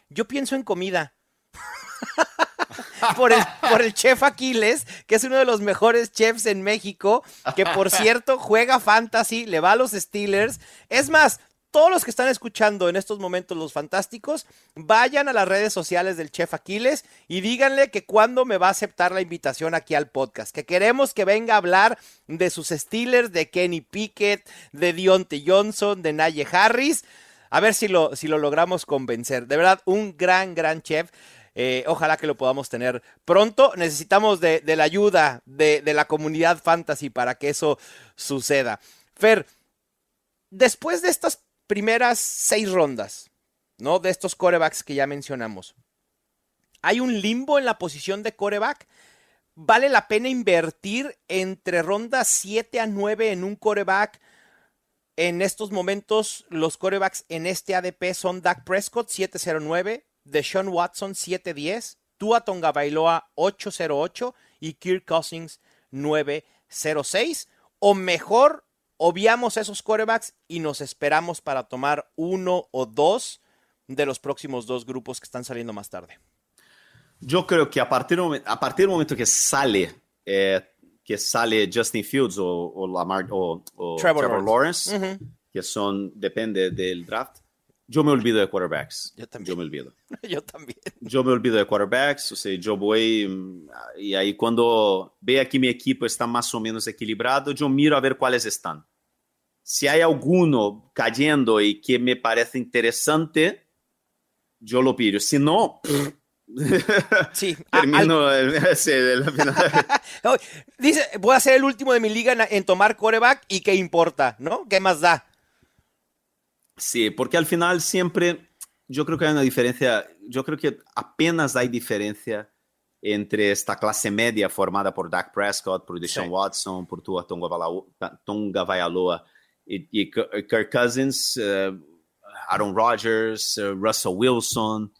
Yo 0.08 0.26
pienso 0.26 0.56
en 0.56 0.62
comida. 0.62 1.14
por, 3.16 3.32
el, 3.32 3.42
por 3.70 3.82
el 3.82 3.92
chef 3.92 4.22
Aquiles, 4.22 4.86
que 5.06 5.16
es 5.16 5.24
uno 5.24 5.36
de 5.36 5.44
los 5.44 5.60
mejores 5.60 6.12
chefs 6.12 6.46
en 6.46 6.62
México, 6.62 7.22
que 7.54 7.66
por 7.66 7.90
cierto 7.90 8.38
juega 8.38 8.80
fantasy, 8.80 9.46
le 9.46 9.60
va 9.60 9.72
a 9.72 9.76
los 9.76 9.92
Steelers. 9.92 10.60
Es 10.88 11.10
más, 11.10 11.40
todos 11.74 11.90
los 11.90 12.04
que 12.04 12.10
están 12.12 12.28
escuchando 12.28 12.88
en 12.88 12.94
estos 12.94 13.18
momentos 13.18 13.58
los 13.58 13.72
fantásticos, 13.72 14.46
vayan 14.76 15.28
a 15.28 15.32
las 15.32 15.48
redes 15.48 15.72
sociales 15.72 16.16
del 16.16 16.30
Chef 16.30 16.54
Aquiles 16.54 17.04
y 17.26 17.40
díganle 17.40 17.90
que 17.90 18.06
cuando 18.06 18.44
me 18.44 18.58
va 18.58 18.68
a 18.68 18.70
aceptar 18.70 19.10
la 19.10 19.20
invitación 19.20 19.74
aquí 19.74 19.96
al 19.96 20.08
podcast, 20.08 20.54
que 20.54 20.64
queremos 20.64 21.14
que 21.14 21.24
venga 21.24 21.54
a 21.54 21.56
hablar 21.56 21.98
de 22.28 22.48
sus 22.50 22.68
Steelers, 22.68 23.32
de 23.32 23.50
Kenny 23.50 23.80
Pickett, 23.80 24.48
de 24.70 24.92
Dionte 24.92 25.42
Johnson, 25.44 26.00
de 26.00 26.12
Naye 26.12 26.46
Harris. 26.48 27.04
A 27.50 27.58
ver 27.58 27.74
si 27.74 27.88
lo, 27.88 28.14
si 28.14 28.28
lo 28.28 28.38
logramos 28.38 28.86
convencer. 28.86 29.48
De 29.48 29.56
verdad, 29.56 29.80
un 29.84 30.16
gran, 30.16 30.54
gran 30.54 30.80
chef. 30.80 31.10
Eh, 31.56 31.82
ojalá 31.88 32.16
que 32.16 32.28
lo 32.28 32.36
podamos 32.36 32.68
tener 32.68 33.02
pronto. 33.24 33.72
Necesitamos 33.74 34.38
de, 34.38 34.60
de 34.60 34.76
la 34.76 34.84
ayuda 34.84 35.42
de, 35.44 35.82
de 35.82 35.92
la 35.92 36.04
comunidad 36.04 36.62
fantasy 36.62 37.10
para 37.10 37.34
que 37.34 37.48
eso 37.48 37.80
suceda. 38.14 38.78
Fer, 39.16 39.44
después 40.50 41.02
de 41.02 41.08
estas 41.08 41.40
primeras 41.74 42.20
seis 42.20 42.70
rondas, 42.70 43.32
¿no? 43.78 43.98
De 43.98 44.08
estos 44.08 44.36
corebacks 44.36 44.84
que 44.84 44.94
ya 44.94 45.08
mencionamos. 45.08 45.74
Hay 46.82 47.00
un 47.00 47.20
limbo 47.20 47.58
en 47.58 47.64
la 47.64 47.78
posición 47.78 48.22
de 48.22 48.36
coreback. 48.36 48.86
¿Vale 49.56 49.88
la 49.88 50.06
pena 50.06 50.28
invertir 50.28 51.18
entre 51.26 51.82
rondas 51.82 52.28
7 52.28 52.78
a 52.78 52.86
9 52.86 53.32
en 53.32 53.42
un 53.42 53.56
coreback? 53.56 54.20
En 55.16 55.42
estos 55.42 55.72
momentos, 55.72 56.46
los 56.48 56.76
corebacks 56.76 57.24
en 57.28 57.44
este 57.44 57.74
ADP 57.74 58.14
son 58.14 58.40
Dak 58.40 58.62
Prescott 58.62 59.08
709, 59.08 60.06
Deshaun 60.22 60.68
Watson 60.68 61.16
710, 61.16 61.98
Tua 62.18 62.42
Tonga 62.42 62.70
Bailoa 62.70 63.32
808 63.34 64.32
y 64.60 64.74
Kirk 64.74 65.04
Cousins 65.04 65.58
906. 65.90 67.48
O 67.80 67.94
mejor, 67.94 68.64
obviamos 68.96 69.56
esos 69.56 69.82
quarterbacks 69.82 70.34
y 70.48 70.60
nos 70.60 70.80
esperamos 70.80 71.40
para 71.40 71.64
tomar 71.64 72.10
uno 72.16 72.68
o 72.70 72.86
dos 72.86 73.40
de 73.86 74.06
los 74.06 74.18
próximos 74.18 74.66
dos 74.66 74.86
grupos 74.86 75.20
que 75.20 75.24
están 75.24 75.44
saliendo 75.44 75.72
más 75.72 75.90
tarde? 75.90 76.18
Yo 77.20 77.46
creo 77.46 77.70
que 77.70 77.80
a 77.80 77.88
partir 77.88 78.18
a 78.44 78.60
partir 78.60 78.84
del 78.84 78.90
momento 78.90 79.16
que 79.16 79.26
sale 79.26 79.94
eh, 80.26 80.60
que 81.04 81.18
sale 81.18 81.70
Justin 81.72 82.02
Fields 82.02 82.38
o, 82.38 82.72
o 82.74 82.86
Lamar 82.86 83.26
o, 83.30 83.62
o 83.76 83.96
Trevor 83.96 84.24
Trevor, 84.24 84.44
Lawrence. 84.44 84.92
Lawrence, 84.92 85.24
que 85.52 85.62
son 85.62 86.12
depende 86.14 86.70
del 86.70 87.04
draft. 87.04 87.43
Yo 87.86 88.02
me 88.02 88.12
olvido 88.12 88.38
de 88.40 88.48
quarterbacks. 88.48 89.12
Yo 89.16 89.26
también. 89.28 89.58
me 89.58 89.64
olvido. 89.64 89.92
Yo 90.22 90.42
también. 90.42 90.78
Yo 91.00 91.22
me 91.22 91.32
olvido 91.32 91.56
de 91.56 91.66
quarterbacks, 91.66 92.32
o 92.32 92.36
sea, 92.36 92.54
yo 92.58 92.76
voy 92.76 93.26
mm, 93.28 93.68
y 93.98 94.14
ahí 94.14 94.34
cuando 94.34 95.16
vea 95.20 95.46
que 95.48 95.58
mi 95.58 95.68
equipo 95.68 96.06
está 96.06 96.26
más 96.26 96.54
o 96.54 96.60
menos 96.60 96.86
equilibrado, 96.86 97.52
yo 97.52 97.68
miro 97.68 97.96
a 97.96 98.00
ver 98.00 98.16
cuáles 98.16 98.46
están. 98.46 98.86
Si 99.62 99.86
hay 99.86 100.00
alguno 100.00 100.90
cayendo 100.94 101.60
y 101.60 101.80
que 101.80 101.98
me 101.98 102.16
parece 102.16 102.58
interesante, 102.58 103.66
yo 104.60 104.80
lo 104.82 104.96
pido. 104.96 105.20
Si 105.20 105.38
no, 105.38 105.80
Sí, 107.32 107.56
a- 107.70 107.78
al- 107.80 107.90
termino 107.90 108.30
el- 108.32 108.76
sí, 108.76 108.90
el 108.92 109.24
final. 109.30 109.54
No, 110.22 110.36
Dice, 110.78 111.02
voy 111.20 111.34
a 111.36 111.40
ser 111.40 111.54
el 111.54 111.64
último 111.64 111.92
de 111.92 112.00
mi 112.00 112.08
liga 112.10 112.32
en, 112.32 112.40
en 112.50 112.64
tomar 112.64 112.96
coreback 112.96 113.44
y 113.48 113.60
qué 113.60 113.74
importa, 113.74 114.36
¿no? 114.38 114.66
¿Qué 114.68 114.80
más 114.80 115.00
da? 115.00 115.26
Sí, 116.76 117.10
porque 117.10 117.36
al 117.36 117.46
final 117.46 117.80
siempre 117.80 118.50
yo 118.88 119.06
creo 119.06 119.16
que 119.18 119.26
hay 119.26 119.32
una 119.32 119.42
diferencia, 119.42 120.06
yo 120.28 120.44
creo 120.44 120.58
que 120.58 120.78
apenas 120.94 121.56
hay 121.56 121.68
diferencia 121.68 122.50
entre 123.00 123.50
esta 123.52 123.76
clase 123.78 124.10
media 124.10 124.48
formada 124.48 124.92
por 124.92 125.10
Dak 125.10 125.32
Prescott, 125.32 125.86
por 125.86 126.00
Deshaun 126.00 126.26
Sí. 126.26 126.32
Watson, 126.32 126.86
por 126.86 127.02
Tua 127.02 127.26
Tonga 127.26 128.64
Vailoa 128.64 129.24
y, 129.66 129.88
y 130.00 130.10
Kirk 130.10 130.70
Cousins, 130.72 131.38
eh, 131.40 131.72
Aaron 132.48 132.74
Rodgers, 132.74 133.58
eh, 133.58 133.70
Russell 133.72 134.12
Wilson. 134.16 134.92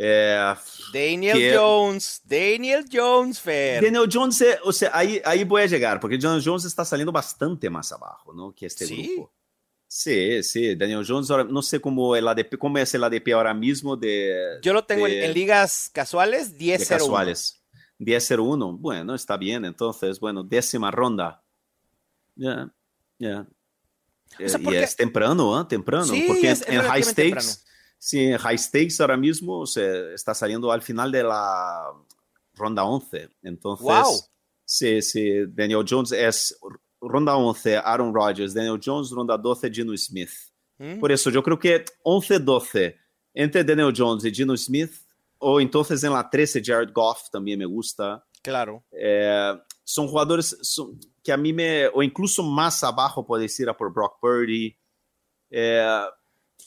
eh, 0.00 0.54
Daniel 0.92 1.36
que- 1.36 1.56
Jones, 1.56 2.22
Daniel 2.24 2.84
Jones, 2.90 3.40
Fer. 3.40 3.82
Daniel 3.82 4.08
Jones, 4.10 4.40
eh, 4.42 4.56
o 4.62 4.72
sea, 4.72 4.92
ahí, 4.94 5.20
ahí 5.24 5.42
voy 5.42 5.62
a 5.62 5.66
llegar, 5.66 5.98
porque 5.98 6.16
Daniel 6.16 6.40
Jones 6.44 6.64
está 6.66 6.84
saliendo 6.84 7.10
bastante 7.10 7.68
más 7.68 7.90
abajo, 7.90 8.32
¿no? 8.32 8.54
Que 8.54 8.66
este 8.66 8.86
Sí. 8.86 9.14
grupo. 9.16 9.32
Sí, 9.90 10.42
sí, 10.42 10.74
Daniel 10.74 11.02
Jones, 11.06 11.30
ahora, 11.30 11.44
no 11.44 11.62
sé 11.62 11.80
cómo, 11.80 12.14
el 12.14 12.28
ADP, 12.28 12.58
cómo 12.58 12.76
es 12.76 12.92
el 12.94 13.02
ADP 13.04 13.32
ahora 13.32 13.54
mismo 13.54 13.96
de, 13.96 14.58
Yo 14.62 14.74
lo 14.74 14.84
tengo 14.84 15.06
en- 15.06 15.12
de- 15.14 15.24
en, 15.24 15.32
ligas 15.34 15.90
casuales, 15.92 16.52
de 16.52 16.58
10-0. 16.58 16.88
casuales. 16.88 17.62
10-0-1, 17.98 18.76
bueno, 18.78 19.14
está 19.14 19.36
bien, 19.38 19.64
entonces, 19.64 20.20
bueno, 20.20 20.44
décima 20.44 20.90
ronda. 20.90 21.42
Ya, 22.36 22.70
ya. 23.18 23.46
O 24.44 24.48
sea, 24.48 24.60
Eh, 24.60 24.62
y 24.64 24.74
es 24.76 24.94
temprano, 24.94 25.58
¿eh? 25.60 25.64
Temprano, 25.68 26.04
Sí, 26.04 26.24
porque 26.28 26.50
es- 26.50 26.60
es 26.60 26.68
en 26.68 26.74
high 26.82 26.82
relativamente 26.82 27.10
stakes, 27.10 27.46
temprano. 27.46 27.52
sí, 27.98 28.24
en 28.26 28.38
high 28.38 28.58
stakes 28.58 28.96
ahora 29.00 29.16
mismo 29.16 29.66
se 29.66 30.12
está 30.14 30.34
saliendo 30.34 30.70
al 30.70 30.82
final 30.82 31.10
de 31.10 31.22
la 31.24 31.82
ronda 32.54 32.84
11. 32.84 33.30
Entonces, 33.42 33.84
Wow. 33.86 34.20
sí, 34.66 35.00
sí, 35.00 35.30
Daniel 35.48 35.84
Jones 35.88 36.12
es 36.12 36.56
ronda 37.00 37.36
11, 37.36 37.76
Aaron 37.76 38.12
Rodgers, 38.14 38.54
Daniel 38.54 38.80
Jones, 38.82 39.10
ronda 39.10 39.36
12, 39.36 39.70
Gino 39.72 39.96
Smith. 39.96 40.30
¿Mm? 40.78 40.98
Por 41.00 41.10
eso 41.12 41.30
yo 41.30 41.42
creo 41.42 41.58
que 41.58 41.84
11-12 42.04 42.96
entre 43.34 43.64
Daniel 43.64 43.92
Jones 43.96 44.24
y 44.24 44.32
Gino 44.32 44.56
Smith, 44.56 44.92
o 45.38 45.60
entonces 45.60 46.02
en 46.04 46.12
la 46.12 46.28
13 46.28 46.62
Jared 46.64 46.90
Goff 46.92 47.30
también 47.30 47.58
me 47.58 47.66
gusta. 47.66 48.24
Claro. 48.42 48.84
Eh, 48.92 49.54
son 49.84 50.06
jugadores 50.08 50.56
son- 50.62 50.98
que 51.22 51.32
a 51.32 51.36
mí 51.36 51.52
me, 51.52 51.86
o 51.88 52.02
incluso 52.02 52.42
más 52.42 52.82
abajo 52.84 53.24
puede 53.26 53.46
ir 53.58 53.68
a 53.68 53.76
por 53.76 53.92
Brock 53.92 54.18
Purdy. 54.20 54.76
Eh, 55.50 56.00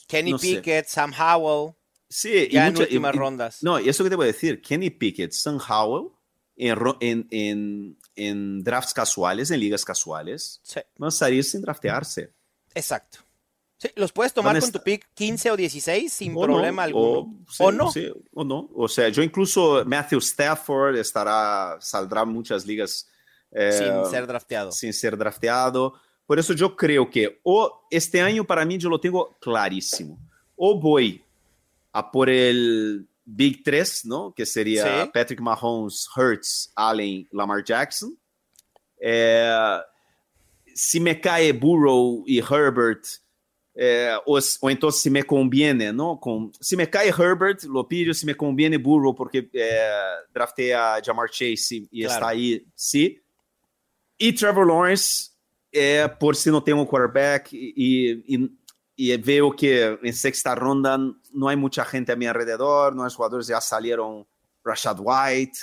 Kenny 0.06 0.38
sé. 0.38 0.56
Pickett, 0.56 0.86
Sam 0.86 1.12
Howell, 1.18 1.74
sí, 2.08 2.30
y 2.50 2.52
ya 2.52 2.66
en 2.66 2.72
mucha- 2.74 2.82
y- 2.84 2.86
últimas 2.86 3.14
y- 3.14 3.18
rondas. 3.18 3.62
No, 3.62 3.80
y 3.80 3.88
eso 3.88 4.04
que 4.04 4.10
te 4.10 4.16
voy 4.16 4.24
a 4.24 4.26
decir, 4.28 4.60
Kenny 4.60 4.90
Pickett, 4.90 5.32
Sam 5.32 5.58
Howell, 5.68 6.08
en, 6.56 6.76
ro- 6.76 6.96
en, 7.00 7.26
en, 7.30 7.98
en 8.16 8.62
drafts 8.62 8.92
casuales, 8.94 9.50
en 9.50 9.60
ligas 9.60 9.84
casuales, 9.84 10.60
Sí, 10.62 10.80
van 10.98 11.08
a 11.08 11.10
salir 11.10 11.42
sin 11.44 11.62
draftearse. 11.62 12.32
exacto. 12.74 13.18
Sí, 13.78 13.88
los 13.96 14.12
puedes 14.12 14.32
tomar 14.32 14.60
con 14.60 14.70
tu 14.70 14.80
pick 14.80 15.08
15 15.14 15.50
o 15.50 15.56
16 15.56 16.12
sin 16.12 16.32
O 16.36 16.46
no, 16.46 16.54
problema 16.54 16.84
alguno. 16.84 17.18
O, 17.18 17.44
sí, 17.50 17.56
¿O 17.64 17.72
no? 17.72 17.90
sí, 17.90 18.12
o 18.32 18.44
no. 18.44 18.70
O 18.76 18.86
sea, 18.86 19.08
yo 19.08 19.24
incluso 19.24 19.82
Matthew 19.84 20.20
Stafford 20.20 20.96
estará, 20.98 21.78
saldrá 21.80 22.24
muchas 22.24 22.64
ligas 22.64 23.08
eh, 23.50 23.72
sin 23.72 24.08
ser 24.10 24.26
drafteado. 24.28 24.70
sin 24.70 24.92
ser 24.92 25.16
drafteado. 25.16 25.94
Por 26.26 26.38
eso 26.38 26.52
yo 26.52 26.76
creo 26.76 27.10
que 27.10 27.40
o 27.42 27.86
este 27.90 28.20
año 28.20 28.44
para 28.44 28.64
mí 28.64 28.78
yo 28.78 28.88
lo 28.88 29.00
tengo 29.00 29.36
clarísimo. 29.40 30.16
O 30.54 30.78
voy 30.78 31.24
a 31.92 32.08
por 32.12 32.30
el 32.30 33.08
Big 33.24 33.62
3, 33.64 34.04
¿no? 34.06 34.32
Que 34.34 34.44
sería 34.46 35.04
Sí. 35.04 35.10
Patrick 35.14 35.40
Mahomes, 35.40 36.06
Hurts, 36.16 36.72
Allen, 36.76 37.26
Lamar 37.32 37.62
Jackson. 37.64 38.16
Eh, 39.00 39.78
si 40.74 41.00
me 41.00 41.20
cae 41.20 41.52
Burrow 41.52 42.24
y 42.26 42.38
Herbert, 42.38 43.04
eh, 43.74 44.14
o, 44.26 44.38
o 44.60 44.70
entonces 44.70 45.00
si 45.02 45.10
me 45.10 45.22
conviene, 45.22 45.92
¿no? 45.92 46.18
Con, 46.20 46.52
si 46.60 46.76
me 46.76 46.88
cae 46.88 47.08
Herbert, 47.08 47.62
lo 47.64 47.86
pido, 47.88 48.12
si 48.12 48.26
me 48.26 48.34
conviene 48.34 48.76
Burrow 48.76 49.14
porque 49.14 49.48
eh, 49.52 49.88
drafté 50.32 50.74
a 50.74 51.00
Jamar 51.04 51.30
Chase 51.30 51.76
y, 51.76 51.88
y 51.90 52.00
Claro. 52.02 52.14
está 52.14 52.28
ahí, 52.28 52.66
sí. 52.74 53.18
Y 54.18 54.32
Trevor 54.34 54.66
Lawrence, 54.66 55.30
eh, 55.72 56.06
por 56.20 56.36
si 56.36 56.50
no 56.50 56.62
tengo 56.62 56.86
quarterback 56.86 57.48
y, 57.52 58.34
y, 58.34 58.50
y 58.96 59.16
veo 59.16 59.54
que 59.56 59.98
en 60.02 60.12
sexta 60.14 60.54
ronda 60.54 60.98
no 61.32 61.48
hay 61.48 61.56
mucha 61.56 61.84
gente 61.84 62.12
a 62.12 62.16
mi 62.16 62.26
alrededor, 62.26 62.94
no 62.94 63.04
hay 63.04 63.10
jugadores, 63.12 63.46
ya 63.46 63.60
salieron 63.60 64.26
Rashad 64.64 64.98
White, 65.00 65.58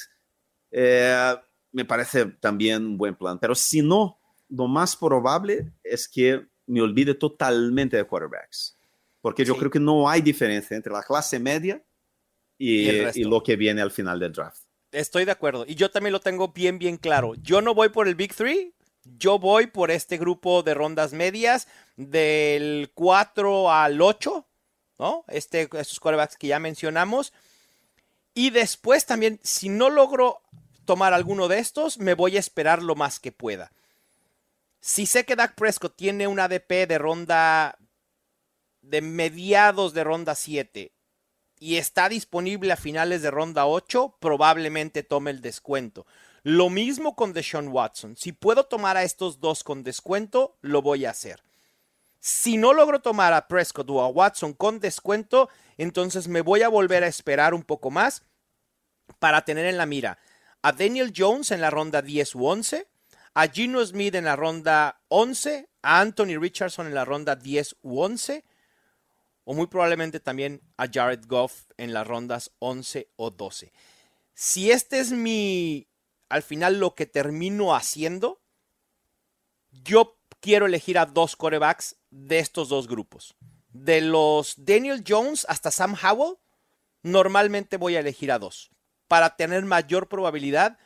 eh, 0.71 1.35
me 1.71 1.85
parece 1.85 2.25
también 2.25 2.85
un 2.85 2.97
buen 2.97 3.15
plan. 3.15 3.37
Pero 3.39 3.55
si 3.55 3.81
no, 3.81 4.19
lo 4.49 4.67
más 4.67 4.95
probable 4.95 5.71
es 5.83 6.07
que 6.07 6.45
me 6.65 6.81
olvide 6.81 7.13
totalmente 7.13 7.97
de 7.97 8.03
quarterbacks. 8.03 8.77
Porque 9.21 9.43
yo 9.45 9.53
Sí. 9.53 9.59
creo 9.59 9.71
que 9.71 9.79
no 9.79 10.09
hay 10.09 10.21
diferencia 10.21 10.75
entre 10.77 10.91
la 10.93 11.03
clase 11.03 11.39
media 11.39 11.83
y, 12.57 12.89
Y 12.89 13.09
y 13.15 13.23
lo 13.23 13.41
que 13.43 13.55
viene 13.55 13.81
al 13.81 13.91
final 13.91 14.19
del 14.19 14.31
draft. 14.33 14.63
Estoy 14.91 15.25
de 15.25 15.31
acuerdo. 15.31 15.65
Y 15.67 15.75
yo 15.75 15.91
también 15.91 16.13
lo 16.13 16.19
tengo 16.19 16.47
bien, 16.49 16.79
bien 16.79 16.97
claro. 16.97 17.35
Yo 17.35 17.61
no 17.61 17.75
voy 17.75 17.89
por 17.89 18.07
el 18.07 18.15
Big 18.15 18.33
Three. 18.33 18.73
Yo 19.03 19.39
voy 19.39 19.67
por 19.67 19.91
este 19.91 20.17
grupo 20.17 20.63
de 20.63 20.73
rondas 20.73 21.13
medias 21.13 21.67
del 21.95 22.91
4 22.93 23.71
al 23.71 24.01
8, 24.01 24.45
¿no? 24.99 25.23
Este, 25.27 25.61
estos 25.61 25.99
quarterbacks 25.99 26.37
que 26.37 26.47
ya 26.47 26.59
mencionamos. 26.59 27.33
Y 28.33 28.51
después 28.51 29.05
también, 29.05 29.39
si 29.43 29.69
no 29.69 29.89
logro 29.89 30.41
tomar 30.85 31.13
alguno 31.13 31.47
de 31.47 31.59
estos, 31.59 31.97
me 31.97 32.13
voy 32.13 32.37
a 32.37 32.39
esperar 32.39 32.83
lo 32.83 32.95
más 32.95 33.19
que 33.19 33.31
pueda. 33.31 33.71
Si 34.81 35.05
sé 35.05 35.25
que 35.25 35.35
Dak 35.35 35.55
Prescott 35.55 35.95
tiene 35.95 36.27
un 36.27 36.39
ADP 36.39 36.87
de 36.87 36.97
ronda 36.97 37.77
de 38.81 39.01
mediados 39.01 39.93
de 39.93 40.03
ronda 40.03 40.35
7 40.35 40.93
y 41.59 41.75
está 41.75 42.07
disponible 42.07 42.71
a 42.71 42.77
finales 42.77 43.21
de 43.21 43.29
ronda 43.29 43.65
8, 43.65 44.17
probablemente 44.19 45.03
tome 45.03 45.31
el 45.31 45.41
descuento. 45.41 46.05
Lo 46.43 46.69
mismo 46.69 47.15
con 47.15 47.33
Deshaun 47.33 47.69
Watson. 47.69 48.15
Si 48.15 48.31
puedo 48.31 48.65
tomar 48.65 48.97
a 48.97 49.03
estos 49.03 49.39
dos 49.39 49.63
con 49.63 49.83
descuento, 49.83 50.57
lo 50.61 50.81
voy 50.81 51.05
a 51.05 51.11
hacer. 51.11 51.43
Si 52.19 52.57
no 52.57 52.73
logro 52.73 53.01
tomar 53.01 53.33
a 53.33 53.47
Prescott 53.47 53.89
o 53.89 54.01
a 54.01 54.07
Watson 54.07 54.53
con 54.53 54.79
descuento, 54.79 55.49
entonces 55.77 56.27
me 56.27 56.41
voy 56.41 56.63
a 56.63 56.69
volver 56.69 57.03
a 57.03 57.07
esperar 57.07 57.53
un 57.53 57.63
poco 57.63 57.91
más 57.91 58.23
para 59.19 59.43
tener 59.45 59.65
en 59.65 59.77
la 59.77 59.85
mira 59.85 60.19
a 60.61 60.71
Daniel 60.71 61.13
Jones 61.15 61.51
en 61.51 61.61
la 61.61 61.69
ronda 61.69 62.01
10 62.01 62.35
u 62.35 62.47
11, 62.47 62.87
a 63.33 63.47
Gino 63.47 63.85
Smith 63.85 64.15
en 64.15 64.25
la 64.25 64.35
ronda 64.35 65.01
11, 65.07 65.69
a 65.81 66.01
Anthony 66.01 66.37
Richardson 66.39 66.87
en 66.87 66.95
la 66.95 67.05
ronda 67.05 67.35
10 67.35 67.77
u 67.81 68.01
11, 68.01 68.43
o 69.45 69.53
muy 69.53 69.67
probablemente 69.67 70.19
también 70.19 70.61
a 70.77 70.87
Jared 70.91 71.25
Goff 71.27 71.63
en 71.77 71.93
las 71.93 72.05
rondas 72.05 72.51
11 72.59 73.09
o 73.15 73.31
12. 73.31 73.71
Si 74.33 74.71
este 74.71 74.99
es 74.99 75.11
mi, 75.11 75.87
al 76.29 76.43
final 76.43 76.79
lo 76.79 76.95
que 76.95 77.05
termino 77.05 77.75
haciendo, 77.75 78.41
yo 79.71 80.17
quiero 80.39 80.65
elegir 80.65 80.97
a 80.97 81.05
dos 81.05 81.35
corebacks 81.35 81.97
de 82.09 82.39
estos 82.39 82.69
dos 82.69 82.87
grupos. 82.87 83.35
De 83.69 84.01
los 84.01 84.53
Daniel 84.57 85.03
Jones 85.05 85.45
hasta 85.49 85.71
Sam 85.71 85.95
Howell, 86.01 86.37
normalmente 87.03 87.77
voy 87.77 87.95
a 87.95 87.99
elegir 87.99 88.31
a 88.31 88.39
dos, 88.39 88.71
para 89.07 89.35
tener 89.35 89.65
mayor 89.65 90.07
probabilidad 90.07 90.77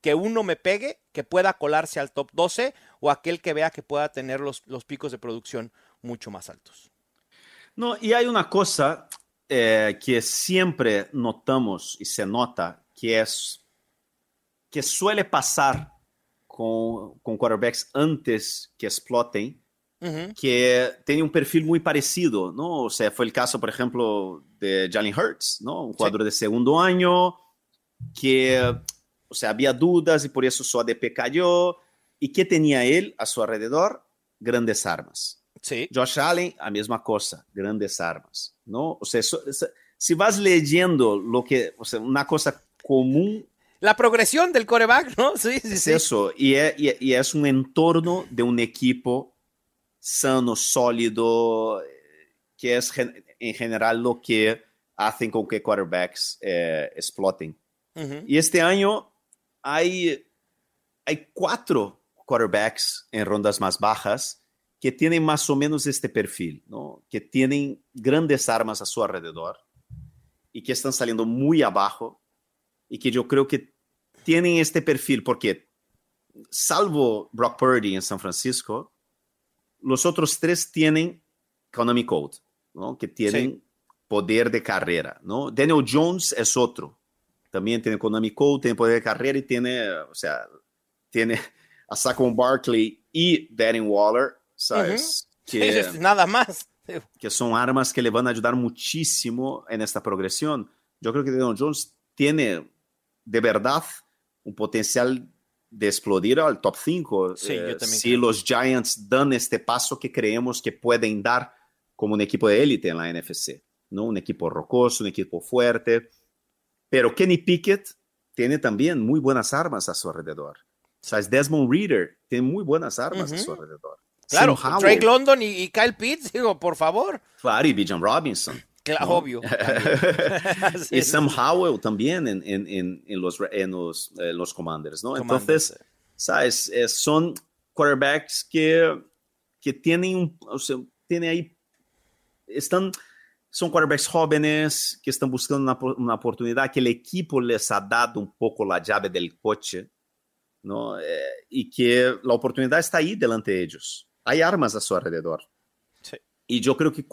que 0.00 0.14
uno 0.14 0.42
me 0.42 0.56
pegue, 0.56 1.00
que 1.12 1.22
pueda 1.22 1.52
colarse 1.54 2.00
al 2.00 2.12
top 2.12 2.30
12, 2.32 2.74
o 3.00 3.10
aquel 3.10 3.40
que 3.40 3.52
vea 3.52 3.70
que 3.70 3.82
pueda 3.82 4.10
tener 4.10 4.40
los, 4.40 4.62
los 4.66 4.84
picos 4.84 5.12
de 5.12 5.18
producción 5.18 5.72
mucho 6.00 6.30
más 6.30 6.50
altos. 6.50 6.90
No, 7.76 7.96
y 8.00 8.12
hay 8.12 8.26
una 8.26 8.50
cosa 8.50 9.08
eh, 9.48 9.98
que 10.04 10.20
siempre 10.20 11.08
notamos 11.12 11.96
y 12.00 12.04
se 12.04 12.26
nota 12.26 12.84
que 12.94 13.20
es 13.20 13.61
que 14.72 14.82
suele 14.82 15.24
pasar 15.24 15.92
con, 16.46 17.18
con 17.20 17.36
quarterbacks 17.36 17.90
antes 17.92 18.74
que 18.76 18.86
exploten, 18.86 19.62
que 20.36 20.90
tiene 21.06 21.22
un 21.22 21.30
perfil 21.30 21.64
muy 21.64 21.78
parecido, 21.78 22.50
¿no? 22.50 22.82
O 22.82 22.90
sea, 22.90 23.12
fue 23.12 23.24
el 23.24 23.32
caso, 23.32 23.60
por 23.60 23.68
ejemplo, 23.68 24.42
de 24.58 24.90
Jalen 24.92 25.14
Hurts, 25.16 25.58
¿no? 25.60 25.84
Un 25.84 25.92
jugador 25.92 26.24
de 26.24 26.32
segundo 26.32 26.80
año 26.80 27.36
que, 28.18 28.60
o 29.28 29.34
sea, 29.34 29.50
había 29.50 29.72
dudas 29.72 30.24
y 30.24 30.28
por 30.28 30.44
eso 30.44 30.64
su 30.64 30.80
ADP 30.80 31.12
cayó. 31.14 31.76
¿Y 32.18 32.32
qué 32.32 32.44
tenía 32.44 32.84
él 32.84 33.14
a 33.16 33.26
su 33.26 33.42
alrededor? 33.42 34.04
Grandes 34.40 34.86
armas. 34.86 35.44
Sí. 35.60 35.88
Josh 35.94 36.18
Allen, 36.18 36.52
a 36.58 36.68
misma 36.68 37.00
cosa, 37.00 37.46
grandes 37.52 38.00
armas, 38.00 38.56
¿no? 38.64 38.98
O 39.00 39.04
sea, 39.04 39.20
si 39.96 40.14
vas 40.14 40.36
leyendo 40.36 41.16
lo 41.16 41.44
que, 41.44 41.74
o 41.78 41.84
sea, 41.84 42.00
una 42.00 42.26
cosa 42.26 42.60
común 42.82 43.46
la 43.82 43.96
progresión 43.96 44.52
del 44.52 44.64
coreback, 44.64 45.18
¿no? 45.18 45.36
Sí, 45.36 45.58
sí, 45.58 45.72
es 45.74 45.86
eso, 45.88 46.32
y 46.36 46.54
es, 46.54 46.74
y 46.78 47.14
es, 47.14 47.34
un 47.34 47.46
entorno 47.46 48.24
de 48.30 48.44
un 48.44 48.60
equipo 48.60 49.36
sano, 49.98 50.54
sólido, 50.54 51.82
que 52.56 52.76
es 52.76 52.92
en 52.96 53.54
general 53.54 54.00
lo 54.00 54.20
que 54.22 54.62
hacen 54.96 55.32
con 55.32 55.48
que 55.48 55.60
quarterbacks 55.60 56.38
eh, 56.40 56.92
exploten. 56.94 57.58
Y 58.26 58.38
este 58.38 58.62
año 58.62 59.12
hay, 59.62 60.26
hay 61.04 61.28
cuatro 61.34 62.00
quarterbacks 62.24 63.08
en 63.10 63.26
rondas 63.26 63.60
más 63.60 63.80
bajas 63.80 64.44
que 64.80 64.92
tienen 64.92 65.24
más 65.24 65.50
o 65.50 65.56
menos 65.56 65.86
este 65.88 66.08
perfil, 66.08 66.62
¿no? 66.68 67.04
que 67.10 67.20
tienen 67.20 67.84
grandes 67.92 68.48
armas 68.48 68.80
a 68.80 68.86
su 68.86 69.02
alrededor 69.02 69.58
y 70.52 70.62
que 70.62 70.72
están 70.72 70.92
saliendo 70.92 71.26
muy 71.26 71.62
abajo 71.62 72.21
y 72.92 72.98
que 72.98 73.10
yo 73.10 73.26
creo 73.26 73.48
que 73.48 73.72
tienen 74.22 74.58
este 74.58 74.82
perfil 74.82 75.22
porque, 75.22 75.70
salvo 76.50 77.30
Brock 77.32 77.58
Purdy 77.58 77.94
en 77.94 78.02
San 78.02 78.20
Francisco, 78.20 78.92
los 79.80 80.04
otros 80.04 80.38
tres 80.38 80.70
tienen 80.70 81.24
Economy 81.70 82.04
Code, 82.04 82.36
¿no? 82.74 82.98
que 82.98 83.08
tienen 83.08 83.64
poder 84.08 84.50
de 84.50 84.62
carrera. 84.62 85.18
¿no? 85.22 85.50
Daniel 85.50 85.86
Jones 85.90 86.34
es 86.36 86.54
otro. 86.54 87.00
También 87.50 87.80
tiene 87.80 87.96
Economy 87.96 88.30
Code, 88.32 88.60
tiene 88.60 88.74
poder 88.74 88.96
de 88.96 89.02
carrera 89.02 89.38
y 89.38 89.42
tiene, 89.42 89.88
o 89.88 90.14
sea, 90.14 90.46
tiene 91.08 91.40
a 91.88 91.96
Saquon 91.96 92.36
Barkley 92.36 93.02
y 93.10 93.48
Darren 93.54 93.88
Waller, 93.88 94.34
¿sabes? 94.54 95.30
que, 95.46 95.82
nada 95.98 96.26
más. 96.26 96.68
Que 97.18 97.30
son 97.30 97.54
armas 97.54 97.90
que 97.90 98.02
le 98.02 98.10
van 98.10 98.26
a 98.26 98.30
ayudar 98.30 98.54
muchísimo 98.54 99.64
en 99.70 99.80
esta 99.80 100.02
progresión. 100.02 100.70
Yo 101.00 101.10
creo 101.10 101.24
que 101.24 101.30
Daniel 101.30 101.56
Jones 101.58 101.96
tiene 102.14 102.70
de 103.24 103.40
verdad 103.40 103.84
un 104.44 104.54
potencial 104.54 105.28
de 105.70 105.86
explodir 105.86 106.38
al 106.40 106.60
top 106.60 106.76
5 106.76 107.34
eh, 107.48 107.76
si 107.80 108.16
los 108.16 108.44
Giants 108.44 109.08
dan 109.08 109.32
este 109.32 109.58
paso 109.58 109.98
que 109.98 110.12
creemos 110.12 110.60
que 110.60 110.72
pueden 110.72 111.22
dar 111.22 111.54
como 111.96 112.14
un 112.14 112.20
equipo 112.20 112.48
de 112.48 112.62
élite 112.62 112.88
en 112.88 112.98
la 112.98 113.10
NFC, 113.10 113.62
¿no? 113.90 114.04
Un 114.04 114.16
equipo 114.16 114.50
rocoso, 114.50 115.04
un 115.04 115.08
equipo 115.08 115.40
fuerte. 115.40 116.10
Pero 116.90 117.14
Kenny 117.14 117.38
Pickett 117.38 117.88
tiene 118.34 118.58
también 118.58 119.00
muy 119.00 119.20
buenas 119.20 119.54
armas 119.54 119.88
a 119.88 119.94
su 119.94 120.10
alrededor. 120.10 120.58
¿Sabes? 121.00 121.30
Desmond 121.30 121.72
Reader 121.72 122.18
tiene 122.28 122.46
muy 122.46 122.64
buenas 122.64 122.98
armas 122.98 123.32
a 123.32 123.38
su 123.38 123.52
alrededor. 123.52 123.98
Claro, 124.28 124.58
Drake 124.80 125.04
London 125.04 125.42
y, 125.42 125.68
Kyle 125.68 125.94
Pitts, 125.94 126.32
digo, 126.32 126.58
por 126.58 126.76
favor. 126.76 127.20
Claro, 127.40 127.68
y 127.68 127.72
Bijan 127.72 128.00
Robinson. 128.00 128.62
Claro, 128.82 129.10
obvio. 129.10 129.40
y 130.90 131.02
Sam 131.02 131.28
Howell 131.28 131.80
también 131.80 132.26
en, 132.26 132.42
en, 132.44 133.02
en 133.06 133.20
los, 133.20 133.38
en 133.52 133.70
los, 133.70 134.12
eh, 134.18 134.32
los 134.32 134.52
Commanders, 134.52 135.04
¿no? 135.04 135.16
Entonces, 135.16 135.78
¿sabes? 136.16 136.70
son 136.88 137.34
quarterbacks 137.72 138.44
que, 138.44 139.02
que 139.60 139.72
tienen, 139.72 140.36
o 140.40 140.58
sea, 140.58 140.76
tienen 141.06 141.30
ahí, 141.30 141.56
están, 142.46 142.90
son 143.50 143.70
quarterbacks 143.70 144.08
jóvenes 144.08 145.00
que 145.02 145.10
están 145.10 145.30
buscando 145.30 145.62
una, 145.62 145.94
una, 145.96 146.14
oportunidad, 146.14 146.70
que 146.70 146.80
el 146.80 146.88
equipo 146.88 147.40
les 147.40 147.70
ha 147.70 147.80
dado 147.80 148.18
un 148.18 148.34
poco 148.34 148.64
la 148.64 148.82
llave 148.82 149.08
del 149.08 149.38
coche, 149.38 149.90
¿no? 150.62 150.98
Eh, 150.98 151.46
y 151.50 151.70
que 151.70 152.16
la 152.22 152.34
oportunidad 152.34 152.80
está 152.80 152.98
ahí 152.98 153.14
delante 153.14 153.52
de 153.52 153.62
ellos. 153.62 154.08
Hay 154.24 154.42
armas 154.42 154.74
a 154.74 154.80
su 154.80 154.94
alrededor. 154.94 155.42
Sí. 156.00 156.16
Y 156.46 156.60
yo 156.60 156.76
creo 156.76 156.92
que 156.92 157.04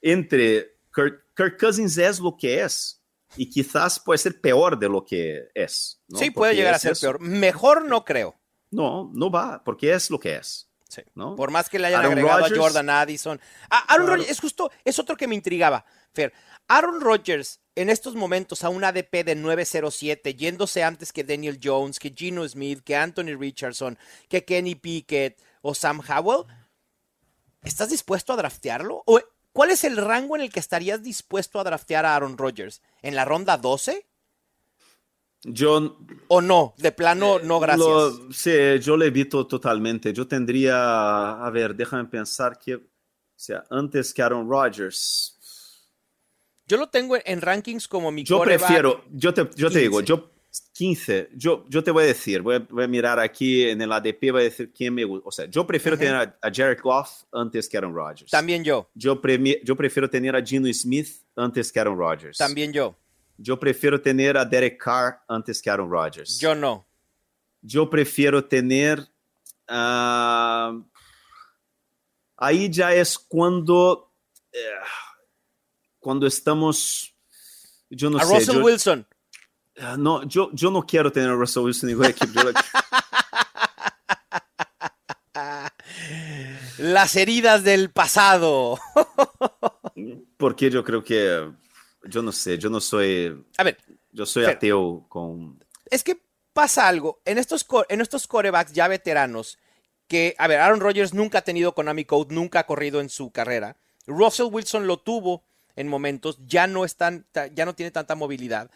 entre 0.00 0.73
Kirk, 0.94 1.58
Cousins 1.58 1.98
es 1.98 2.20
lo 2.20 2.36
que 2.36 2.62
es 2.62 3.02
y 3.36 3.50
quizás 3.50 3.98
puede 3.98 4.18
ser 4.18 4.40
peor 4.40 4.78
de 4.78 4.88
lo 4.88 5.04
que 5.04 5.48
es. 5.54 6.00
Sí, 6.14 6.30
puede 6.30 6.54
llegar 6.54 6.74
a 6.74 6.78
ser 6.78 6.96
peor. 6.96 7.20
Mejor 7.20 7.84
no 7.84 8.04
creo. 8.04 8.38
No, 8.70 9.10
no 9.12 9.30
va, 9.30 9.62
porque 9.64 9.92
es 9.92 10.10
lo 10.10 10.18
que 10.18 10.36
es. 10.36 10.68
Sí. 10.88 11.02
¿no? 11.14 11.34
Por 11.34 11.50
más 11.50 11.68
que 11.68 11.78
le 11.78 11.88
hayan 11.88 12.04
agregado 12.04 12.44
a 12.44 12.48
Jordan 12.48 12.88
Addison. 12.88 13.40
Ah, 13.68 13.84
Aaron 13.88 14.06
Rodgers 14.06 14.30
es 14.30 14.40
justo, 14.40 14.70
es 14.84 14.98
otro 14.98 15.16
que 15.16 15.26
me 15.26 15.34
intrigaba, 15.34 15.84
Fer. 16.12 16.32
Aaron 16.68 17.00
Rodgers 17.00 17.60
en 17.74 17.90
estos 17.90 18.14
momentos 18.14 18.62
a 18.62 18.68
un 18.68 18.84
ADP 18.84 19.24
de 19.24 19.34
907, 19.34 20.34
yéndose 20.34 20.84
antes 20.84 21.12
que 21.12 21.24
Daniel 21.24 21.58
Jones, 21.62 21.98
que 21.98 22.10
Gino 22.10 22.46
Smith, 22.48 22.82
que 22.84 22.96
Anthony 22.96 23.36
Richardson, 23.36 23.98
que 24.28 24.44
Kenny 24.44 24.76
Pickett 24.76 25.42
o 25.62 25.74
Sam 25.74 26.00
Howell, 26.08 26.46
¿estás 27.62 27.90
dispuesto 27.90 28.32
a 28.32 28.36
draftearlo? 28.36 29.02
¿O 29.06 29.20
¿Cuál 29.54 29.70
es 29.70 29.84
el 29.84 29.96
rango 29.96 30.34
en 30.34 30.42
el 30.42 30.50
que 30.50 30.58
estarías 30.58 31.00
dispuesto 31.00 31.60
a 31.60 31.64
draftear 31.64 32.04
a 32.04 32.16
Aaron 32.16 32.36
Rodgers? 32.36 32.82
¿En 33.02 33.14
la 33.14 33.24
ronda 33.24 33.56
12? 33.56 34.04
Yo. 35.44 35.96
¿O 36.26 36.40
no? 36.40 36.74
De 36.76 36.90
plano, 36.90 37.38
no, 37.38 37.60
gracias. 37.60 37.86
sí, 38.32 38.50
yo 38.80 38.96
le 38.96 39.06
evito 39.06 39.46
totalmente. 39.46 40.12
Yo 40.12 40.26
tendría. 40.26 41.44
A 41.44 41.48
ver, 41.50 41.76
déjame 41.76 42.06
pensar 42.06 42.58
que. 42.58 42.74
O 42.74 42.82
sea, 43.36 43.62
antes 43.70 44.12
que 44.12 44.22
Aaron 44.22 44.50
Rodgers. 44.50 45.38
Yo 46.66 46.76
lo 46.76 46.88
tengo 46.88 47.16
en 47.24 47.40
rankings 47.40 47.86
como 47.86 48.10
mi 48.10 48.24
Yo 48.24 48.42
prefiero. 48.42 49.04
Yo 49.12 49.32
te, 49.32 49.48
yo 49.54 49.70
te 49.70 49.78
digo, 49.78 50.00
yo 50.00 50.33
15. 50.72 51.30
Yo, 51.34 51.64
yo 51.68 51.82
te 51.82 51.90
voy 51.90 52.04
a 52.04 52.06
decir, 52.06 52.42
voy 52.42 52.56
a, 52.56 52.86
mirar 52.86 53.18
aquí 53.18 53.68
en 53.68 53.80
el 53.80 53.90
ADP, 53.92 54.30
voy 54.30 54.40
a 54.40 54.44
decir 54.44 54.72
quién 54.72 54.94
me 54.94 55.04
gusta. 55.04 55.28
O 55.28 55.32
sea, 55.32 55.46
yo 55.46 55.66
prefiero 55.66 55.98
tener 55.98 56.14
a, 56.14 56.50
Jared 56.52 56.80
Goff 56.80 57.22
antes 57.32 57.68
que 57.68 57.76
Aaron 57.76 57.94
Rodgers. 57.94 58.30
También 58.30 58.62
yo. 58.62 58.88
Yo, 58.94 59.20
yo 59.62 59.76
prefiero 59.76 60.08
tener 60.08 60.36
a 60.36 60.44
Gino 60.44 60.72
Smith 60.72 61.08
antes 61.36 61.72
que 61.72 61.80
Aaron 61.80 61.98
Rodgers. 61.98 62.38
También 62.38 62.72
yo. 62.72 62.96
Yo 63.36 63.58
prefiero 63.58 64.00
tener 64.00 64.36
a 64.36 64.44
Derek 64.44 64.78
Carr 64.82 65.20
antes 65.28 65.60
que 65.60 65.70
Aaron 65.70 65.90
Rodgers. 65.90 66.38
Yo 66.38 66.54
no. 66.54 66.86
Yo 67.60 67.88
prefiero 67.90 68.44
tener. 68.44 69.00
Uh, 69.68 70.84
ahí 72.36 72.70
ya 72.70 72.94
es 72.94 73.18
cuando. 73.18 74.12
Eh, 74.52 74.58
cuando 75.98 76.26
estamos. 76.26 77.12
Yo 77.90 78.10
no 78.10 78.18
a 78.18 78.24
sé. 78.24 78.34
Russell 78.34 78.62
Wilson. 78.62 79.06
Ah, 79.80 79.96
no, 79.98 80.22
yo, 80.24 80.50
yo 80.52 80.70
no 80.70 80.86
quiero 80.86 81.10
tener 81.10 81.30
a 81.30 81.34
Russell 81.34 81.64
Wilson 81.64 81.90
en 81.90 82.04
equipo. 82.04 82.40
Las 86.78 87.16
heridas 87.16 87.64
del 87.64 87.90
pasado. 87.90 88.78
Porque 90.36 90.70
yo 90.70 90.84
creo 90.84 91.02
que, 91.02 91.50
yo 92.04 92.22
no 92.22 92.30
sé, 92.30 92.56
yo 92.58 92.70
no 92.70 92.80
soy... 92.80 93.44
A 93.56 93.64
ver. 93.64 93.78
Yo 94.12 94.26
soy 94.26 94.44
ateo 94.44 95.06
con... 95.08 95.58
Es 95.90 96.04
que 96.04 96.22
pasa 96.52 96.86
algo. 96.86 97.20
En 97.24 97.38
estos, 97.38 97.66
en 97.88 98.00
estos 98.00 98.28
corebacks 98.28 98.72
ya 98.72 98.86
veteranos, 98.86 99.58
que, 100.06 100.36
a 100.38 100.46
ver, 100.46 100.60
Aaron 100.60 100.78
Rodgers 100.80 101.14
nunca 101.14 101.38
ha 101.38 101.42
tenido 101.42 101.74
Konami 101.74 102.04
Code, 102.04 102.32
nunca 102.32 102.60
ha 102.60 102.66
corrido 102.66 103.00
en 103.00 103.08
su 103.08 103.32
carrera. 103.32 103.76
Russell 104.06 104.50
Wilson 104.52 104.86
lo 104.86 104.98
tuvo 104.98 105.42
en 105.74 105.88
momentos, 105.88 106.38
ya 106.46 106.68
no, 106.68 106.84
están, 106.84 107.26
ya 107.54 107.64
no 107.64 107.74
tiene 107.74 107.90
tanta 107.90 108.14
movilidad 108.14 108.70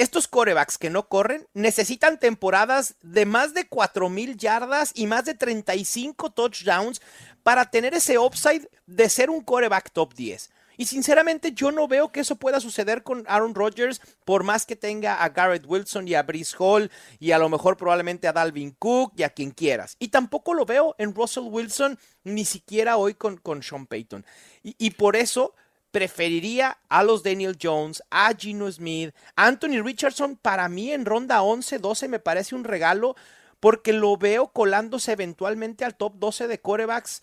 estos 0.00 0.28
corebacks 0.28 0.78
que 0.78 0.88
no 0.88 1.08
corren 1.08 1.46
necesitan 1.52 2.18
temporadas 2.18 2.94
de 3.02 3.26
más 3.26 3.52
de 3.52 3.68
4.000 3.68 4.36
yardas 4.36 4.92
y 4.94 5.06
más 5.06 5.26
de 5.26 5.34
35 5.34 6.30
touchdowns 6.30 7.02
para 7.42 7.70
tener 7.70 7.92
ese 7.92 8.18
upside 8.18 8.66
de 8.86 9.10
ser 9.10 9.28
un 9.28 9.42
coreback 9.42 9.92
top 9.92 10.14
10. 10.14 10.50
Y 10.78 10.86
sinceramente 10.86 11.52
yo 11.52 11.70
no 11.70 11.86
veo 11.86 12.10
que 12.10 12.20
eso 12.20 12.36
pueda 12.36 12.60
suceder 12.60 13.02
con 13.02 13.24
Aaron 13.28 13.54
Rodgers, 13.54 14.00
por 14.24 14.42
más 14.42 14.64
que 14.64 14.74
tenga 14.74 15.22
a 15.22 15.28
Garrett 15.28 15.66
Wilson 15.66 16.08
y 16.08 16.14
a 16.14 16.22
Brice 16.22 16.56
Hall 16.58 16.90
y 17.18 17.32
a 17.32 17.38
lo 17.38 17.50
mejor 17.50 17.76
probablemente 17.76 18.26
a 18.26 18.32
Dalvin 18.32 18.70
Cook 18.78 19.12
y 19.16 19.24
a 19.24 19.28
quien 19.28 19.50
quieras. 19.50 19.96
Y 19.98 20.08
tampoco 20.08 20.54
lo 20.54 20.64
veo 20.64 20.94
en 20.96 21.14
Russell 21.14 21.44
Wilson, 21.50 21.98
ni 22.24 22.46
siquiera 22.46 22.96
hoy 22.96 23.12
con, 23.12 23.36
con 23.36 23.62
Sean 23.62 23.86
Payton. 23.86 24.24
Y, 24.62 24.74
y 24.78 24.92
por 24.92 25.16
eso 25.16 25.54
preferiría 25.90 26.78
a 26.88 27.02
los 27.02 27.22
Daniel 27.22 27.58
Jones, 27.60 28.02
a 28.10 28.32
Gino 28.34 28.70
Smith, 28.70 29.14
Anthony 29.36 29.82
Richardson. 29.82 30.36
Para 30.36 30.68
mí 30.68 30.92
en 30.92 31.04
ronda 31.04 31.42
11, 31.42 31.78
12 31.78 32.08
me 32.08 32.18
parece 32.18 32.54
un 32.54 32.64
regalo 32.64 33.16
porque 33.60 33.92
lo 33.92 34.16
veo 34.16 34.48
colándose 34.48 35.12
eventualmente 35.12 35.84
al 35.84 35.96
top 35.96 36.14
12 36.16 36.48
de 36.48 36.60
corebacks. 36.60 37.22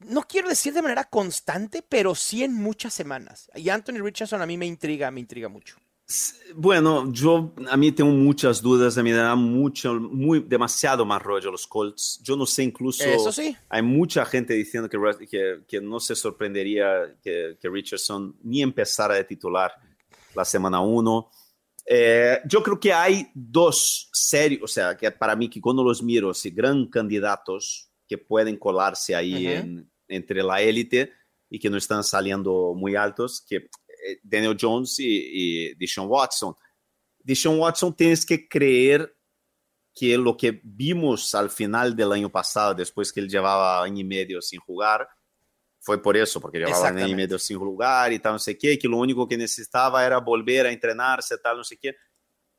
No 0.00 0.22
quiero 0.22 0.48
decir 0.48 0.72
de 0.72 0.82
manera 0.82 1.04
constante, 1.04 1.82
pero 1.82 2.14
sí 2.14 2.44
en 2.44 2.54
muchas 2.54 2.94
semanas. 2.94 3.50
Y 3.54 3.68
Anthony 3.70 4.02
Richardson 4.02 4.42
a 4.42 4.46
mí 4.46 4.56
me 4.56 4.66
intriga, 4.66 5.10
me 5.10 5.20
intriga 5.20 5.48
mucho. 5.48 5.76
Bueno, 6.54 7.12
yo 7.12 7.52
a 7.68 7.76
mí 7.76 7.90
tengo 7.90 8.12
muchas 8.12 8.62
dudas, 8.62 8.96
a 8.96 9.02
mí 9.02 9.10
me 9.10 9.16
da 9.16 9.34
mucho, 9.34 9.94
muy, 9.94 10.38
demasiado 10.40 11.04
más 11.04 11.20
rollo 11.20 11.50
los 11.50 11.66
Colts. 11.66 12.20
Yo 12.22 12.36
no 12.36 12.46
sé, 12.46 12.62
incluso 12.62 13.02
Eso 13.02 13.32
sí. 13.32 13.56
hay 13.68 13.82
mucha 13.82 14.24
gente 14.24 14.54
diciendo 14.54 14.88
que, 14.88 14.98
que, 15.26 15.62
que 15.66 15.80
no 15.80 15.98
se 15.98 16.14
sorprendería 16.14 17.16
que, 17.20 17.56
que, 17.60 17.68
Richardson 17.68 18.36
ni 18.44 18.62
empezara 18.62 19.16
de 19.16 19.24
titular 19.24 19.72
la 20.34 20.44
semana 20.44 20.80
1. 20.80 21.30
Eh, 21.88 22.40
yo 22.46 22.62
creo 22.62 22.78
que 22.78 22.92
hay 22.92 23.28
dos 23.34 24.08
serios, 24.12 24.62
o 24.62 24.68
sea, 24.68 24.96
que 24.96 25.10
para 25.10 25.34
mí 25.34 25.50
que 25.50 25.60
cuando 25.60 25.82
los 25.82 26.02
miro, 26.02 26.32
si 26.32 26.50
gran 26.50 26.86
candidatos 26.86 27.90
que 28.08 28.18
pueden 28.18 28.56
colarse 28.56 29.16
ahí 29.16 29.46
uh 29.46 29.50
-huh. 29.50 29.60
en, 29.60 29.90
entre 30.06 30.42
la 30.44 30.62
élite 30.62 31.12
y 31.50 31.58
que 31.58 31.68
no 31.68 31.76
están 31.76 32.04
saliendo 32.04 32.74
muy 32.74 32.94
altos, 32.94 33.44
que 33.48 33.68
Daniel 34.22 34.56
Jones 34.60 34.98
y, 34.98 35.70
y 35.70 35.74
Deshaun 35.74 36.08
Watson. 36.08 36.54
Deshaun 37.18 37.58
Watson 37.58 37.94
tienes 37.94 38.24
que 38.24 38.48
creer 38.48 39.16
que 39.96 40.18
lo 40.18 40.36
que 40.36 40.60
vimos 40.62 41.34
al 41.34 41.48
final 41.48 41.96
del 41.96 42.12
año 42.12 42.30
pasado, 42.30 42.74
después 42.74 43.10
que 43.10 43.20
él 43.20 43.30
llevaba 43.30 43.82
año 43.82 44.00
y 44.00 44.04
medio 44.04 44.42
sin 44.42 44.60
jugar, 44.60 45.08
fue 45.80 46.02
por 46.02 46.16
eso, 46.16 46.40
porque 46.40 46.58
llevaba 46.58 46.88
año 46.88 47.06
y 47.06 47.14
medio 47.14 47.38
sin 47.38 47.58
jugar 47.58 48.12
y 48.12 48.18
tal, 48.18 48.34
no 48.34 48.38
sé 48.38 48.58
qué, 48.58 48.78
que 48.78 48.88
lo 48.88 48.98
único 48.98 49.26
que 49.26 49.38
necesitaba 49.38 50.04
era 50.04 50.18
volver 50.18 50.66
a 50.66 50.72
entrenarse, 50.72 51.38
tal, 51.38 51.56
no 51.58 51.64
sé 51.64 51.78
qué. 51.78 51.94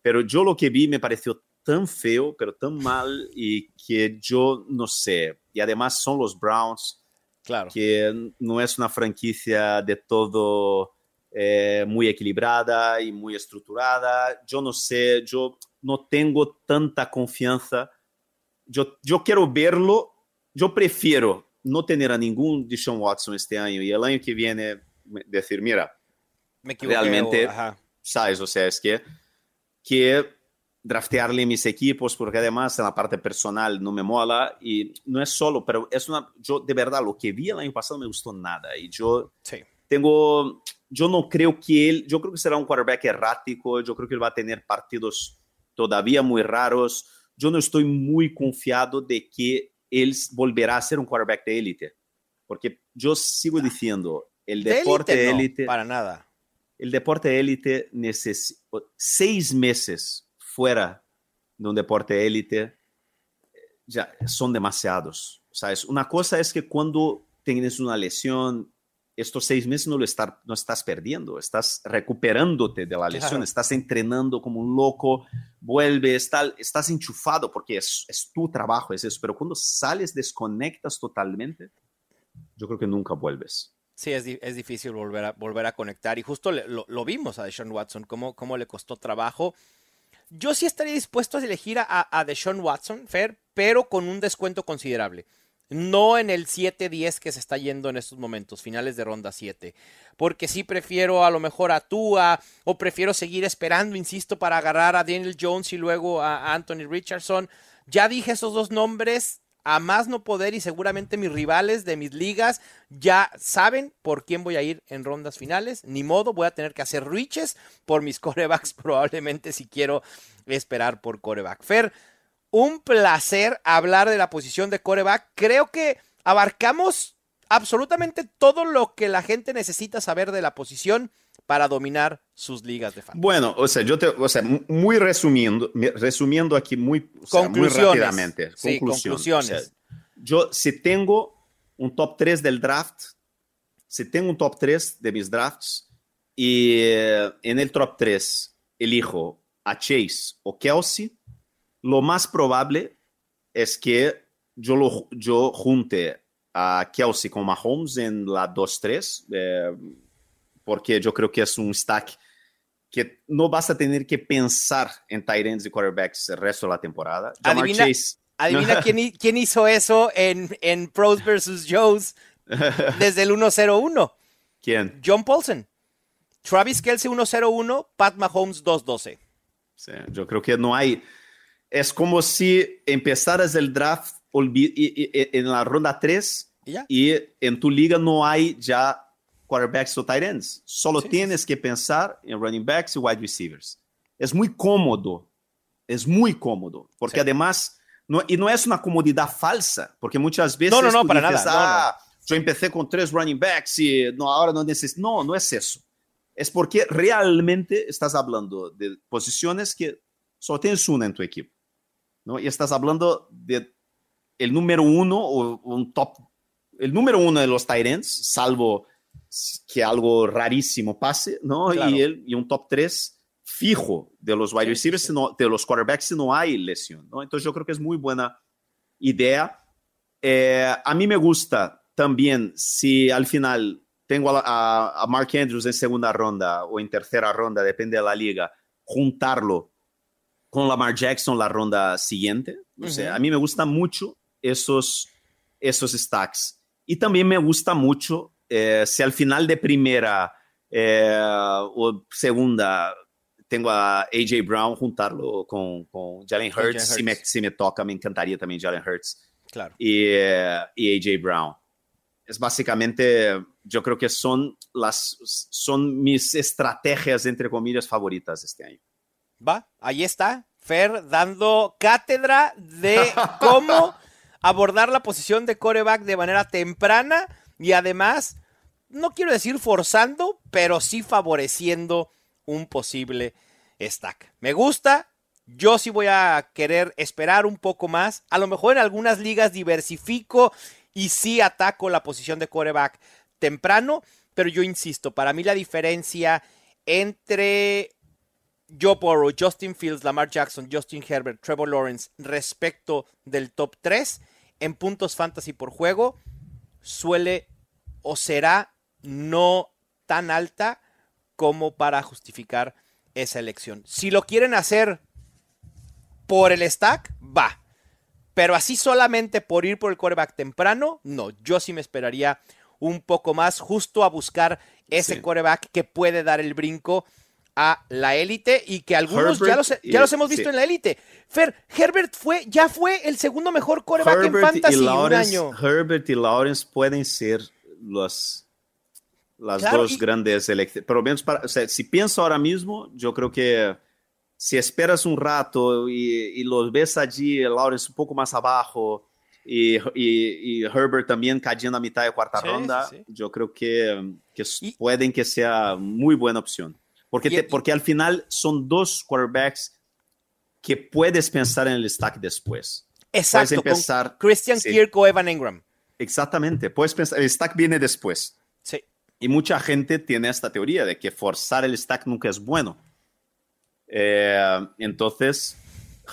Pero 0.01 0.21
yo 0.21 0.43
lo 0.43 0.57
que 0.57 0.69
vi 0.69 0.87
me 0.87 0.99
pareció 0.99 1.43
tan 1.61 1.87
feo, 1.87 2.35
pero 2.35 2.55
tan 2.55 2.75
mal, 2.77 3.29
y 3.35 3.69
que 3.73 4.17
yo 4.19 4.65
no 4.69 4.87
sé. 4.87 5.41
Y 5.53 5.59
además 5.59 6.01
son 6.01 6.17
los 6.17 6.39
Browns, 6.39 7.03
claro. 7.43 7.69
que 7.71 8.31
no 8.39 8.61
es 8.61 8.77
una 8.79 8.89
franquicia 8.89 9.81
de 9.81 9.97
todo 9.97 10.96
eh, 11.39 11.85
muy 11.87 12.07
equilibrada 12.07 12.99
y 12.99 13.11
muy 13.11 13.35
estructurada. 13.35 14.41
Yo 14.47 14.59
no 14.61 14.73
sé, 14.73 15.23
yo 15.23 15.57
no 15.81 16.07
tengo 16.09 16.61
tanta 16.65 17.09
confianza. 17.11 17.91
Yo, 18.65 18.97
yo 19.03 19.23
quiero 19.23 19.51
verlo, 19.51 20.13
yo 20.53 20.73
prefiero 20.73 21.51
no 21.63 21.85
tener 21.85 22.11
a 22.11 22.17
ningún 22.17 22.67
Deshaun 22.67 22.99
Watson 22.99 23.35
este 23.35 23.57
año 23.57 23.81
y 23.83 23.91
el 23.91 24.03
año 24.03 24.19
que 24.23 24.33
viene 24.33 24.81
decir, 25.27 25.61
mira, 25.61 25.91
Me 26.63 26.73
equivoqué, 26.73 26.97
realmente, 26.99 27.45
o- 27.45 27.49
ajá. 27.49 27.77
sabes, 28.01 28.39
o 28.41 28.47
sea, 28.47 28.65
es 28.67 28.81
que, 28.81 29.01
que 29.83 30.25
draftearle 30.83 31.45
mis 31.45 31.65
equipos 31.65 32.15
porque 32.15 32.37
además 32.37 32.77
en 32.79 32.85
la 32.85 32.95
parte 32.95 33.17
personal 33.17 33.81
no 33.83 33.91
me 33.91 34.03
mola 34.03 34.57
y 34.61 34.93
no 35.05 35.21
es 35.21 35.29
solo, 35.29 35.65
pero 35.65 35.87
es 35.91 36.07
una, 36.09 36.29
yo 36.37 36.61
de 36.61 36.73
verdad 36.73 37.03
lo 37.03 37.17
que 37.17 37.31
vi 37.33 37.49
el 37.49 37.59
año 37.59 37.73
pasado 37.73 37.97
no 37.97 38.01
me 38.01 38.07
gustó 38.07 38.31
nada 38.33 38.75
y 38.77 38.89
yo 38.89 39.33
Sí. 39.43 39.57
tengo, 39.87 40.63
yo 40.89 41.07
no 41.07 41.27
creo 41.29 41.59
que 41.59 41.89
él, 41.89 42.07
yo 42.07 42.21
creo 42.21 42.31
que 42.33 42.39
será 42.39 42.57
un 42.57 42.65
quarterback 42.65 43.05
errático, 43.05 43.81
yo 43.81 43.95
creo 43.95 44.07
que 44.07 44.15
él 44.15 44.23
va 44.23 44.27
a 44.27 44.33
tener 44.33 44.65
partidos 44.65 45.39
todavía 45.75 46.21
muy 46.21 46.41
raros, 46.41 47.09
yo 47.35 47.51
no 47.51 47.57
estoy 47.57 47.83
muy 47.85 48.33
confiado 48.33 49.01
de 49.01 49.29
que 49.29 49.73
él 49.91 50.15
volverá 50.33 50.77
a 50.77 50.81
ser 50.81 50.99
un 50.99 51.05
quarterback 51.05 51.45
de 51.45 51.59
élite, 51.59 51.93
porque 52.45 52.81
yo 52.93 53.15
sigo 53.15 53.59
diciendo, 53.61 54.29
el 54.45 54.63
De 54.63 54.75
deporte 54.75 55.15
de 55.15 55.29
élite, 55.29 55.33
no, 55.33 55.39
élite, 55.39 55.65
para 55.65 55.83
nada. 55.85 56.29
el 56.77 56.91
deporte 56.91 57.29
de 57.29 57.39
élite 57.39 57.89
necesita 57.91 58.59
seis 58.95 59.53
meses 59.53 60.29
fuera 60.37 61.03
de 61.57 61.69
un 61.69 61.75
deporte 61.75 62.13
de 62.13 62.27
élite 62.27 62.61
eh, 62.61 62.73
ya 63.85 64.11
son 64.25 64.53
demasiados. 64.53 65.43
¿sabes? 65.57 65.85
Una 65.85 66.07
cosa 66.07 66.39
es 66.39 66.53
que 66.53 66.67
cuando 66.67 67.25
tienes 67.41 67.79
una 67.79 67.97
lesión, 67.97 68.71
estos 69.17 69.45
seis 69.45 69.65
meses 69.67 69.87
no 69.87 69.97
lo 69.97 70.05
estar, 70.05 70.39
no 70.45 70.53
estás 70.53 70.83
perdiendo, 70.83 71.39
estás 71.39 71.81
recuperándote 71.83 72.85
de 72.85 72.95
la 72.95 73.09
lesión, 73.09 73.29
Claro. 73.31 73.43
estás 73.43 73.71
entrenando 73.71 74.41
como 74.41 74.59
un 74.61 74.75
loco, 74.75 75.25
vuelves, 75.59 76.29
tal, 76.29 76.53
estás 76.57 76.89
enchufado 76.89 77.51
porque 77.51 77.77
es, 77.77 78.05
es 78.07 78.31
tu 78.31 78.49
trabajo, 78.49 78.93
es 78.93 79.03
eso. 79.03 79.17
Pero 79.19 79.35
cuando 79.35 79.55
sales, 79.55 80.13
desconectas 80.13 80.99
totalmente, 80.99 81.71
yo 82.55 82.67
creo 82.67 82.79
que 82.79 82.87
nunca 82.87 83.15
vuelves. 83.15 83.73
Sí, 83.95 84.13
es, 84.13 84.25
es 84.27 84.55
difícil 84.55 84.91
volver 84.91 85.25
a, 85.25 85.31
volver 85.31 85.65
a 85.65 85.71
conectar. 85.71 86.19
Y 86.19 86.21
justo 86.21 86.51
le- 86.51 86.67
lo, 86.67 86.85
lo 86.87 87.03
vimos 87.03 87.39
a 87.39 87.43
Deshaun 87.43 87.71
Watson, 87.71 88.03
cómo, 88.03 88.35
cómo 88.35 88.55
le 88.55 88.67
costó 88.67 88.95
trabajo. 88.97 89.55
Yo 90.29 90.53
sí 90.53 90.67
estaría 90.67 90.93
dispuesto 90.93 91.39
a 91.39 91.43
elegir 91.43 91.79
a, 91.79 92.07
a 92.11 92.23
Deshaun 92.23 92.59
Watson, 92.59 93.07
Fer, 93.07 93.39
pero 93.55 93.89
con 93.89 94.07
un 94.07 94.19
descuento 94.19 94.63
considerable. 94.63 95.25
No 95.69 96.17
en 96.17 96.29
el 96.29 96.47
7-10 96.47 97.19
que 97.19 97.31
se 97.31 97.39
está 97.39 97.57
yendo 97.57 97.89
en 97.89 97.97
estos 97.97 98.17
momentos, 98.17 98.61
finales 98.61 98.95
de 98.95 99.03
ronda 99.03 99.31
7. 99.31 99.75
Porque 100.15 100.47
sí 100.47 100.63
prefiero 100.63 101.25
a 101.25 101.31
lo 101.31 101.39
mejor 101.39 101.71
a 101.71 101.81
Tua, 101.81 102.39
o 102.63 102.77
prefiero 102.77 103.13
seguir 103.13 103.43
esperando, 103.43 103.95
insisto, 103.95 104.39
para 104.39 104.57
agarrar 104.57 104.95
a 104.95 105.03
Daniel 105.03 105.35
Jones 105.39 105.73
y 105.73 105.77
luego 105.77 106.21
a 106.21 106.53
Anthony 106.53 106.87
Richardson. 106.89 107.49
Ya 107.85 108.07
dije 108.07 108.31
esos 108.31 108.53
dos 108.53 108.71
nombres 108.71 109.41
a 109.69 109.81
más 109.81 110.07
no 110.07 110.23
poder 110.23 110.53
y 110.53 110.61
seguramente 110.61 111.17
mis 111.17 111.29
rivales 111.29 111.83
de 111.83 111.97
mis 111.97 112.13
ligas 112.13 112.61
ya 112.89 113.29
saben 113.37 113.93
por 114.01 114.23
quién 114.23 114.45
voy 114.45 114.55
a 114.55 114.61
ir 114.61 114.81
en 114.87 115.03
rondas 115.03 115.37
finales. 115.37 115.83
Ni 115.83 116.03
modo, 116.03 116.31
voy 116.31 116.47
a 116.47 116.51
tener 116.51 116.73
que 116.73 116.81
hacer 116.81 117.03
reaches 117.03 117.57
por 117.85 118.01
mis 118.01 118.17
corebacks 118.21 118.73
probablemente 118.73 119.51
si 119.51 119.67
quiero 119.67 120.03
esperar 120.45 121.01
por 121.01 121.19
coreback. 121.19 121.63
Fer, 121.63 121.91
un 122.59 122.79
placer 122.79 123.59
hablar 123.63 124.09
de 124.09 124.17
la 124.17 124.29
posición 124.29 124.69
de 124.69 124.79
coreback. 124.81 125.29
Creo 125.35 125.67
que 125.67 125.97
abarcamos 126.23 127.15
absolutamente 127.49 128.25
todo 128.37 128.65
lo 128.65 128.93
que 128.95 129.07
la 129.09 129.21
gente 129.21 129.53
necesita 129.53 130.01
saber 130.01 130.31
de 130.31 130.41
la 130.41 130.55
posición 130.55 131.11
para 131.45 131.67
dominar 131.67 132.21
sus 132.33 132.63
ligas 132.63 132.93
de 132.95 133.01
fantasy. 133.01 133.21
Bueno, 133.21 133.53
o 133.57 133.67
sea, 133.67 133.83
yo 133.83 133.97
te, 133.97 134.07
o 134.07 134.27
sea, 134.27 134.41
mu- 134.41 134.61
muy 134.67 134.97
resumiendo, 134.97 135.71
mi- 135.73 135.89
resumiendo 135.89 136.55
aquí 136.55 136.75
muy, 136.75 137.09
o 137.21 137.25
sea, 137.27 137.47
muy 137.49 137.67
rápidamente. 137.69 138.51
Sí, 138.55 138.79
conclusiones. 138.79 139.49
O 139.51 139.59
sea, 139.59 139.61
yo, 140.15 140.49
si 140.51 140.81
tengo 140.81 141.47
un 141.77 141.95
top 141.95 142.17
3 142.17 142.41
del 142.43 142.59
draft, 142.59 143.01
si 143.87 144.09
tengo 144.09 144.29
un 144.29 144.37
top 144.37 144.57
3 144.59 145.01
de 145.01 145.11
mis 145.11 145.29
drafts 145.29 145.89
y 146.35 146.79
eh, 146.81 147.31
en 147.43 147.59
el 147.59 147.71
top 147.71 147.95
3 147.97 148.57
elijo 148.79 149.41
a 149.63 149.77
Chase 149.77 150.35
o 150.43 150.57
Kelsey, 150.59 151.16
lo 151.87 152.01
más 152.01 152.27
probable 152.27 152.97
es 153.53 153.77
que 153.77 154.25
yo, 154.55 154.75
lo, 154.75 155.07
yo 155.11 155.51
junte 155.51 156.21
a 156.53 156.89
Kelsey 156.93 157.29
con 157.29 157.45
Mahomes 157.45 157.97
en 157.97 158.25
la 158.25 158.51
2-3. 158.53 159.25
eh, 159.31 159.77
porque 160.63 160.99
yo 160.99 161.13
creo 161.13 161.31
que 161.31 161.41
es 161.43 161.57
un 161.57 161.73
stack 161.73 162.17
que 162.91 163.21
no 163.27 163.47
vas 163.49 163.69
a 163.69 163.77
tener 163.77 164.05
que 164.05 164.17
pensar 164.19 164.89
en 165.07 165.25
tight 165.25 165.45
ends 165.45 165.65
y 165.65 165.69
quarterbacks 165.69 166.29
el 166.29 166.37
resto 166.37 166.65
de 166.67 166.71
la 166.71 166.81
temporada. 166.81 167.31
Jamar 167.43 167.63
Adivina- 167.63 167.87
Chase. 167.87 168.17
Adivina 168.37 168.81
quién, 168.83 169.11
quién 169.11 169.37
hizo 169.37 169.65
eso 169.65 170.11
en, 170.15 170.49
en 170.61 170.87
Pros 170.89 171.23
vs. 171.23 171.65
Joes 171.69 172.15
desde 172.99 173.23
el 173.23 173.31
1-0-1. 173.31 174.11
¿Quién? 174.61 174.99
John 175.05 175.23
Paulson. 175.23 175.65
Travis 176.41 176.81
Kelsey 176.81 177.09
1-0-1, 177.11 177.87
Pat 177.95 178.15
Mahomes 178.15 178.63
2-12. 178.63 179.17
Sí, 179.75 179.91
yo 180.09 180.25
creo 180.27 180.41
que 180.41 180.57
no 180.57 180.73
hay. 180.75 181.01
Es 181.69 181.91
como 181.93 182.21
si 182.21 182.81
empezaras 182.85 183.55
el 183.55 183.73
draft 183.73 184.15
y- 184.53 185.09
en 185.37 185.49
la 185.49 185.63
ronda 185.63 185.99
3 185.99 186.53
¿Y 186.65 187.11
y 187.13 187.19
en 187.41 187.59
tu 187.59 187.69
liga 187.69 187.97
no 187.97 188.25
hay 188.25 188.55
ya 188.59 189.01
quarterbacks 189.47 189.97
o 189.97 190.05
tight 190.05 190.23
ends. 190.23 190.61
Solo 190.65 190.99
Sí, 191.01 191.07
tienes 191.09 191.45
que 191.45 191.55
pensar 191.57 192.19
en 192.23 192.39
running 192.39 192.65
backs 192.65 192.95
y 192.95 192.99
wide 192.99 193.19
receivers. 193.21 193.79
Es 194.17 194.33
muy 194.33 194.53
cómodo. 194.53 195.29
Es 195.87 196.05
muy 196.05 196.33
cómodo. 196.33 196.89
Porque 196.99 197.15
Sí. 197.17 197.21
además, 197.21 197.77
no, 198.07 198.21
y 198.27 198.35
no 198.35 198.49
es 198.49 198.65
una 198.67 198.81
comodidad 198.81 199.29
falsa, 199.29 199.95
porque 199.99 200.19
muchas 200.19 200.57
veces 200.57 200.71
No, 200.71 200.81
no, 200.81 200.91
no, 200.91 201.01
tú 201.03 201.07
para 201.07 201.21
dices, 201.29 201.45
nada, 201.45 201.53
no, 201.53 201.65
"Ah, 201.65 201.97
yo 202.25 202.35
empecé 202.35 202.69
con 202.69 202.89
tres 202.89 203.11
running 203.11 203.39
backs 203.39 203.79
y 203.79 204.11
no, 204.13 204.29
ahora 204.31 204.51
no 204.51 204.63
necesito. 204.65 204.99
No, 205.01 205.23
no 205.23 205.33
es 205.35 205.51
eso. 205.53 205.79
Es 206.35 206.51
porque 206.51 206.85
realmente 206.89 207.89
estás 207.89 208.13
hablando 208.13 208.69
de 208.71 208.97
posiciones 209.09 209.73
que 209.73 210.01
solo 210.37 210.59
tienes 210.59 210.87
una 210.89 211.05
en 211.05 211.13
tu 211.13 211.23
equipo. 211.23 211.53
¿No? 212.27 212.37
Y 212.39 212.45
estás 212.47 212.73
hablando 212.73 213.29
de 213.31 213.73
el 214.37 214.53
número 214.53 214.83
uno 214.83 215.17
o 215.17 215.61
un 215.63 215.93
top, 215.93 216.17
el 216.77 216.93
número 216.93 217.17
uno 217.19 217.39
de 217.39 217.47
los 217.47 217.65
ends, 217.69 218.29
salvo 218.31 218.85
que 219.73 219.81
algo 219.83 220.27
rarísimo 220.27 220.99
pase, 220.99 221.39
¿no? 221.41 221.69
Claro. 221.69 221.89
Y, 221.95 222.01
el, 222.01 222.23
y 222.27 222.35
un 222.35 222.47
top 222.47 222.67
3 222.69 223.13
fijo 223.43 224.11
de 224.19 224.35
los 224.35 224.53
wide 224.53 224.65
Sí, 224.65 224.69
receivers, 224.71 225.03
sí. 225.03 225.13
no- 225.13 225.35
de 225.39 225.47
los 225.49 225.65
quarterbacks, 225.65 226.03
si 226.05 226.15
no 226.15 226.35
hay 226.35 226.57
lesión, 226.57 227.07
¿no? 227.09 227.23
Entonces 227.23 227.45
yo 227.45 227.53
creo 227.53 227.65
que 227.65 227.71
es 227.71 227.79
muy 227.79 227.95
buena 227.97 228.37
idea. 228.99 229.57
Eh, 230.21 230.69
a 230.83 230.93
mí 230.93 231.07
me 231.07 231.15
gusta 231.15 231.81
también 231.95 232.51
si 232.55 233.09
al 233.09 233.25
final 233.25 233.81
tengo 234.05 234.29
a, 234.31 234.41
a- 234.45 235.01
a 235.03 235.07
Mark 235.07 235.29
Andrews 235.33 235.65
en 235.65 235.73
segunda 235.73 236.11
ronda 236.11 236.65
o 236.65 236.79
en 236.79 236.89
tercera 236.89 237.31
ronda, 237.33 237.63
depende 237.63 237.97
de 237.97 238.03
la 238.03 238.15
liga, 238.15 238.51
juntarlo 238.83 239.71
con 240.49 240.67
Lamar 240.67 240.95
Jackson 240.95 241.37
la 241.37 241.49
ronda 241.49 241.97
siguiente. 241.97 242.57
O 242.81 242.87
sea, 242.87 243.15
a 243.15 243.19
mí 243.19 243.29
me 243.29 243.37
gustan 243.37 243.69
mucho 243.69 244.17
esos, 244.41 245.09
esos 245.59 245.91
stacks. 245.91 246.61
Y 246.85 246.95
también 246.97 247.27
me 247.27 247.37
gusta 247.37 247.73
mucho 247.73 248.33
eh, 248.49 248.83
si 248.85 249.03
al 249.03 249.11
final 249.11 249.45
de 249.45 249.57
primera 249.57 250.31
eh, 250.69 251.19
o 251.21 252.05
segunda 252.09 252.93
tengo 253.47 253.69
a 253.69 254.01
AJ 254.01 254.45
Brown 254.45 254.75
juntarlo 254.75 255.45
con, 255.47 255.85
con 255.85 256.25
Jalen 256.27 256.51
Hurts. 256.51 256.95
Si, 256.95 257.03
me, 257.03 257.15
si 257.15 257.41
me 257.41 257.51
toca, 257.51 257.83
me 257.83 257.93
encantaría 257.93 258.37
también 258.37 258.59
Jalen 258.59 258.83
Hurts. 258.85 259.29
Claro. 259.49 259.75
Y, 259.77 260.03
eh, 260.05 260.59
y 260.75 260.97
AJ 260.97 261.21
Brown. 261.21 261.53
Es 262.25 262.37
básicamente, 262.37 263.41
yo 263.63 263.81
creo 263.81 263.97
que 263.97 264.09
son, 264.09 264.57
las, 264.73 265.17
son 265.23 266.01
mis 266.01 266.35
estrategias, 266.35 267.25
entre 267.25 267.49
comillas, 267.49 267.87
favoritas 267.87 268.43
este 268.43 268.65
año. 268.65 268.79
Va, 269.45 269.67
ahí 269.79 270.03
está. 270.03 270.45
Fer 270.57 271.07
dando 271.09 271.75
cátedra 271.79 272.53
de 272.57 272.99
cómo 273.39 273.95
abordar 274.41 274.89
la 274.89 275.03
posición 275.03 275.45
de 275.45 275.57
coreback 275.57 276.01
de 276.01 276.17
manera 276.17 276.47
temprana 276.47 277.27
y 277.59 277.71
además, 277.71 278.37
no 278.89 279.13
quiero 279.13 279.31
decir 279.31 279.59
forzando, 279.59 280.39
pero 280.51 280.79
sí 280.79 281.03
favoreciendo 281.03 282.11
un 282.45 282.65
posible 282.65 283.33
stack. 283.79 284.33
Me 284.39 284.53
gusta, 284.53 285.09
yo 285.45 285.77
sí 285.77 285.89
voy 285.89 286.07
a 286.07 286.49
querer 286.53 286.93
esperar 286.97 287.45
un 287.45 287.57
poco 287.57 287.87
más. 287.87 288.23
A 288.29 288.37
lo 288.37 288.47
mejor 288.47 288.73
en 288.73 288.83
algunas 288.83 289.19
ligas 289.19 289.53
diversifico 289.53 290.53
y 290.93 291.09
sí 291.09 291.41
ataco 291.41 291.89
la 291.89 292.03
posición 292.03 292.39
de 292.39 292.47
coreback 292.47 292.99
temprano, 293.39 294.03
pero 294.33 294.49
yo 294.49 294.63
insisto, 294.63 295.11
para 295.11 295.33
mí 295.33 295.43
la 295.43 295.53
diferencia 295.53 296.43
entre 296.85 297.91
Joe 298.69 298.95
Burrow, 298.95 299.31
Justin 299.37 299.75
Fields, 299.75 300.03
Lamar 300.03 300.29
Jackson, 300.29 300.67
Justin 300.71 301.03
Herbert, 301.07 301.41
Trevor 301.41 301.69
Lawrence 301.69 302.09
respecto 302.17 303.05
del 303.25 303.51
top 303.51 303.75
3 303.81 304.21
en 304.59 304.73
puntos 304.73 305.15
fantasy 305.15 305.53
por 305.53 305.69
juego 305.69 306.17
suele 306.81 307.47
o 308.01 308.15
será 308.15 308.73
no 309.01 309.73
tan 310.05 310.31
alta 310.31 310.81
como 311.35 311.75
para 311.75 312.01
justificar 312.01 312.75
esa 313.13 313.39
elección. 313.39 313.83
Si 313.85 314.11
lo 314.11 314.23
quieren 314.23 314.53
hacer 314.53 315.01
por 316.25 316.51
el 316.51 316.69
stack, 316.69 317.13
va. 317.21 317.61
Pero 318.33 318.55
así 318.55 318.75
solamente 318.75 319.41
por 319.41 319.65
ir 319.65 319.79
por 319.79 319.91
el 319.91 319.97
coreback 319.97 320.35
temprano, 320.35 321.01
no. 321.03 321.31
Yo 321.41 321.59
sí 321.59 321.73
me 321.73 321.81
esperaría 321.81 322.41
un 322.79 323.01
poco 323.01 323.33
más 323.33 323.59
justo 323.59 324.03
a 324.03 324.09
buscar 324.09 324.59
ese 324.87 325.21
coreback 325.21 325.69
que 325.71 325.83
puede 325.83 326.23
dar 326.23 326.39
el 326.39 326.53
brinco 326.53 327.05
a 327.59 327.83
la 327.89 328.15
élite 328.15 328.63
y 328.67 328.81
que 328.81 328.95
algunos 328.95 329.39
ya 329.39 329.55
los, 329.55 329.73
ya 329.81 329.99
los 329.99 330.13
hemos 330.13 330.29
visto 330.29 330.47
en 330.47 330.55
la 330.55 330.63
élite. 330.63 330.95
Fer, 331.27 331.55
Herbert 331.75 332.15
fue, 332.15 332.45
ya 332.47 332.69
fue 332.69 333.01
el 333.09 333.17
segundo 333.17 333.51
mejor 333.51 333.83
coreback 333.83 334.25
en 334.25 334.33
fantasy 334.39 334.85
un 334.85 335.11
año. 335.11 335.51
Herbert 335.59 336.07
y 336.07 336.13
Lawrence 336.13 336.67
pueden 336.71 337.03
ser 337.03 337.41
los, 337.81 338.47
las 339.39 339.63
dos 339.71 339.97
grandes 339.97 340.47
elecciones. 340.49 340.85
Pero 340.87 341.01
menos 341.01 341.23
para, 341.23 341.47
si 341.47 341.83
pienso 341.83 342.21
ahora 342.21 342.37
mismo, 342.37 342.91
yo 342.93 343.11
creo 343.11 343.31
que 343.31 343.75
si 344.35 344.55
esperas 344.55 345.07
un 345.07 345.17
rato 345.17 345.89
y, 345.89 346.43
los 346.43 346.71
ves 346.71 346.95
allí, 346.95 347.39
Lawrence 347.39 347.87
un 347.89 347.95
poco 347.95 348.13
más 348.13 348.35
abajo 348.35 349.09
y, 349.43 349.77
y, 349.95 350.63
Herbert 350.63 351.07
también 351.07 351.39
cayendo 351.39 351.79
a 351.79 351.81
mitad 351.81 352.03
de 352.03 352.11
cuarta 352.11 352.39
ronda, 352.39 352.87
yo 353.07 353.31
creo 353.31 353.51
que, 353.51 354.13
que 354.35 354.43
pueden 354.77 355.11
que 355.11 355.25
sea 355.25 355.75
muy 355.75 356.13
buena 356.13 356.37
opción. 356.37 356.77
Porque, 357.09 357.43
porque 357.43 357.71
al 357.71 357.81
final 357.81 358.25
son 358.27 358.67
dos 358.67 359.03
quarterbacks 359.03 359.79
que 360.61 360.75
puedes 360.77 361.29
pensar 361.29 361.67
en 361.67 361.73
el 361.73 361.89
stack 361.89 362.19
después. 362.19 362.87
Exacto. 363.13 363.61
Puedes 363.61 363.77
empezar, 363.77 364.17
Christian 364.19 364.59
Kirk 364.59 364.95
o 364.95 365.07
Evan 365.07 365.29
Ingram. 365.29 365.63
Exactamente. 365.97 366.69
Puedes 366.69 366.93
pensar, 366.93 367.19
el 367.19 367.29
stack 367.29 367.55
viene 367.55 367.79
después. 367.79 368.37
Sí. 368.61 368.83
Y 369.19 369.27
mucha 369.27 369.59
gente 369.59 369.99
tiene 369.99 370.29
esta 370.29 370.51
teoría 370.51 370.85
de 370.85 370.99
que 370.99 371.11
forzar 371.11 371.63
el 371.65 371.77
stack 371.77 372.05
nunca 372.05 372.29
es 372.29 372.39
bueno. 372.39 372.77
Eh, 373.87 374.67
entonces, 374.77 375.57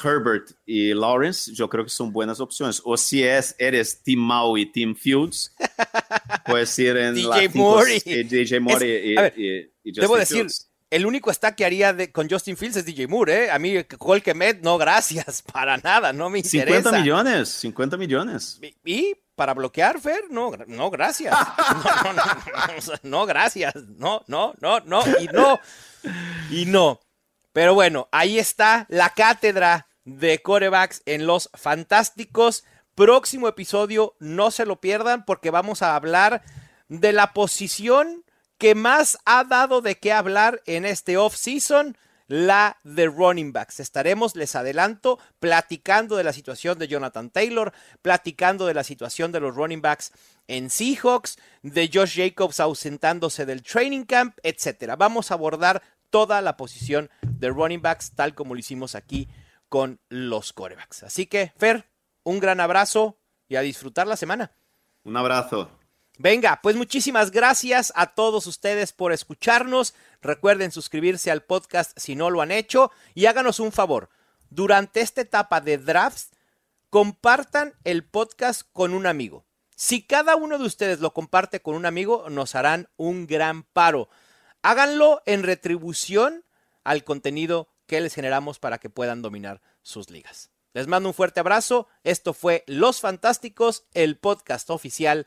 Herbert 0.03 0.53
y 0.65 0.95
Lawrence, 0.95 1.53
yo 1.53 1.69
creo 1.69 1.85
que 1.85 1.91
son 1.91 2.13
buenas 2.13 2.41
opciones. 2.41 2.81
O 2.85 2.97
si 2.97 3.23
es, 3.23 3.55
eres 3.59 4.03
Team 4.03 4.21
Mau 4.21 4.57
y 4.57 4.71
Team 4.71 4.95
Fields, 4.95 5.55
puedes 6.47 6.79
ir 6.79 6.97
en 6.97 7.15
DJ 7.15 7.49
Moore 7.55 8.03
y, 8.05 8.23
DJ 8.23 8.61
Moore 8.61 9.05
y, 9.05 9.15
ver, 9.15 9.35
y, 9.37 9.93
Debo 9.93 10.17
decir, 10.17 10.47
el 10.95 11.07
único 11.07 11.33
stack 11.33 11.57
que 11.57 11.65
haría 11.65 12.13
con 12.13 12.31
Justin 12.31 12.57
Fields 12.57 12.77
es 12.77 12.85
DJ 12.85 13.09
Moore, 13.09 13.47
¿eh? 13.47 13.51
A 13.51 13.59
mí, 13.59 13.83
Cole 13.99 14.21
Kemet, 14.21 14.63
no, 14.63 14.79
gracias, 14.79 15.43
para 15.53 15.77
nada, 15.79 16.13
no 16.13 16.31
me 16.31 16.39
interesa. 16.39 16.91
50 16.91 16.93
millones, 17.01 17.49
50 17.49 17.97
millones. 17.97 18.61
¿Y, 18.85 19.17
para 19.35 19.55
bloquear, 19.55 20.01
Fer? 20.01 20.23
No, 20.31 20.53
no, 20.69 20.91
gracias. 20.91 21.35
No, 22.05 22.13
no, 22.13 22.23
no, 22.23 22.95
no, 23.03 23.27
gracias. 23.27 23.75
No, 23.75 24.23
no, 24.29 24.55
no, 24.61 24.79
no, 24.81 25.03
y 25.19 25.27
no, 25.27 25.59
y 26.51 26.67
no. 26.67 27.01
Pero 27.53 27.75
bueno, 27.75 28.09
ahí 28.13 28.39
está 28.39 28.87
la 28.89 29.11
cátedra 29.11 29.89
de 30.05 30.43
corebacks 30.43 31.03
en 31.07 31.27
los 31.27 31.51
fantásticos. 31.55 32.63
Próximo 32.95 33.49
episodio, 33.49 34.15
no 34.21 34.53
se 34.53 34.65
lo 34.65 34.81
pierdan 34.81 35.25
porque 35.25 35.51
vamos 35.51 35.83
a 35.83 35.97
hablar 35.97 36.43
de 36.89 37.13
la 37.13 37.33
posición 37.33 38.25
que 38.59 38.75
más 38.75 39.19
ha 39.25 39.45
dado 39.45 39.81
de 39.81 39.97
qué 39.99 40.13
hablar 40.13 40.63
en 40.67 40.85
este 40.85 41.17
off-season, 41.17 41.97
la 42.27 42.79
de 42.85 43.07
running 43.07 43.53
backs. 43.53 43.81
Estaremos, 43.81 44.35
les 44.37 44.55
adelanto, 44.57 45.19
platicando 45.41 46.17
de 46.17 46.25
la 46.25 46.33
situación 46.33 46.79
de 46.79 46.89
Jonathan 46.89 47.31
Taylor, 47.31 47.73
platicando 48.03 48.67
de 48.67 48.75
la 48.75 48.85
situación 48.85 49.33
de 49.33 49.41
los 49.41 49.55
running 49.55 49.83
backs 49.83 50.13
en 50.49 50.71
Seahawks, 50.71 51.39
de 51.63 51.91
Josh 51.93 52.17
Jacobs 52.17 52.61
ausentándose 52.61 53.47
del 53.47 53.63
training 53.63 54.05
camp, 54.05 54.39
etcétera. 54.43 54.97
Vamos 54.97 55.31
a 55.31 55.35
abordar 55.35 55.83
toda 56.11 56.41
la 56.41 56.57
posición 56.57 57.11
de 57.23 57.51
running 57.51 57.83
backs, 57.83 58.13
tal 58.13 58.35
como 58.35 58.55
lo 58.55 58.61
hicimos 58.61 58.95
aquí 58.95 59.29
con 59.69 60.01
los 60.09 60.53
corebacks. 60.53 61.03
Así 61.03 61.27
que, 61.27 61.53
Fer, 61.57 61.89
un 62.23 62.41
gran 62.41 62.61
abrazo 62.61 63.19
y 63.49 63.57
a 63.57 63.61
disfrutar 63.61 64.07
la 64.07 64.17
semana. 64.17 64.53
Un 65.03 65.17
abrazo. 65.17 65.71
Venga, 66.17 66.61
pues 66.63 66.77
muchísimas 66.77 67.33
gracias 67.33 67.93
a 67.97 68.15
todos 68.15 68.47
ustedes 68.47 68.93
por 68.93 69.13
escucharnos. 69.13 69.95
Recuerden 70.23 70.71
suscribirse 70.71 71.33
al 71.33 71.43
podcast 71.43 71.99
si 71.99 72.15
no 72.15 72.31
lo 72.31 72.41
han 72.41 72.53
hecho 72.53 72.93
y 73.15 73.27
háganos 73.27 73.59
un 73.59 73.73
favor. 73.73 74.11
Durante 74.49 75.01
esta 75.01 75.23
etapa 75.23 75.61
de 75.61 75.77
drafts, 75.77 76.31
compartan 76.89 77.75
el 77.83 78.05
podcast 78.05 78.63
con 78.73 78.95
un 78.95 79.07
amigo. 79.07 79.45
Si 79.75 80.03
cada 80.03 80.37
uno 80.37 80.57
de 80.57 80.65
ustedes 80.65 81.01
lo 81.01 81.13
comparte 81.13 81.61
con 81.61 81.75
un 81.75 81.85
amigo, 81.85 82.31
nos 82.31 82.55
harán 82.55 82.89
un 82.97 83.27
gran 83.27 83.65
paro. 83.65 84.09
Háganlo 84.63 85.21
en 85.27 85.43
retribución 85.43 86.45
al 86.85 87.03
contenido 87.03 87.69
que 87.87 88.01
les 88.01 88.15
generamos 88.15 88.61
para 88.61 88.79
que 88.79 88.89
puedan 88.89 89.21
dominar 89.21 89.61
sus 89.83 90.11
ligas. 90.11 90.51
Les 90.75 90.87
mando 90.87 91.09
un 91.09 91.15
fuerte 91.15 91.41
abrazo. 91.41 91.89
Esto 92.05 92.35
fue 92.35 92.63
Los 92.69 93.01
Fantásticos, 93.01 93.85
el 93.95 94.17
podcast 94.17 94.71
oficial 94.71 95.27